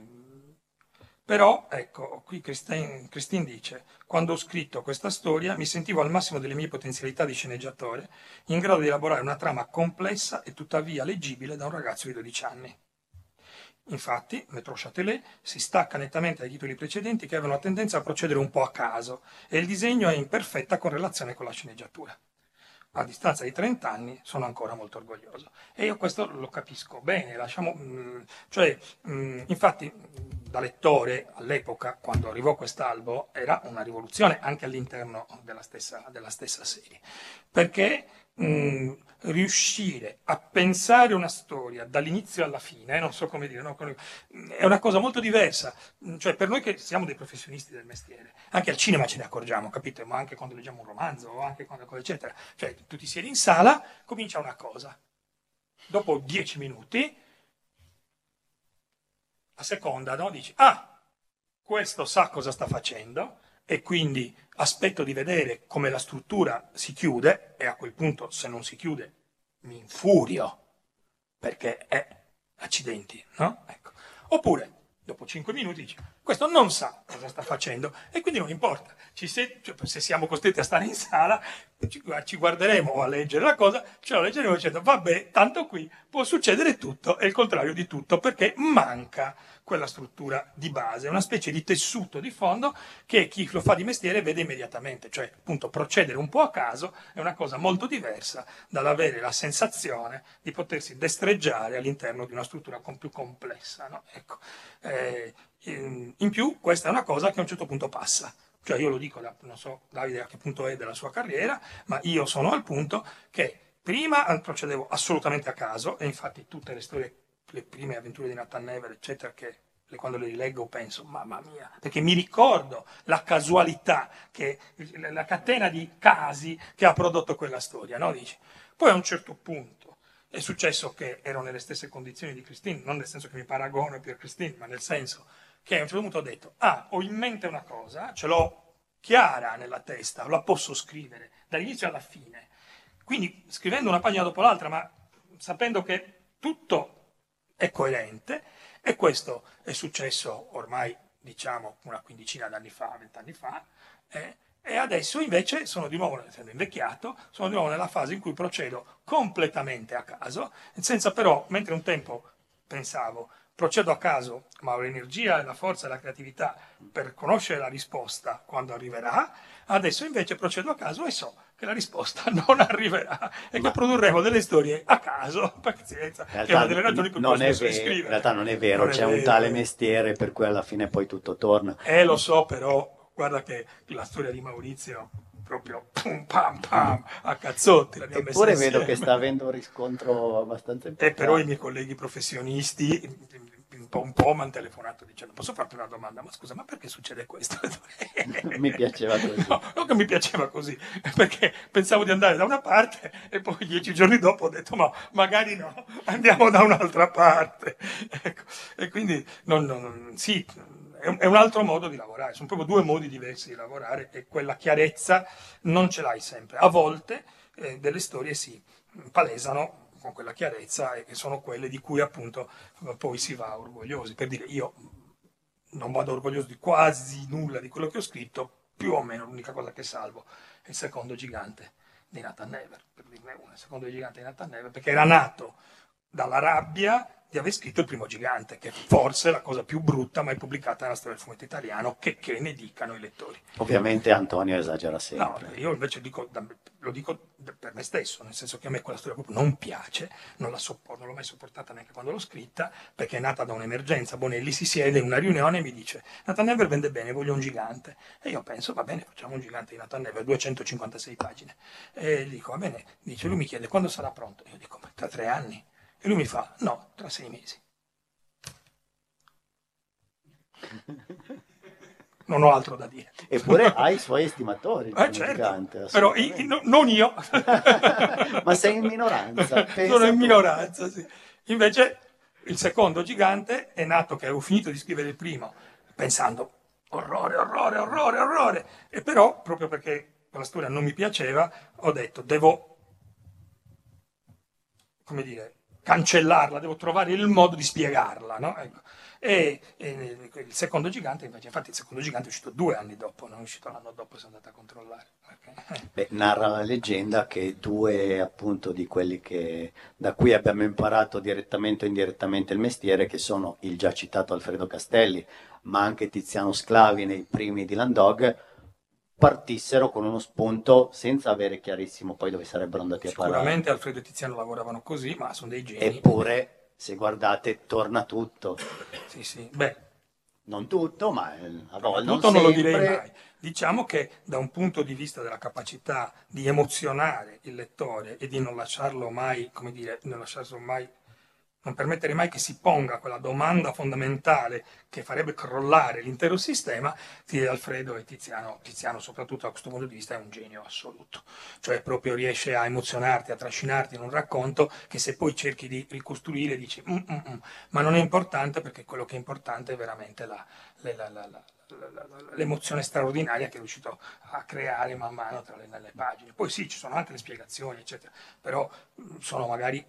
però, 1.24 1.68
ecco, 1.70 2.22
qui 2.26 2.42
Christine, 2.42 3.08
Christine 3.08 3.44
dice, 3.46 3.84
quando 4.06 4.34
ho 4.34 4.36
scritto 4.36 4.82
questa 4.82 5.08
storia 5.08 5.56
mi 5.56 5.64
sentivo 5.64 6.02
al 6.02 6.10
massimo 6.10 6.38
delle 6.38 6.54
mie 6.54 6.68
potenzialità 6.68 7.24
di 7.24 7.32
sceneggiatore, 7.32 8.10
in 8.48 8.58
grado 8.58 8.80
di 8.80 8.88
elaborare 8.88 9.22
una 9.22 9.36
trama 9.36 9.64
complessa 9.64 10.42
e 10.42 10.52
tuttavia 10.52 11.04
leggibile 11.04 11.56
da 11.56 11.64
un 11.64 11.70
ragazzo 11.70 12.08
di 12.08 12.12
12 12.12 12.44
anni. 12.44 12.76
Infatti, 13.88 14.44
Metro 14.48 14.74
Châtelet 14.74 15.22
si 15.42 15.58
stacca 15.58 15.98
nettamente 15.98 16.40
dai 16.40 16.50
titoli 16.50 16.74
precedenti 16.74 17.26
che 17.26 17.36
avevano 17.36 17.60
tendenza 17.60 17.98
a 17.98 18.02
procedere 18.02 18.38
un 18.38 18.50
po' 18.50 18.62
a 18.62 18.70
caso 18.70 19.22
e 19.48 19.58
il 19.58 19.66
disegno 19.66 20.08
è 20.08 20.14
in 20.14 20.28
perfetta 20.28 20.78
correlazione 20.78 21.34
con 21.34 21.44
la 21.46 21.52
sceneggiatura. 21.52 22.18
a 22.96 23.04
distanza 23.04 23.42
di 23.44 23.52
30 23.52 23.90
anni 23.90 24.18
sono 24.22 24.44
ancora 24.44 24.74
molto 24.74 24.98
orgoglioso. 24.98 25.50
E 25.74 25.84
io 25.86 25.96
questo 25.96 26.26
lo 26.30 26.48
capisco 26.48 27.00
bene, 27.00 27.36
lasciamo, 27.36 27.72
mh, 27.72 28.24
cioè, 28.48 28.78
mh, 29.02 29.44
infatti 29.48 29.92
da 30.48 30.60
lettore 30.60 31.26
all'epoca, 31.34 31.98
quando 32.00 32.28
arrivò 32.30 32.54
quest'albo, 32.54 33.30
era 33.32 33.60
una 33.64 33.82
rivoluzione 33.82 34.38
anche 34.40 34.64
all'interno 34.64 35.26
della 35.42 35.62
stessa, 35.62 36.04
della 36.10 36.30
stessa 36.30 36.64
serie, 36.64 37.00
perché 37.50 38.06
mh, 38.34 38.92
riuscire 39.20 40.18
a 40.24 40.38
pensare 40.38 41.14
una 41.14 41.28
storia 41.28 41.84
dall'inizio 41.84 42.44
alla 42.44 42.58
fine, 42.58 42.96
eh, 42.96 43.00
non 43.00 43.12
so 43.12 43.26
come 43.26 43.48
dire, 43.48 43.62
no? 43.62 43.74
è 44.56 44.64
una 44.64 44.78
cosa 44.78 44.98
molto 44.98 45.20
diversa, 45.20 45.74
cioè 46.18 46.34
per 46.34 46.48
noi 46.48 46.60
che 46.60 46.76
siamo 46.76 47.06
dei 47.06 47.14
professionisti 47.14 47.72
del 47.72 47.86
mestiere, 47.86 48.32
anche 48.50 48.70
al 48.70 48.76
cinema 48.76 49.06
ce 49.06 49.16
ne 49.18 49.24
accorgiamo, 49.24 49.70
capite? 49.70 50.04
Ma 50.04 50.16
anche 50.16 50.34
quando 50.36 50.54
leggiamo 50.54 50.80
un 50.80 50.86
romanzo 50.86 51.28
o 51.28 51.40
anche 51.40 51.64
quando 51.64 51.86
eccetera, 51.96 52.34
cioè 52.56 52.74
tu 52.86 52.96
ti 52.96 53.06
siedi 53.06 53.28
in 53.28 53.36
sala, 53.36 53.82
comincia 54.04 54.38
una 54.40 54.54
cosa, 54.56 54.98
dopo 55.86 56.18
dieci 56.18 56.58
minuti 56.58 57.16
la 59.56 59.62
seconda, 59.62 60.16
no? 60.16 60.30
Dici, 60.30 60.52
ah, 60.56 61.00
questo 61.62 62.04
sa 62.04 62.28
cosa 62.28 62.50
sta 62.50 62.66
facendo 62.66 63.38
e 63.64 63.82
quindi 63.82 64.36
aspetto 64.56 65.02
di 65.02 65.12
vedere 65.12 65.64
come 65.66 65.90
la 65.90 65.98
struttura 65.98 66.70
si 66.74 66.92
chiude 66.92 67.54
e 67.56 67.66
a 67.66 67.76
quel 67.76 67.92
punto 67.92 68.30
se 68.30 68.48
non 68.48 68.62
si 68.62 68.76
chiude 68.76 69.14
mi 69.60 69.78
infurio 69.78 70.58
perché 71.38 71.78
è 71.86 72.06
accidenti, 72.56 73.22
no? 73.36 73.64
Ecco. 73.66 73.90
Oppure 74.28 74.72
dopo 75.04 75.26
5 75.26 75.52
minuti 75.52 75.82
dici 75.82 75.96
questo 76.22 76.48
non 76.48 76.70
sa 76.70 77.02
cosa 77.06 77.28
sta 77.28 77.42
facendo 77.42 77.94
e 78.10 78.22
quindi 78.22 78.40
non 78.40 78.48
importa, 78.48 78.94
se, 79.12 79.60
cioè, 79.60 79.74
se, 79.82 80.00
siamo 80.00 80.26
costretti 80.26 80.60
a 80.60 80.64
stare 80.64 80.86
in 80.86 80.94
sala 80.94 81.42
ci, 81.86 82.02
ci, 82.24 82.36
guarderemo 82.36 83.02
a 83.02 83.06
leggere 83.06 83.44
la 83.44 83.54
cosa, 83.54 83.84
ce 84.00 84.14
la 84.14 84.22
leggeremo 84.22 84.54
dicendo 84.54 84.80
vabbè, 84.80 85.30
tanto 85.30 85.66
qui 85.66 85.90
può 86.08 86.24
succedere 86.24 86.78
tutto 86.78 87.18
e 87.18 87.26
il 87.26 87.34
contrario 87.34 87.74
di 87.74 87.86
tutto 87.86 88.18
perché 88.18 88.54
manca 88.56 89.36
quella 89.64 89.86
struttura 89.86 90.52
di 90.54 90.70
base, 90.70 91.08
una 91.08 91.22
specie 91.22 91.50
di 91.50 91.64
tessuto 91.64 92.20
di 92.20 92.30
fondo 92.30 92.76
che 93.06 93.28
chi 93.28 93.48
lo 93.50 93.62
fa 93.62 93.74
di 93.74 93.82
mestiere 93.82 94.20
vede 94.20 94.42
immediatamente, 94.42 95.08
cioè 95.08 95.30
appunto 95.34 95.70
procedere 95.70 96.18
un 96.18 96.28
po' 96.28 96.42
a 96.42 96.50
caso 96.50 96.94
è 97.14 97.20
una 97.20 97.34
cosa 97.34 97.56
molto 97.56 97.86
diversa 97.86 98.46
dall'avere 98.68 99.20
la 99.20 99.32
sensazione 99.32 100.22
di 100.42 100.52
potersi 100.52 100.98
destreggiare 100.98 101.78
all'interno 101.78 102.26
di 102.26 102.32
una 102.32 102.44
struttura 102.44 102.80
più 102.98 103.10
complessa. 103.10 103.88
No? 103.88 104.02
Ecco. 104.12 104.38
Eh, 104.80 105.32
in 105.66 106.30
più 106.30 106.60
questa 106.60 106.88
è 106.88 106.90
una 106.90 107.02
cosa 107.02 107.30
che 107.30 107.38
a 107.38 107.42
un 107.42 107.48
certo 107.48 107.64
punto 107.64 107.88
passa. 107.88 108.34
Cioè 108.62 108.78
io 108.78 108.90
lo 108.90 108.98
dico, 108.98 109.20
non 109.40 109.56
so 109.56 109.82
Davide 109.90 110.22
a 110.22 110.26
che 110.26 110.36
punto 110.36 110.66
è 110.66 110.76
della 110.76 110.94
sua 110.94 111.10
carriera, 111.10 111.60
ma 111.86 111.98
io 112.02 112.26
sono 112.26 112.52
al 112.52 112.62
punto 112.62 113.06
che 113.30 113.58
prima 113.82 114.38
procedevo 114.40 114.88
assolutamente 114.88 115.48
a 115.48 115.52
caso 115.52 115.98
e 115.98 116.06
infatti 116.06 116.46
tutte 116.48 116.74
le 116.74 116.80
storie 116.80 117.23
le 117.54 117.62
prime 117.62 117.96
avventure 117.96 118.26
di 118.26 118.34
Nathan 118.34 118.64
Never, 118.64 118.90
eccetera, 118.90 119.32
che 119.32 119.60
quando 119.94 120.18
le 120.18 120.26
rileggo 120.26 120.66
penso, 120.66 121.04
mamma 121.04 121.40
mia, 121.40 121.70
perché 121.78 122.00
mi 122.00 122.14
ricordo 122.14 122.84
la 123.04 123.22
casualità, 123.22 124.10
che, 124.32 124.58
la 125.10 125.24
catena 125.24 125.68
di 125.68 125.92
casi 125.98 126.58
che 126.74 126.84
ha 126.84 126.92
prodotto 126.92 127.36
quella 127.36 127.60
storia, 127.60 127.96
no? 127.96 128.10
Dici. 128.10 128.36
Poi 128.74 128.90
a 128.90 128.94
un 128.94 129.04
certo 129.04 129.34
punto 129.34 129.98
è 130.28 130.40
successo 130.40 130.94
che 130.94 131.20
ero 131.22 131.42
nelle 131.42 131.60
stesse 131.60 131.88
condizioni 131.88 132.32
di 132.32 132.42
Christine, 132.42 132.82
non 132.82 132.96
nel 132.96 133.06
senso 133.06 133.28
che 133.28 133.36
mi 133.36 133.44
paragono 133.44 134.00
per 134.00 134.16
Christine, 134.16 134.56
ma 134.58 134.66
nel 134.66 134.80
senso 134.80 135.24
che 135.62 135.78
a 135.78 135.82
un 135.82 135.86
certo 135.86 136.02
punto 136.02 136.18
ho 136.18 136.22
detto, 136.22 136.54
ah, 136.58 136.88
ho 136.90 137.02
in 137.02 137.14
mente 137.14 137.46
una 137.46 137.62
cosa, 137.62 138.12
ce 138.14 138.26
l'ho 138.26 138.62
chiara 138.98 139.54
nella 139.54 139.78
testa, 139.78 140.26
la 140.26 140.42
posso 140.42 140.74
scrivere 140.74 141.30
dall'inizio 141.48 141.86
alla 141.86 142.00
fine. 142.00 142.48
Quindi 143.04 143.44
scrivendo 143.48 143.90
una 143.90 144.00
pagina 144.00 144.24
dopo 144.24 144.40
l'altra, 144.40 144.68
ma 144.68 144.92
sapendo 145.38 145.84
che 145.84 146.22
tutto 146.40 146.93
è 147.56 147.70
coerente 147.70 148.42
e 148.80 148.96
questo 148.96 149.44
è 149.62 149.72
successo 149.72 150.48
ormai 150.56 150.96
diciamo 151.20 151.78
una 151.82 152.00
quindicina 152.00 152.48
d'anni 152.48 152.70
fa, 152.70 152.96
vent'anni 152.98 153.32
fa, 153.32 153.64
eh, 154.08 154.36
e 154.66 154.76
adesso 154.76 155.20
invece 155.20 155.66
sono 155.66 155.88
di 155.88 155.96
nuovo, 155.96 156.24
essendo 156.26 156.50
invecchiato, 156.50 157.16
sono 157.30 157.48
di 157.48 157.54
nuovo 157.54 157.68
nella 157.68 157.86
fase 157.86 158.14
in 158.14 158.20
cui 158.20 158.32
procedo 158.32 159.00
completamente 159.04 159.94
a 159.94 160.02
caso, 160.02 160.52
senza 160.80 161.12
però, 161.12 161.44
mentre 161.48 161.74
un 161.74 161.82
tempo 161.82 162.30
pensavo, 162.66 163.28
procedo 163.54 163.90
a 163.90 163.98
caso, 163.98 164.46
ma 164.60 164.74
ho 164.74 164.80
l'energia, 164.80 165.42
la 165.42 165.54
forza 165.54 165.86
e 165.86 165.90
la 165.90 165.98
creatività 165.98 166.56
per 166.90 167.14
conoscere 167.14 167.60
la 167.60 167.68
risposta 167.68 168.42
quando 168.44 168.72
arriverà, 168.72 169.32
adesso 169.66 170.06
invece 170.06 170.34
procedo 170.34 170.70
a 170.70 170.76
caso 170.76 171.04
e 171.04 171.10
so 171.10 171.34
che 171.56 171.66
la 171.66 171.72
risposta 171.72 172.30
non 172.30 172.60
arriverà 172.60 173.30
e 173.50 173.60
Ma... 173.60 173.68
che 173.68 173.72
produrremo 173.72 174.20
delle 174.20 174.40
storie 174.40 174.82
a 174.84 174.98
caso, 174.98 175.54
pazienza, 175.60 176.24
che 176.24 176.44
è 176.44 176.54
una 176.54 176.66
delle 176.66 176.82
ragioni 176.82 177.10
per 177.10 177.20
cui 177.20 177.34
è 177.44 177.52
vero, 177.52 177.92
In 177.92 178.06
realtà 178.08 178.32
non 178.32 178.48
è 178.48 178.58
vero, 178.58 178.84
non 178.84 178.92
c'è 178.92 179.02
è 179.02 179.06
un 179.06 179.22
tale 179.22 179.50
mestiere 179.50 180.12
per 180.12 180.32
cui 180.32 180.44
alla 180.44 180.62
fine 180.62 180.88
poi 180.88 181.06
tutto 181.06 181.36
torna. 181.36 181.76
Eh, 181.84 182.04
lo 182.04 182.16
so, 182.16 182.44
però 182.44 183.10
guarda 183.14 183.42
che 183.42 183.66
la 183.86 184.04
storia 184.04 184.30
di 184.30 184.40
Maurizio 184.40 185.10
proprio 185.44 185.88
pum 185.92 186.24
pam 186.24 186.58
pam 186.58 187.04
a 187.22 187.36
cazzotti 187.36 187.98
l'abbiamo 187.98 188.30
Eppure 188.30 188.54
vedo 188.56 188.82
che 188.82 188.96
sta 188.96 189.12
avendo 189.12 189.44
un 189.44 189.50
riscontro 189.50 190.40
abbastanza 190.40 190.88
importante. 190.88 191.06
E 191.06 191.12
però 191.12 191.38
i 191.38 191.44
miei 191.44 191.58
colleghi 191.58 191.94
professionisti 191.94 193.00
un 193.78 193.88
po', 193.88 194.00
un 194.00 194.12
po' 194.12 194.34
mi 194.34 194.42
hanno 194.42 194.50
telefonato 194.50 195.04
dicendo 195.04 195.34
posso 195.34 195.52
farti 195.54 195.74
una 195.74 195.86
domanda? 195.86 196.22
Ma 196.22 196.30
scusa, 196.30 196.54
ma 196.54 196.64
perché 196.64 196.88
succede 196.88 197.26
questo? 197.26 197.58
mi 198.58 198.70
piaceva 198.70 199.18
così. 199.18 199.44
No, 199.48 199.60
non 199.74 199.86
che 199.86 199.94
mi 199.94 200.04
piaceva 200.04 200.48
così, 200.48 200.78
perché 201.14 201.52
pensavo 201.70 202.04
di 202.04 202.10
andare 202.10 202.36
da 202.36 202.44
una 202.44 202.60
parte 202.60 203.12
e 203.28 203.40
poi 203.40 203.66
dieci 203.66 203.94
giorni 203.94 204.18
dopo 204.18 204.46
ho 204.46 204.48
detto 204.48 204.76
ma 204.76 204.90
magari 205.12 205.56
no, 205.56 205.86
andiamo 206.04 206.50
da 206.50 206.62
un'altra 206.62 207.10
parte. 207.10 207.76
Ecco. 208.22 208.42
E 208.76 208.88
quindi 208.88 209.24
non, 209.44 209.64
non, 209.64 210.12
sì, 210.16 210.44
è 211.00 211.26
un 211.26 211.36
altro 211.36 211.62
modo 211.62 211.88
di 211.88 211.96
lavorare, 211.96 212.32
sono 212.34 212.46
proprio 212.46 212.66
due 212.66 212.82
modi 212.82 213.08
diversi 213.08 213.50
di 213.50 213.54
lavorare 213.54 214.08
e 214.10 214.26
quella 214.26 214.56
chiarezza 214.56 215.26
non 215.62 215.90
ce 215.90 216.02
l'hai 216.02 216.20
sempre. 216.20 216.56
A 216.58 216.68
volte 216.68 217.24
eh, 217.56 217.78
delle 217.78 218.00
storie 218.00 218.34
si 218.34 218.62
palesano 219.10 219.83
con 220.04 220.12
quella 220.12 220.34
chiarezza 220.34 220.92
e 220.92 221.04
che 221.04 221.14
sono 221.14 221.40
quelle 221.40 221.70
di 221.70 221.78
cui 221.78 222.02
appunto 222.02 222.50
poi 222.98 223.16
si 223.16 223.34
va 223.34 223.58
orgogliosi. 223.58 224.14
Per 224.14 224.28
dire, 224.28 224.44
io 224.44 224.74
non 225.70 225.92
vado 225.92 226.12
orgoglioso 226.12 226.46
di 226.46 226.58
quasi 226.58 227.26
nulla 227.28 227.58
di 227.58 227.68
quello 227.68 227.86
che 227.86 227.96
ho 227.96 228.02
scritto, 228.02 228.66
più 228.76 228.92
o 228.92 229.02
meno 229.02 229.24
l'unica 229.24 229.52
cosa 229.52 229.72
che 229.72 229.82
salvo 229.82 230.26
è 230.60 230.68
il 230.68 230.74
secondo 230.74 231.14
gigante 231.14 231.72
di 232.06 232.20
Nathan 232.20 232.50
Never, 232.50 232.84
per 232.92 233.06
dirne 233.06 233.32
uno, 233.32 233.52
il 233.52 233.58
secondo 233.58 233.88
gigante 233.88 234.18
di 234.18 234.26
Nathan 234.26 234.50
Never, 234.50 234.70
perché 234.70 234.90
era 234.90 235.04
nato 235.04 235.54
dalla 236.14 236.38
rabbia 236.38 237.08
di 237.34 237.40
aver 237.40 237.52
scritto 237.52 237.80
Il 237.80 237.86
primo 237.86 238.06
gigante, 238.06 238.58
che 238.58 238.70
forse 238.70 239.28
è 239.28 239.32
la 239.32 239.40
cosa 239.40 239.64
più 239.64 239.80
brutta 239.80 240.22
mai 240.22 240.36
pubblicata 240.36 240.84
nella 240.84 240.96
storia 240.96 241.16
del 241.16 241.24
fumetto 241.24 241.42
italiano, 241.42 241.96
che, 241.98 242.14
che 242.14 242.38
ne 242.38 242.52
dicano 242.52 242.94
i 242.94 243.00
lettori. 243.00 243.36
Ovviamente 243.56 244.12
Antonio 244.12 244.56
esagera 244.56 245.00
sempre. 245.00 245.48
No, 245.48 245.54
io 245.56 245.72
invece 245.72 246.00
dico, 246.00 246.30
lo 246.78 246.90
dico 246.92 247.32
per 247.58 247.74
me 247.74 247.82
stesso, 247.82 248.22
nel 248.22 248.34
senso 248.34 248.58
che 248.58 248.68
a 248.68 248.70
me 248.70 248.82
quella 248.82 249.00
storia 249.00 249.20
proprio 249.20 249.42
non 249.42 249.56
piace, 249.56 250.12
non, 250.36 250.52
la 250.52 250.58
sopporto, 250.58 251.00
non 251.00 251.08
l'ho 251.08 251.14
mai 251.14 251.24
sopportata 251.24 251.72
neanche 251.72 251.92
quando 251.92 252.12
l'ho 252.12 252.20
scritta, 252.20 252.70
perché 252.94 253.16
è 253.16 253.20
nata 253.20 253.42
da 253.42 253.52
un'emergenza. 253.52 254.16
Bonelli 254.16 254.52
si 254.52 254.64
siede 254.64 255.00
in 255.00 255.04
una 255.04 255.18
riunione 255.18 255.58
e 255.58 255.62
mi 255.62 255.72
dice 255.72 256.04
Nathan 256.26 256.44
Never 256.44 256.68
vende 256.68 256.92
bene, 256.92 257.10
voglio 257.10 257.34
un 257.34 257.40
gigante. 257.40 257.96
E 258.22 258.30
io 258.30 258.44
penso, 258.44 258.74
va 258.74 258.84
bene, 258.84 259.00
facciamo 259.00 259.34
un 259.34 259.40
gigante 259.40 259.72
di 259.72 259.78
Nathan 259.78 260.02
Never, 260.02 260.22
256 260.22 261.16
pagine. 261.16 261.56
E 261.94 262.28
dico, 262.28 262.52
va 262.52 262.58
bene, 262.58 262.84
dice, 263.02 263.26
lui 263.26 263.38
mi 263.38 263.44
chiede 263.44 263.66
quando 263.66 263.88
sarà 263.88 264.12
pronto. 264.12 264.44
Io 264.52 264.56
dico, 264.56 264.78
tra 264.94 265.08
tre 265.08 265.26
anni. 265.26 265.64
E 266.04 266.08
lui 266.08 266.18
mi 266.18 266.26
fa, 266.26 266.54
no, 266.58 266.90
tra 266.96 267.08
sei 267.08 267.30
mesi. 267.30 267.58
Non 272.26 272.42
ho 272.42 272.52
altro 272.52 272.76
da 272.76 272.86
dire. 272.86 273.10
Eppure 273.26 273.72
hai 273.72 273.94
i 273.94 273.98
suoi 273.98 274.24
estimatori. 274.24 274.92
Eh, 274.94 275.10
certo, 275.10 275.88
però 275.90 276.14
io, 276.14 276.34
no, 276.44 276.60
non 276.64 276.88
io. 276.90 277.14
Ma 278.44 278.54
sei 278.54 278.76
in 278.76 278.84
minoranza. 278.84 279.66
Sono 279.88 280.04
in 280.04 280.16
minoranza, 280.16 280.90
sì. 280.90 281.06
Invece 281.44 281.98
il 282.44 282.58
secondo 282.58 283.02
gigante 283.02 283.72
è 283.72 283.86
nato 283.86 284.16
che 284.16 284.26
avevo 284.26 284.40
finito 284.40 284.70
di 284.70 284.76
scrivere 284.76 285.08
il 285.08 285.16
primo, 285.16 285.54
pensando 285.94 286.52
orrore, 286.90 287.36
orrore, 287.36 287.78
orrore, 287.78 288.18
orrore. 288.18 288.66
E 288.90 289.00
però, 289.00 289.40
proprio 289.40 289.68
perché 289.68 290.26
quella 290.28 290.44
storia 290.44 290.68
non 290.68 290.84
mi 290.84 290.92
piaceva, 290.92 291.50
ho 291.76 291.92
detto 291.92 292.20
devo, 292.20 292.76
come 295.02 295.22
dire, 295.22 295.54
cancellarla, 295.84 296.58
devo 296.58 296.74
trovare 296.74 297.12
il 297.12 297.26
modo 297.28 297.54
di 297.54 297.62
spiegarla. 297.62 298.38
No? 298.38 298.56
Ecco. 298.56 298.80
E, 299.20 299.60
e, 299.78 300.30
il 300.34 300.52
secondo 300.52 300.90
gigante, 300.90 301.24
invece, 301.24 301.46
infatti 301.46 301.70
il 301.70 301.76
secondo 301.76 302.02
gigante 302.02 302.26
è 302.26 302.28
uscito 302.28 302.50
due 302.50 302.74
anni 302.74 302.96
dopo, 302.96 303.26
non 303.26 303.38
è 303.38 303.42
uscito 303.42 303.70
l'anno 303.70 303.92
dopo, 303.94 304.18
sono 304.18 304.36
andato 304.36 304.50
a 304.50 304.52
controllare. 304.52 305.06
Beh, 305.94 306.08
narra 306.10 306.48
la 306.48 306.62
leggenda 306.62 307.26
che 307.26 307.56
due 307.58 308.20
appunto 308.20 308.72
di 308.72 308.86
quelli 308.86 309.20
che, 309.20 309.72
da 309.96 310.12
cui 310.12 310.34
abbiamo 310.34 310.62
imparato 310.62 311.20
direttamente 311.20 311.86
o 311.86 311.88
indirettamente 311.88 312.52
il 312.52 312.58
mestiere, 312.58 313.06
che 313.06 313.16
sono 313.16 313.56
il 313.60 313.78
già 313.78 313.92
citato 313.92 314.34
Alfredo 314.34 314.66
Castelli, 314.66 315.24
ma 315.62 315.80
anche 315.80 316.10
Tiziano 316.10 316.52
Sclavi 316.52 317.06
nei 317.06 317.26
primi 317.28 317.64
di 317.64 317.74
Landog, 317.74 318.36
partissero 319.16 319.90
con 319.90 320.04
uno 320.04 320.18
spunto 320.18 320.90
senza 320.92 321.30
avere 321.30 321.60
chiarissimo 321.60 322.14
poi 322.14 322.30
dove 322.30 322.44
sarebbero 322.44 322.82
andati 322.82 323.06
a 323.06 323.12
parare. 323.12 323.34
Sicuramente 323.34 323.70
Alfredo 323.70 323.98
e 323.98 324.02
Tiziano 324.02 324.36
lavoravano 324.36 324.82
così, 324.82 325.14
ma 325.18 325.32
sono 325.32 325.50
dei 325.50 325.62
geni. 325.62 325.98
Eppure, 325.98 326.70
se 326.76 326.94
guardate, 326.96 327.66
torna 327.66 328.04
tutto. 328.04 328.56
Sì, 329.06 329.22
sì. 329.22 329.48
Beh, 329.52 329.76
Non 330.46 330.66
tutto, 330.66 331.10
ma 331.10 331.34
eh, 331.36 331.64
a 331.70 331.78
volte 331.78 332.10
tutto 332.10 332.30
non 332.30 332.42
lo 332.42 332.50
direi 332.50 332.74
mai. 332.74 333.12
Diciamo 333.38 333.84
che 333.84 334.10
da 334.24 334.38
un 334.38 334.50
punto 334.50 334.82
di 334.82 334.94
vista 334.94 335.22
della 335.22 335.38
capacità 335.38 336.12
di 336.26 336.46
emozionare 336.46 337.38
il 337.42 337.54
lettore 337.54 338.16
e 338.18 338.26
di 338.26 338.40
non 338.40 338.56
lasciarlo 338.56 339.10
mai, 339.10 339.50
come 339.52 339.70
dire, 339.70 340.00
non 340.04 340.18
lasciarlo 340.18 340.58
mai, 340.58 340.88
non 341.64 341.74
permettere 341.74 342.14
mai 342.14 342.28
che 342.28 342.38
si 342.38 342.58
ponga 342.58 342.98
quella 342.98 343.18
domanda 343.18 343.72
fondamentale 343.72 344.64
che 344.88 345.02
farebbe 345.02 345.34
crollare 345.34 346.00
l'intero 346.02 346.36
sistema, 346.36 346.94
Alfredo 347.48 347.96
e 347.96 348.04
Tiziano, 348.04 348.60
Tiziano 348.62 348.98
soprattutto 349.00 349.42
da 349.46 349.50
questo 349.50 349.70
punto 349.70 349.86
di 349.86 349.94
vista 349.94 350.14
è 350.14 350.18
un 350.18 350.30
genio 350.30 350.62
assoluto, 350.64 351.22
cioè 351.60 351.82
proprio 351.82 352.14
riesce 352.14 352.54
a 352.54 352.64
emozionarti, 352.66 353.32
a 353.32 353.36
trascinarti 353.36 353.94
in 353.96 354.02
un 354.02 354.10
racconto 354.10 354.70
che 354.88 354.98
se 354.98 355.16
poi 355.16 355.34
cerchi 355.34 355.68
di 355.68 355.86
ricostruire 355.90 356.56
dici 356.56 356.82
"Mm, 356.88 356.96
mm, 356.96 357.16
mm", 357.30 357.38
ma 357.70 357.80
non 357.80 357.94
è 357.94 357.98
importante 357.98 358.60
perché 358.60 358.84
quello 358.84 359.04
che 359.04 359.14
è 359.14 359.18
importante 359.18 359.72
è 359.72 359.76
veramente 359.76 360.26
la- 360.26 360.44
la- 360.80 361.08
la- 361.08 361.44
l'emozione 362.34 362.82
straordinaria 362.82 363.48
che 363.48 363.56
è 363.56 363.58
riuscito 363.58 363.98
a 364.30 364.44
creare 364.44 364.94
man 364.96 365.14
mano 365.14 365.42
tra 365.42 365.56
le, 365.56 365.66
pagine. 365.94 366.32
Poi 366.32 366.50
sì, 366.50 366.68
ci 366.68 366.78
sono 366.78 366.94
le 367.12 367.18
spiegazioni, 367.18 367.80
eccetera, 367.80 368.12
però 368.40 368.68
sono 369.20 369.46
magari 369.46 369.84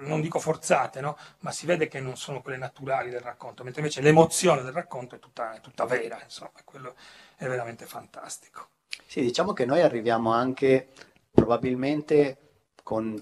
non 0.00 0.20
dico 0.20 0.38
forzate, 0.38 1.00
no? 1.00 1.16
ma 1.40 1.50
si 1.50 1.66
vede 1.66 1.88
che 1.88 2.00
non 2.00 2.16
sono 2.16 2.42
quelle 2.42 2.58
naturali 2.58 3.10
del 3.10 3.20
racconto, 3.20 3.62
mentre 3.62 3.80
invece 3.80 4.00
l'emozione 4.00 4.62
del 4.62 4.72
racconto 4.72 5.16
è 5.16 5.18
tutta, 5.18 5.54
è 5.54 5.60
tutta 5.60 5.84
vera, 5.84 6.20
insomma, 6.22 6.52
quello 6.64 6.94
è 7.36 7.46
veramente 7.46 7.86
fantastico. 7.86 8.68
Sì, 9.06 9.20
diciamo 9.20 9.52
che 9.52 9.64
noi 9.64 9.80
arriviamo 9.80 10.32
anche 10.32 10.88
probabilmente 11.30 12.38
con 12.82 13.14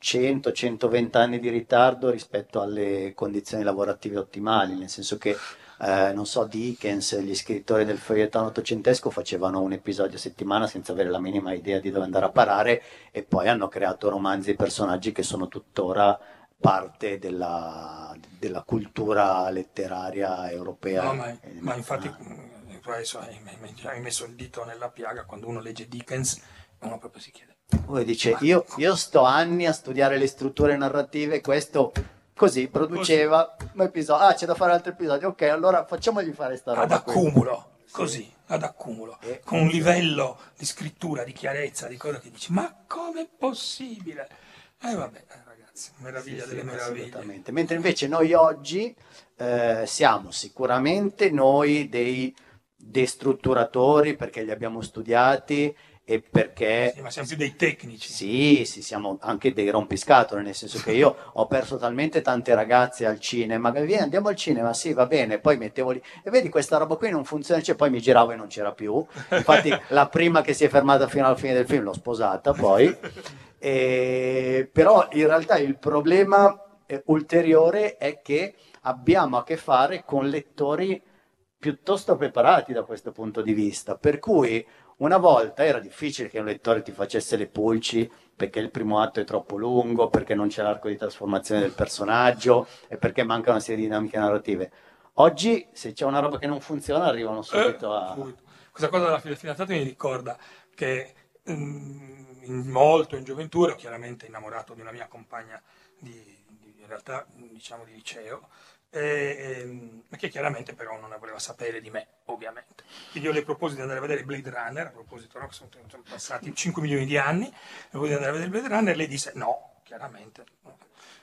100-120 0.00 1.16
anni 1.16 1.38
di 1.38 1.48
ritardo 1.48 2.10
rispetto 2.10 2.60
alle 2.60 3.12
condizioni 3.14 3.62
lavorative 3.62 4.18
ottimali, 4.18 4.76
nel 4.76 4.88
senso 4.88 5.18
che, 5.18 5.36
eh, 5.80 6.12
non 6.12 6.26
so, 6.26 6.44
Dickens, 6.44 7.18
gli 7.20 7.34
scrittori 7.34 7.84
del 7.84 7.98
fogliettano 7.98 8.46
ottocentesco 8.46 9.10
facevano 9.10 9.60
un 9.60 9.72
episodio 9.72 10.16
a 10.16 10.20
settimana 10.20 10.66
senza 10.66 10.90
avere 10.92 11.08
la 11.08 11.20
minima 11.20 11.52
idea 11.52 11.78
di 11.78 11.90
dove 11.90 12.04
andare 12.04 12.26
a 12.26 12.30
parare 12.30 12.82
e 13.12 13.22
poi 13.22 13.48
hanno 13.48 13.68
creato 13.68 14.08
romanzi 14.08 14.50
e 14.50 14.54
personaggi 14.56 15.12
che 15.12 15.22
sono 15.22 15.46
tuttora 15.46 16.18
parte 16.60 17.18
della, 17.18 18.12
della 18.38 18.62
cultura 18.62 19.48
letteraria 19.50 20.50
europea. 20.50 21.04
No, 21.04 21.14
ma, 21.14 21.38
ma 21.60 21.76
infatti 21.76 22.08
mm, 22.08 22.80
tu 22.82 22.90
adesso 22.90 23.20
hai, 23.20 24.00
messo 24.00 24.24
il 24.24 24.34
dito 24.34 24.64
nella 24.64 24.90
piaga 24.90 25.24
quando 25.24 25.46
uno 25.46 25.60
legge 25.60 25.86
Dickens, 25.86 26.42
uno 26.80 26.98
proprio 26.98 27.22
si 27.22 27.30
chiede. 27.30 27.56
Poi 27.84 28.04
dice, 28.04 28.36
io, 28.40 28.64
io 28.78 28.96
sto 28.96 29.22
anni 29.22 29.66
a 29.66 29.72
studiare 29.72 30.18
le 30.18 30.26
strutture 30.26 30.76
narrative, 30.76 31.40
questo 31.40 31.92
così 32.38 32.68
produceva 32.68 33.56
un 33.74 33.82
episodio. 33.82 34.24
Ah, 34.26 34.32
c'è 34.34 34.46
da 34.46 34.54
fare 34.54 34.72
altri 34.72 34.92
episodi. 34.92 35.24
Ok, 35.24 35.42
allora 35.42 35.84
facciamogli 35.84 36.30
fare 36.32 36.56
sta 36.56 36.70
ad 36.70 36.78
roba. 36.78 37.02
qui. 37.02 37.12
accumulo, 37.12 37.70
così, 37.90 38.32
ad 38.46 38.62
accumulo, 38.62 39.18
E- 39.20 39.40
con 39.44 39.58
un 39.58 39.66
livello 39.68 40.38
di 40.56 40.64
scrittura, 40.64 41.24
di 41.24 41.32
chiarezza, 41.32 41.88
di 41.88 41.96
cosa 41.96 42.20
che 42.20 42.30
dici, 42.30 42.52
ma 42.52 42.72
com'è 42.86 43.28
possibile? 43.36 44.28
E 44.80 44.94
vabbè, 44.94 45.18
eh, 45.18 45.42
ragazzi, 45.44 45.90
meraviglia 45.96 46.44
Sì, 46.44 46.48
delle 46.50 46.60
sì, 46.60 46.66
meraviglie. 46.66 47.50
Mentre 47.50 47.74
invece 47.74 48.06
noi 48.06 48.32
oggi 48.32 48.94
eh, 49.36 49.82
siamo 49.86 50.30
sicuramente 50.30 51.30
noi 51.30 51.88
dei 51.88 52.34
destrutturatori 52.76 54.14
perché 54.14 54.42
li 54.44 54.52
abbiamo 54.52 54.80
studiati 54.80 55.76
e 56.10 56.22
perché 56.22 56.92
Sì, 56.94 57.02
ma 57.02 57.10
siamo 57.10 57.28
più 57.28 57.36
dei 57.36 57.54
tecnici. 57.54 58.10
Sì, 58.10 58.64
sì, 58.64 58.80
siamo 58.80 59.18
anche 59.20 59.52
dei 59.52 59.68
rompiscatole, 59.68 60.40
nel 60.40 60.54
senso 60.54 60.80
che 60.80 60.92
io 60.92 61.14
ho 61.34 61.46
perso 61.46 61.76
talmente 61.76 62.22
tante 62.22 62.54
ragazze 62.54 63.04
al 63.04 63.20
cinema, 63.20 63.70
che 63.72 63.84
vieni, 63.84 64.04
andiamo 64.04 64.28
al 64.28 64.34
cinema, 64.34 64.72
sì, 64.72 64.94
va 64.94 65.04
bene, 65.04 65.38
poi 65.38 65.58
mettevo 65.58 65.90
lì, 65.90 66.02
e 66.24 66.30
vedi 66.30 66.48
questa 66.48 66.78
roba 66.78 66.96
qui 66.96 67.10
non 67.10 67.26
funziona, 67.26 67.60
cioè, 67.60 67.74
poi 67.74 67.90
mi 67.90 68.00
giravo 68.00 68.30
e 68.32 68.36
non 68.36 68.46
c'era 68.46 68.72
più, 68.72 69.04
infatti 69.30 69.70
la 69.88 70.08
prima 70.08 70.40
che 70.40 70.54
si 70.54 70.64
è 70.64 70.68
fermata 70.68 71.08
fino 71.08 71.26
alla 71.26 71.36
fine 71.36 71.52
del 71.52 71.66
film 71.66 71.82
l'ho 71.82 71.92
sposata 71.92 72.52
poi, 72.54 72.96
E- 73.58 74.68
però 74.72 75.08
in 75.12 75.26
realtà 75.26 75.58
il 75.58 75.78
problema 75.78 76.56
eh, 76.86 77.02
ulteriore 77.06 77.96
è 77.96 78.20
che 78.22 78.54
abbiamo 78.82 79.36
a 79.36 79.44
che 79.44 79.56
fare 79.56 80.04
con 80.06 80.28
lettori 80.28 81.02
piuttosto 81.58 82.16
preparati 82.16 82.72
da 82.72 82.84
questo 82.84 83.10
punto 83.10 83.42
di 83.42 83.52
vista, 83.52 83.96
per 83.96 84.20
cui 84.20 84.64
una 84.98 85.16
volta 85.16 85.64
era 85.64 85.78
difficile 85.80 86.28
che 86.28 86.38
un 86.38 86.46
lettore 86.46 86.82
ti 86.82 86.92
facesse 86.92 87.36
le 87.36 87.46
pulci 87.46 88.10
perché 88.34 88.60
il 88.60 88.70
primo 88.70 89.00
atto 89.00 89.20
è 89.20 89.24
troppo 89.24 89.56
lungo, 89.56 90.08
perché 90.08 90.34
non 90.34 90.48
c'è 90.48 90.62
l'arco 90.62 90.88
di 90.88 90.96
trasformazione 90.96 91.60
del 91.60 91.72
personaggio 91.72 92.66
e 92.88 92.96
perché 92.96 93.24
manca 93.24 93.50
una 93.50 93.60
serie 93.60 93.76
di 93.76 93.82
dinamiche 93.88 94.18
narrative. 94.18 94.70
Oggi, 95.14 95.66
se 95.72 95.92
c'è 95.92 96.04
una 96.04 96.20
roba 96.20 96.38
che 96.38 96.46
non 96.46 96.60
funziona, 96.60 97.06
arrivano 97.06 97.42
subito 97.42 97.92
Eh, 97.92 97.96
a... 97.96 98.14
Questa 98.70 98.88
cosa 98.88 99.04
della 99.06 99.18
fidanzata 99.36 99.72
mi 99.72 99.82
ricorda 99.82 100.38
che 100.74 101.14
mm, 101.50 102.42
in- 102.44 102.66
molto 102.68 103.16
in 103.16 103.24
gioventù 103.24 103.64
ero 103.64 103.74
chiaramente 103.74 104.26
innamorato 104.26 104.74
di 104.74 104.80
una 104.80 104.92
mia 104.92 105.08
compagna 105.08 105.60
di, 105.98 106.12
di- 106.46 106.74
in 106.78 106.86
realtà 106.86 107.26
diciamo 107.34 107.84
di 107.84 107.92
liceo 107.92 108.48
e, 108.90 109.60
ehm, 109.60 110.02
che 110.16 110.28
chiaramente 110.28 110.74
però 110.74 110.98
non 110.98 111.14
voleva 111.18 111.38
sapere 111.38 111.80
di 111.80 111.90
me 111.90 112.06
ovviamente 112.26 112.84
quindi 113.10 113.28
io 113.28 113.34
le 113.34 113.42
proposi 113.42 113.74
di 113.74 113.82
andare 113.82 113.98
a 113.98 114.02
vedere 114.02 114.24
Blade 114.24 114.50
Runner 114.50 114.86
a 114.86 114.90
proposito 114.90 115.38
no, 115.38 115.50
sono, 115.50 115.68
sono 115.88 116.02
passati 116.08 116.54
5 116.54 116.82
milioni 116.82 117.04
di 117.04 117.16
anni 117.16 117.44
le 117.44 117.88
proposi 117.90 118.10
di 118.10 118.16
andare 118.16 118.30
a 118.30 118.38
vedere 118.38 118.50
Blade 118.50 118.74
Runner 118.74 118.96
lei 118.96 119.08
disse 119.08 119.32
no 119.34 119.80
chiaramente 119.84 120.44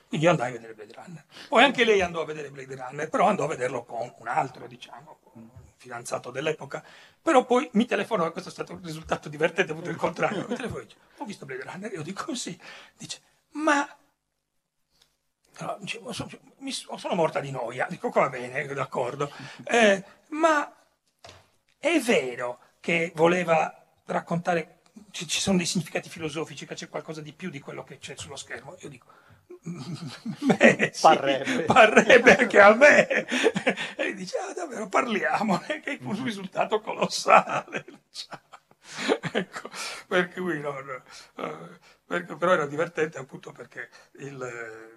quindi 0.08 0.26
io 0.26 0.32
andai 0.32 0.50
a 0.50 0.52
vedere 0.52 0.74
Blade 0.74 0.92
Runner. 0.94 1.24
Poi 1.48 1.64
anche 1.64 1.84
lei 1.84 2.00
andò 2.00 2.22
a 2.22 2.24
vedere 2.24 2.50
Blade 2.50 2.76
Runner, 2.76 3.08
però 3.08 3.26
andò 3.26 3.44
a 3.44 3.48
vederlo 3.48 3.84
con 3.84 4.12
un 4.18 4.28
altro, 4.28 4.68
diciamo, 4.68 5.18
un 5.32 5.48
fidanzato 5.76 6.30
dell'epoca. 6.30 6.82
Però 7.20 7.44
poi 7.44 7.68
mi 7.72 7.86
telefonò, 7.86 8.30
questo 8.30 8.50
è 8.50 8.52
stato 8.52 8.72
un 8.72 8.82
risultato 8.82 9.28
divertente, 9.28 9.72
ho 9.72 9.74
avuto 9.74 9.90
il 9.90 9.96
contrario. 9.96 10.46
Mi 10.48 10.54
telefonò 10.54 10.80
e 10.80 10.84
dice, 10.84 10.96
ho 11.16 11.24
visto 11.24 11.44
Blade 11.44 11.64
Runner, 11.64 11.92
io 11.92 12.02
dico 12.02 12.34
sì. 12.34 12.58
Dice, 12.96 13.20
ma... 13.52 13.86
Allora, 15.58 15.78
dicevo, 15.80 16.12
sono 16.12 17.14
morta 17.14 17.40
di 17.40 17.50
noia, 17.50 17.86
dico 17.88 18.10
va 18.10 18.28
bene, 18.28 18.66
d'accordo. 18.66 19.30
Eh, 19.64 20.02
ma 20.28 20.70
è 21.78 21.98
vero 22.00 22.58
che 22.80 23.12
voleva 23.14 23.84
raccontare, 24.06 24.80
ci, 25.10 25.26
ci 25.26 25.40
sono 25.40 25.56
dei 25.56 25.66
significati 25.66 26.08
filosofici, 26.08 26.66
che 26.66 26.74
c'è 26.74 26.88
qualcosa 26.88 27.20
di 27.20 27.32
più 27.32 27.50
di 27.50 27.60
quello 27.60 27.84
che 27.84 27.98
c'è 27.98 28.14
sullo 28.16 28.36
schermo? 28.36 28.76
Io 28.80 28.88
dico, 28.88 29.06
beh, 30.40 30.90
sì, 30.92 31.00
Parrebbe. 31.00 31.62
parrebbe 31.64 32.36
anche 32.36 32.60
a 32.60 32.74
me. 32.74 33.26
E 33.96 34.14
dice, 34.14 34.36
ah, 34.38 34.52
davvero, 34.52 34.88
parliamone, 34.88 35.80
che 35.80 35.92
è 35.92 35.98
un 36.02 36.22
risultato 36.22 36.80
colossale. 36.80 37.84
ecco, 39.32 39.68
per 40.06 40.32
cui 40.32 40.60
no, 40.60 40.78
no, 40.80 41.02
perché- 42.06 42.36
però 42.36 42.52
era 42.52 42.66
divertente 42.66 43.18
appunto 43.18 43.52
perché 43.52 43.88
il... 44.18 44.95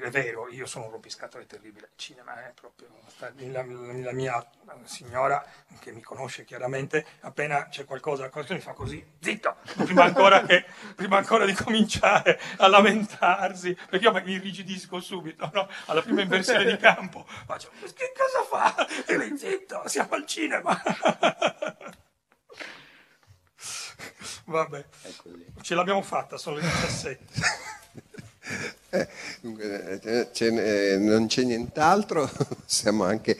è 0.00 0.10
vero, 0.10 0.48
io 0.48 0.66
sono 0.66 0.86
un 0.86 0.92
rompiscatole 0.92 1.46
terribile, 1.46 1.90
il 1.92 1.96
cinema 1.96 2.46
è 2.46 2.52
proprio, 2.58 2.88
la, 3.18 3.64
la 3.64 4.12
mia 4.12 4.46
signora 4.84 5.44
che 5.80 5.92
mi 5.92 6.00
conosce 6.00 6.44
chiaramente, 6.44 7.04
appena 7.20 7.68
c'è 7.68 7.84
qualcosa, 7.84 8.28
qualcosa 8.30 8.54
mi 8.54 8.60
fa 8.60 8.72
così, 8.72 9.04
zitto, 9.20 9.56
prima 9.84 10.04
ancora, 10.04 10.42
che, 10.44 10.64
prima 10.94 11.18
ancora 11.18 11.44
di 11.44 11.54
cominciare 11.54 12.40
a 12.58 12.68
lamentarsi, 12.68 13.74
perché 13.74 14.06
io 14.06 14.12
mi 14.12 14.32
irrigidisco 14.32 15.00
subito, 15.00 15.50
no? 15.52 15.68
alla 15.86 16.02
prima 16.02 16.22
inversione 16.22 16.64
di 16.64 16.76
campo, 16.76 17.26
faccio, 17.26 17.70
che 17.94 18.12
cosa 18.16 18.42
fa? 18.48 18.86
E 19.06 19.16
lei, 19.16 19.36
zitto, 19.36 19.86
siamo 19.86 20.14
al 20.14 20.26
cinema. 20.26 20.82
Vabbè, 24.46 24.84
così. 25.16 25.44
ce 25.60 25.74
l'abbiamo 25.74 26.02
fatta, 26.02 26.38
sono 26.38 26.56
le 26.56 26.62
17. 26.62 27.24
Eh, 28.90 29.08
eh, 29.42 30.50
n'è- 30.50 30.96
non 30.98 31.26
c'è 31.26 31.42
nient'altro, 31.42 32.30
possiamo 32.64 33.04
anche 33.04 33.36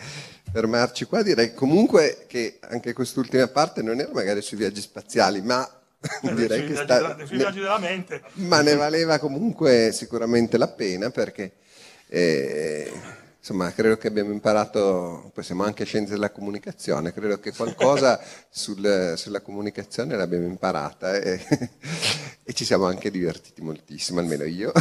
fermarci 0.53 1.05
qua. 1.05 1.23
Direi 1.23 1.55
comunque 1.55 2.25
che 2.27 2.59
anche 2.61 2.93
quest'ultima 2.93 3.47
parte 3.49 3.83
non 3.83 4.01
era 4.01 4.11
magari 4.13 4.43
sui 4.43 4.57
viaggi 4.57 4.81
spaziali, 4.81 5.41
ma 5.43 5.69
direi 6.23 6.61
che 6.61 6.67
viaggi 6.73 6.75
sta, 6.75 6.97
della- 6.97 7.27
sui 7.27 7.37
viaggi 7.37 7.61
della 7.61 7.79
mente. 7.79 8.23
ma 8.35 8.61
ne 8.61 8.75
valeva 8.75 9.19
comunque 9.19 9.91
sicuramente 9.93 10.57
la 10.59 10.69
pena 10.69 11.11
perché 11.11 11.53
eh, 12.09 12.93
insomma 13.39 13.73
credo 13.73 13.97
che 13.97 14.09
abbiamo 14.09 14.33
imparato, 14.33 15.31
poi 15.35 15.43
siamo 15.45 15.65
anche 15.65 15.85
scienze 15.85 16.13
della 16.13 16.31
comunicazione, 16.31 17.13
credo 17.13 17.39
che 17.41 17.53
qualcosa 17.53 18.21
sul- 18.51 19.15
sulla 19.17 19.41
comunicazione 19.41 20.17
l'abbiamo 20.17 20.47
imparata 20.47 21.17
e, 21.17 21.41
e 22.45 22.53
ci 22.53 22.65
siamo 22.65 22.87
anche 22.87 23.11
divertiti 23.11 23.61
moltissimo, 23.63 24.21
almeno 24.21 24.45
io. 24.45 24.73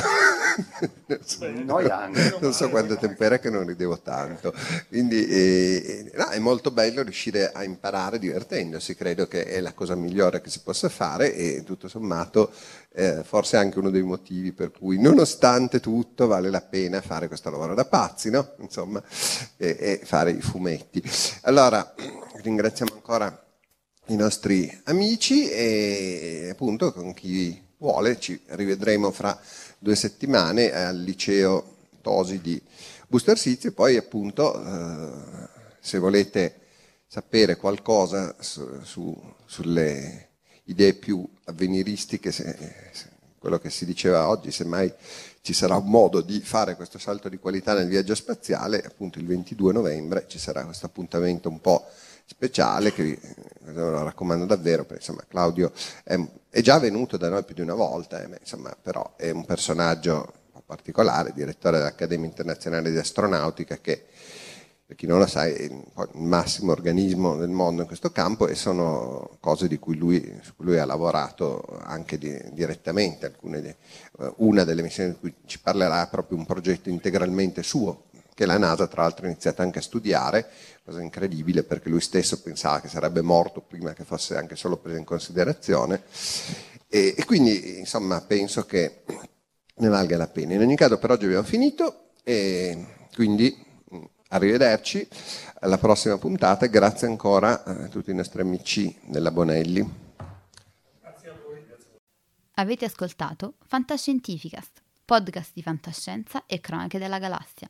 Non 1.07 1.19
so, 1.23 1.49
Noi 1.49 1.90
anche. 1.90 2.38
non 2.40 2.53
so 2.53 2.69
quanto 2.69 2.98
tempo 2.98 3.23
era 3.23 3.40
che 3.40 3.49
non 3.49 3.65
ridevo 3.65 3.99
tanto. 3.99 4.53
Quindi 4.88 5.27
eh, 5.27 6.11
no, 6.15 6.27
è 6.30 6.40
molto 6.40 6.72
bello 6.72 7.02
riuscire 7.03 7.52
a 7.52 7.64
imparare 7.64 8.19
divertendosi, 8.19 8.95
credo 8.95 9.27
che 9.27 9.45
è 9.45 9.60
la 9.60 9.73
cosa 9.73 9.95
migliore 9.95 10.41
che 10.41 10.49
si 10.49 10.61
possa 10.61 10.90
fare 10.90 11.34
e 11.34 11.64
tutto 11.64 11.88
sommato 11.88 12.52
eh, 12.94 13.23
forse 13.23 13.57
anche 13.57 13.80
uno 13.80 13.90
dei 13.90 14.03
motivi 14.03 14.53
per 14.53 14.72
cui 14.72 14.99
nonostante 14.99 15.80
tutto 15.80 16.27
vale 16.27 16.49
la 16.49 16.61
pena 16.61 17.02
fare 17.02 17.27
questo 17.27 17.49
lavoro 17.49 17.76
da 17.76 17.86
pazzi, 17.86 18.30
no? 18.30 18.53
Insomma, 18.60 19.03
e, 19.57 19.77
e 19.80 20.02
fare 20.03 20.32
i 20.32 20.41
fumetti. 20.41 21.03
Allora, 21.41 21.94
ringraziamo 22.41 22.94
ancora 22.94 23.44
i 24.07 24.15
nostri 24.15 24.72
amici 24.86 25.49
e 25.49 26.49
appunto 26.52 26.94
con 26.94 27.14
chi 27.14 27.61
vuole 27.77 28.19
ci 28.19 28.40
rivedremo 28.45 29.11
fra 29.11 29.38
due 29.80 29.95
settimane 29.95 30.72
al 30.72 30.97
liceo 30.99 31.76
Tosi 32.02 32.39
di 32.39 32.61
Busto 33.07 33.31
Arsizio 33.31 33.69
e 33.69 33.72
poi 33.72 33.97
appunto 33.97 34.61
eh, 34.64 35.47
se 35.80 35.97
volete 35.99 36.60
sapere 37.07 37.56
qualcosa 37.56 38.35
su, 38.39 38.68
su, 38.84 39.15
sulle 39.45 40.30
idee 40.65 40.93
più 40.93 41.27
avveniristiche, 41.45 42.31
se, 42.31 42.57
se, 42.91 43.10
quello 43.39 43.60
che 43.60 43.69
si 43.69 43.85
diceva 43.85 44.27
oggi, 44.27 44.52
semmai 44.52 44.91
ci 45.41 45.53
sarà 45.53 45.76
un 45.77 45.88
modo 45.88 46.22
di 46.22 46.39
fare 46.39 46.76
questo 46.76 46.97
salto 46.97 47.30
di 47.30 47.38
qualità 47.38 47.73
nel 47.73 47.88
viaggio 47.88 48.15
spaziale, 48.15 48.81
appunto 48.81 49.19
il 49.19 49.27
22 49.27 49.72
novembre 49.72 50.26
ci 50.27 50.39
sarà 50.39 50.65
questo 50.65 50.88
appuntamento 50.88 51.49
un 51.49 51.61
po' 51.61 51.85
speciale 52.26 52.91
che 52.91 53.03
vi 53.03 53.19
lo 53.65 54.03
raccomando 54.03 54.45
davvero, 54.45 54.84
perché 54.84 55.03
insomma 55.03 55.23
Claudio 55.27 55.72
è, 56.03 56.19
è 56.56 56.61
già 56.61 56.80
venuto 56.80 57.18
da 57.18 57.27
noi 57.27 57.44
più 57.44 57.53
di 57.53 57.60
una 57.60 57.73
volta, 57.73 58.23
eh, 58.23 58.38
insomma, 58.40 58.73
però 58.82 59.15
è 59.18 59.30
un 59.30 59.44
personaggio 59.44 60.32
particolare, 60.65 61.34
direttore 61.34 61.80
dell'Accademia 61.80 62.27
Internazionale 62.27 62.91
di 62.91 62.98
Astronautica 62.98 63.77
che 63.80 64.06
per 64.86 64.95
chi 64.95 65.06
non 65.06 65.19
lo 65.19 65.26
sa, 65.26 65.48
è 65.48 65.64
il 65.64 65.84
massimo 66.14 66.72
organismo 66.72 67.36
del 67.36 67.49
mondo 67.49 67.82
in 67.82 67.88
questo 67.88 68.10
campo 68.11 68.48
e 68.48 68.56
sono 68.56 69.36
cose 69.41 69.68
cui 69.80 69.98
lui, 69.98 70.40
su 70.44 70.56
cui 70.56 70.64
lui 70.64 70.77
ha 70.77 70.86
lavorato 70.86 71.61
anche 71.84 72.18
di, 72.18 72.41
direttamente. 72.53 73.36
Di, 73.41 73.76
una 74.38 74.64
delle 74.64 74.82
missioni 74.82 75.10
di 75.10 75.19
cui 75.19 75.36
ci 75.45 75.60
parlerà 75.60 76.06
è 76.06 76.10
proprio 76.10 76.38
un 76.38 76.45
progetto 76.45 76.88
integralmente 76.88 77.64
suo, 77.64 78.03
che 78.36 78.45
la 78.45 78.60
NASA 78.60 78.86
tra 78.86 79.02
l'altro 79.02 79.26
ha 79.26 79.30
iniziato 79.30 79.64
anche 79.64 79.80
a 79.80 79.82
studiare, 79.82 80.48
cosa 80.84 81.02
incredibile 81.02 81.64
perché 81.64 81.90
lui 81.90 82.02
stesso 82.02 82.40
pensava 82.41 82.82
che 82.82 82.88
sarebbe 82.88 83.22
morto 83.22 83.62
prima 83.62 83.94
che 83.94 84.03
fosse 84.03 84.38
anche 84.38 84.56
solo 84.56 84.78
preso 84.78 84.99
in 84.99 85.06
considerazione. 85.06 86.03
E, 86.88 87.16
e 87.18 87.26
quindi 87.26 87.80
insomma 87.80 88.22
penso 88.22 88.66
che 88.68 89.02
ne 89.78 89.88
valga 89.88 90.18
la 90.18 90.28
pena. 90.28 90.53
In 90.53 90.62
ogni 90.62 90.76
caso 90.76 90.99
per 90.99 91.10
oggi 91.10 91.26
abbiamo 91.26 91.44
finito 91.44 92.12
e 92.24 92.86
quindi 93.16 93.66
Arrivederci 94.36 95.07
alla 95.62 95.78
prossima 95.78 96.18
puntata 96.18 96.66
e 96.66 96.70
grazie 96.70 97.07
ancora 97.07 97.64
a 97.64 97.88
tutti 97.88 98.10
i 98.10 98.16
nostri 98.16 98.41
amici 98.41 98.94
della 99.06 99.32
Bonelli. 99.32 100.03
Avete 102.56 102.86
ascoltato 102.86 103.56
Fantascientificast, 103.66 104.82
podcast 105.06 105.52
di 105.53 105.62
fantascienza 105.62 106.45
e 106.48 106.60
cronache 106.60 106.98
della 106.98 107.20
galassia, 107.20 107.70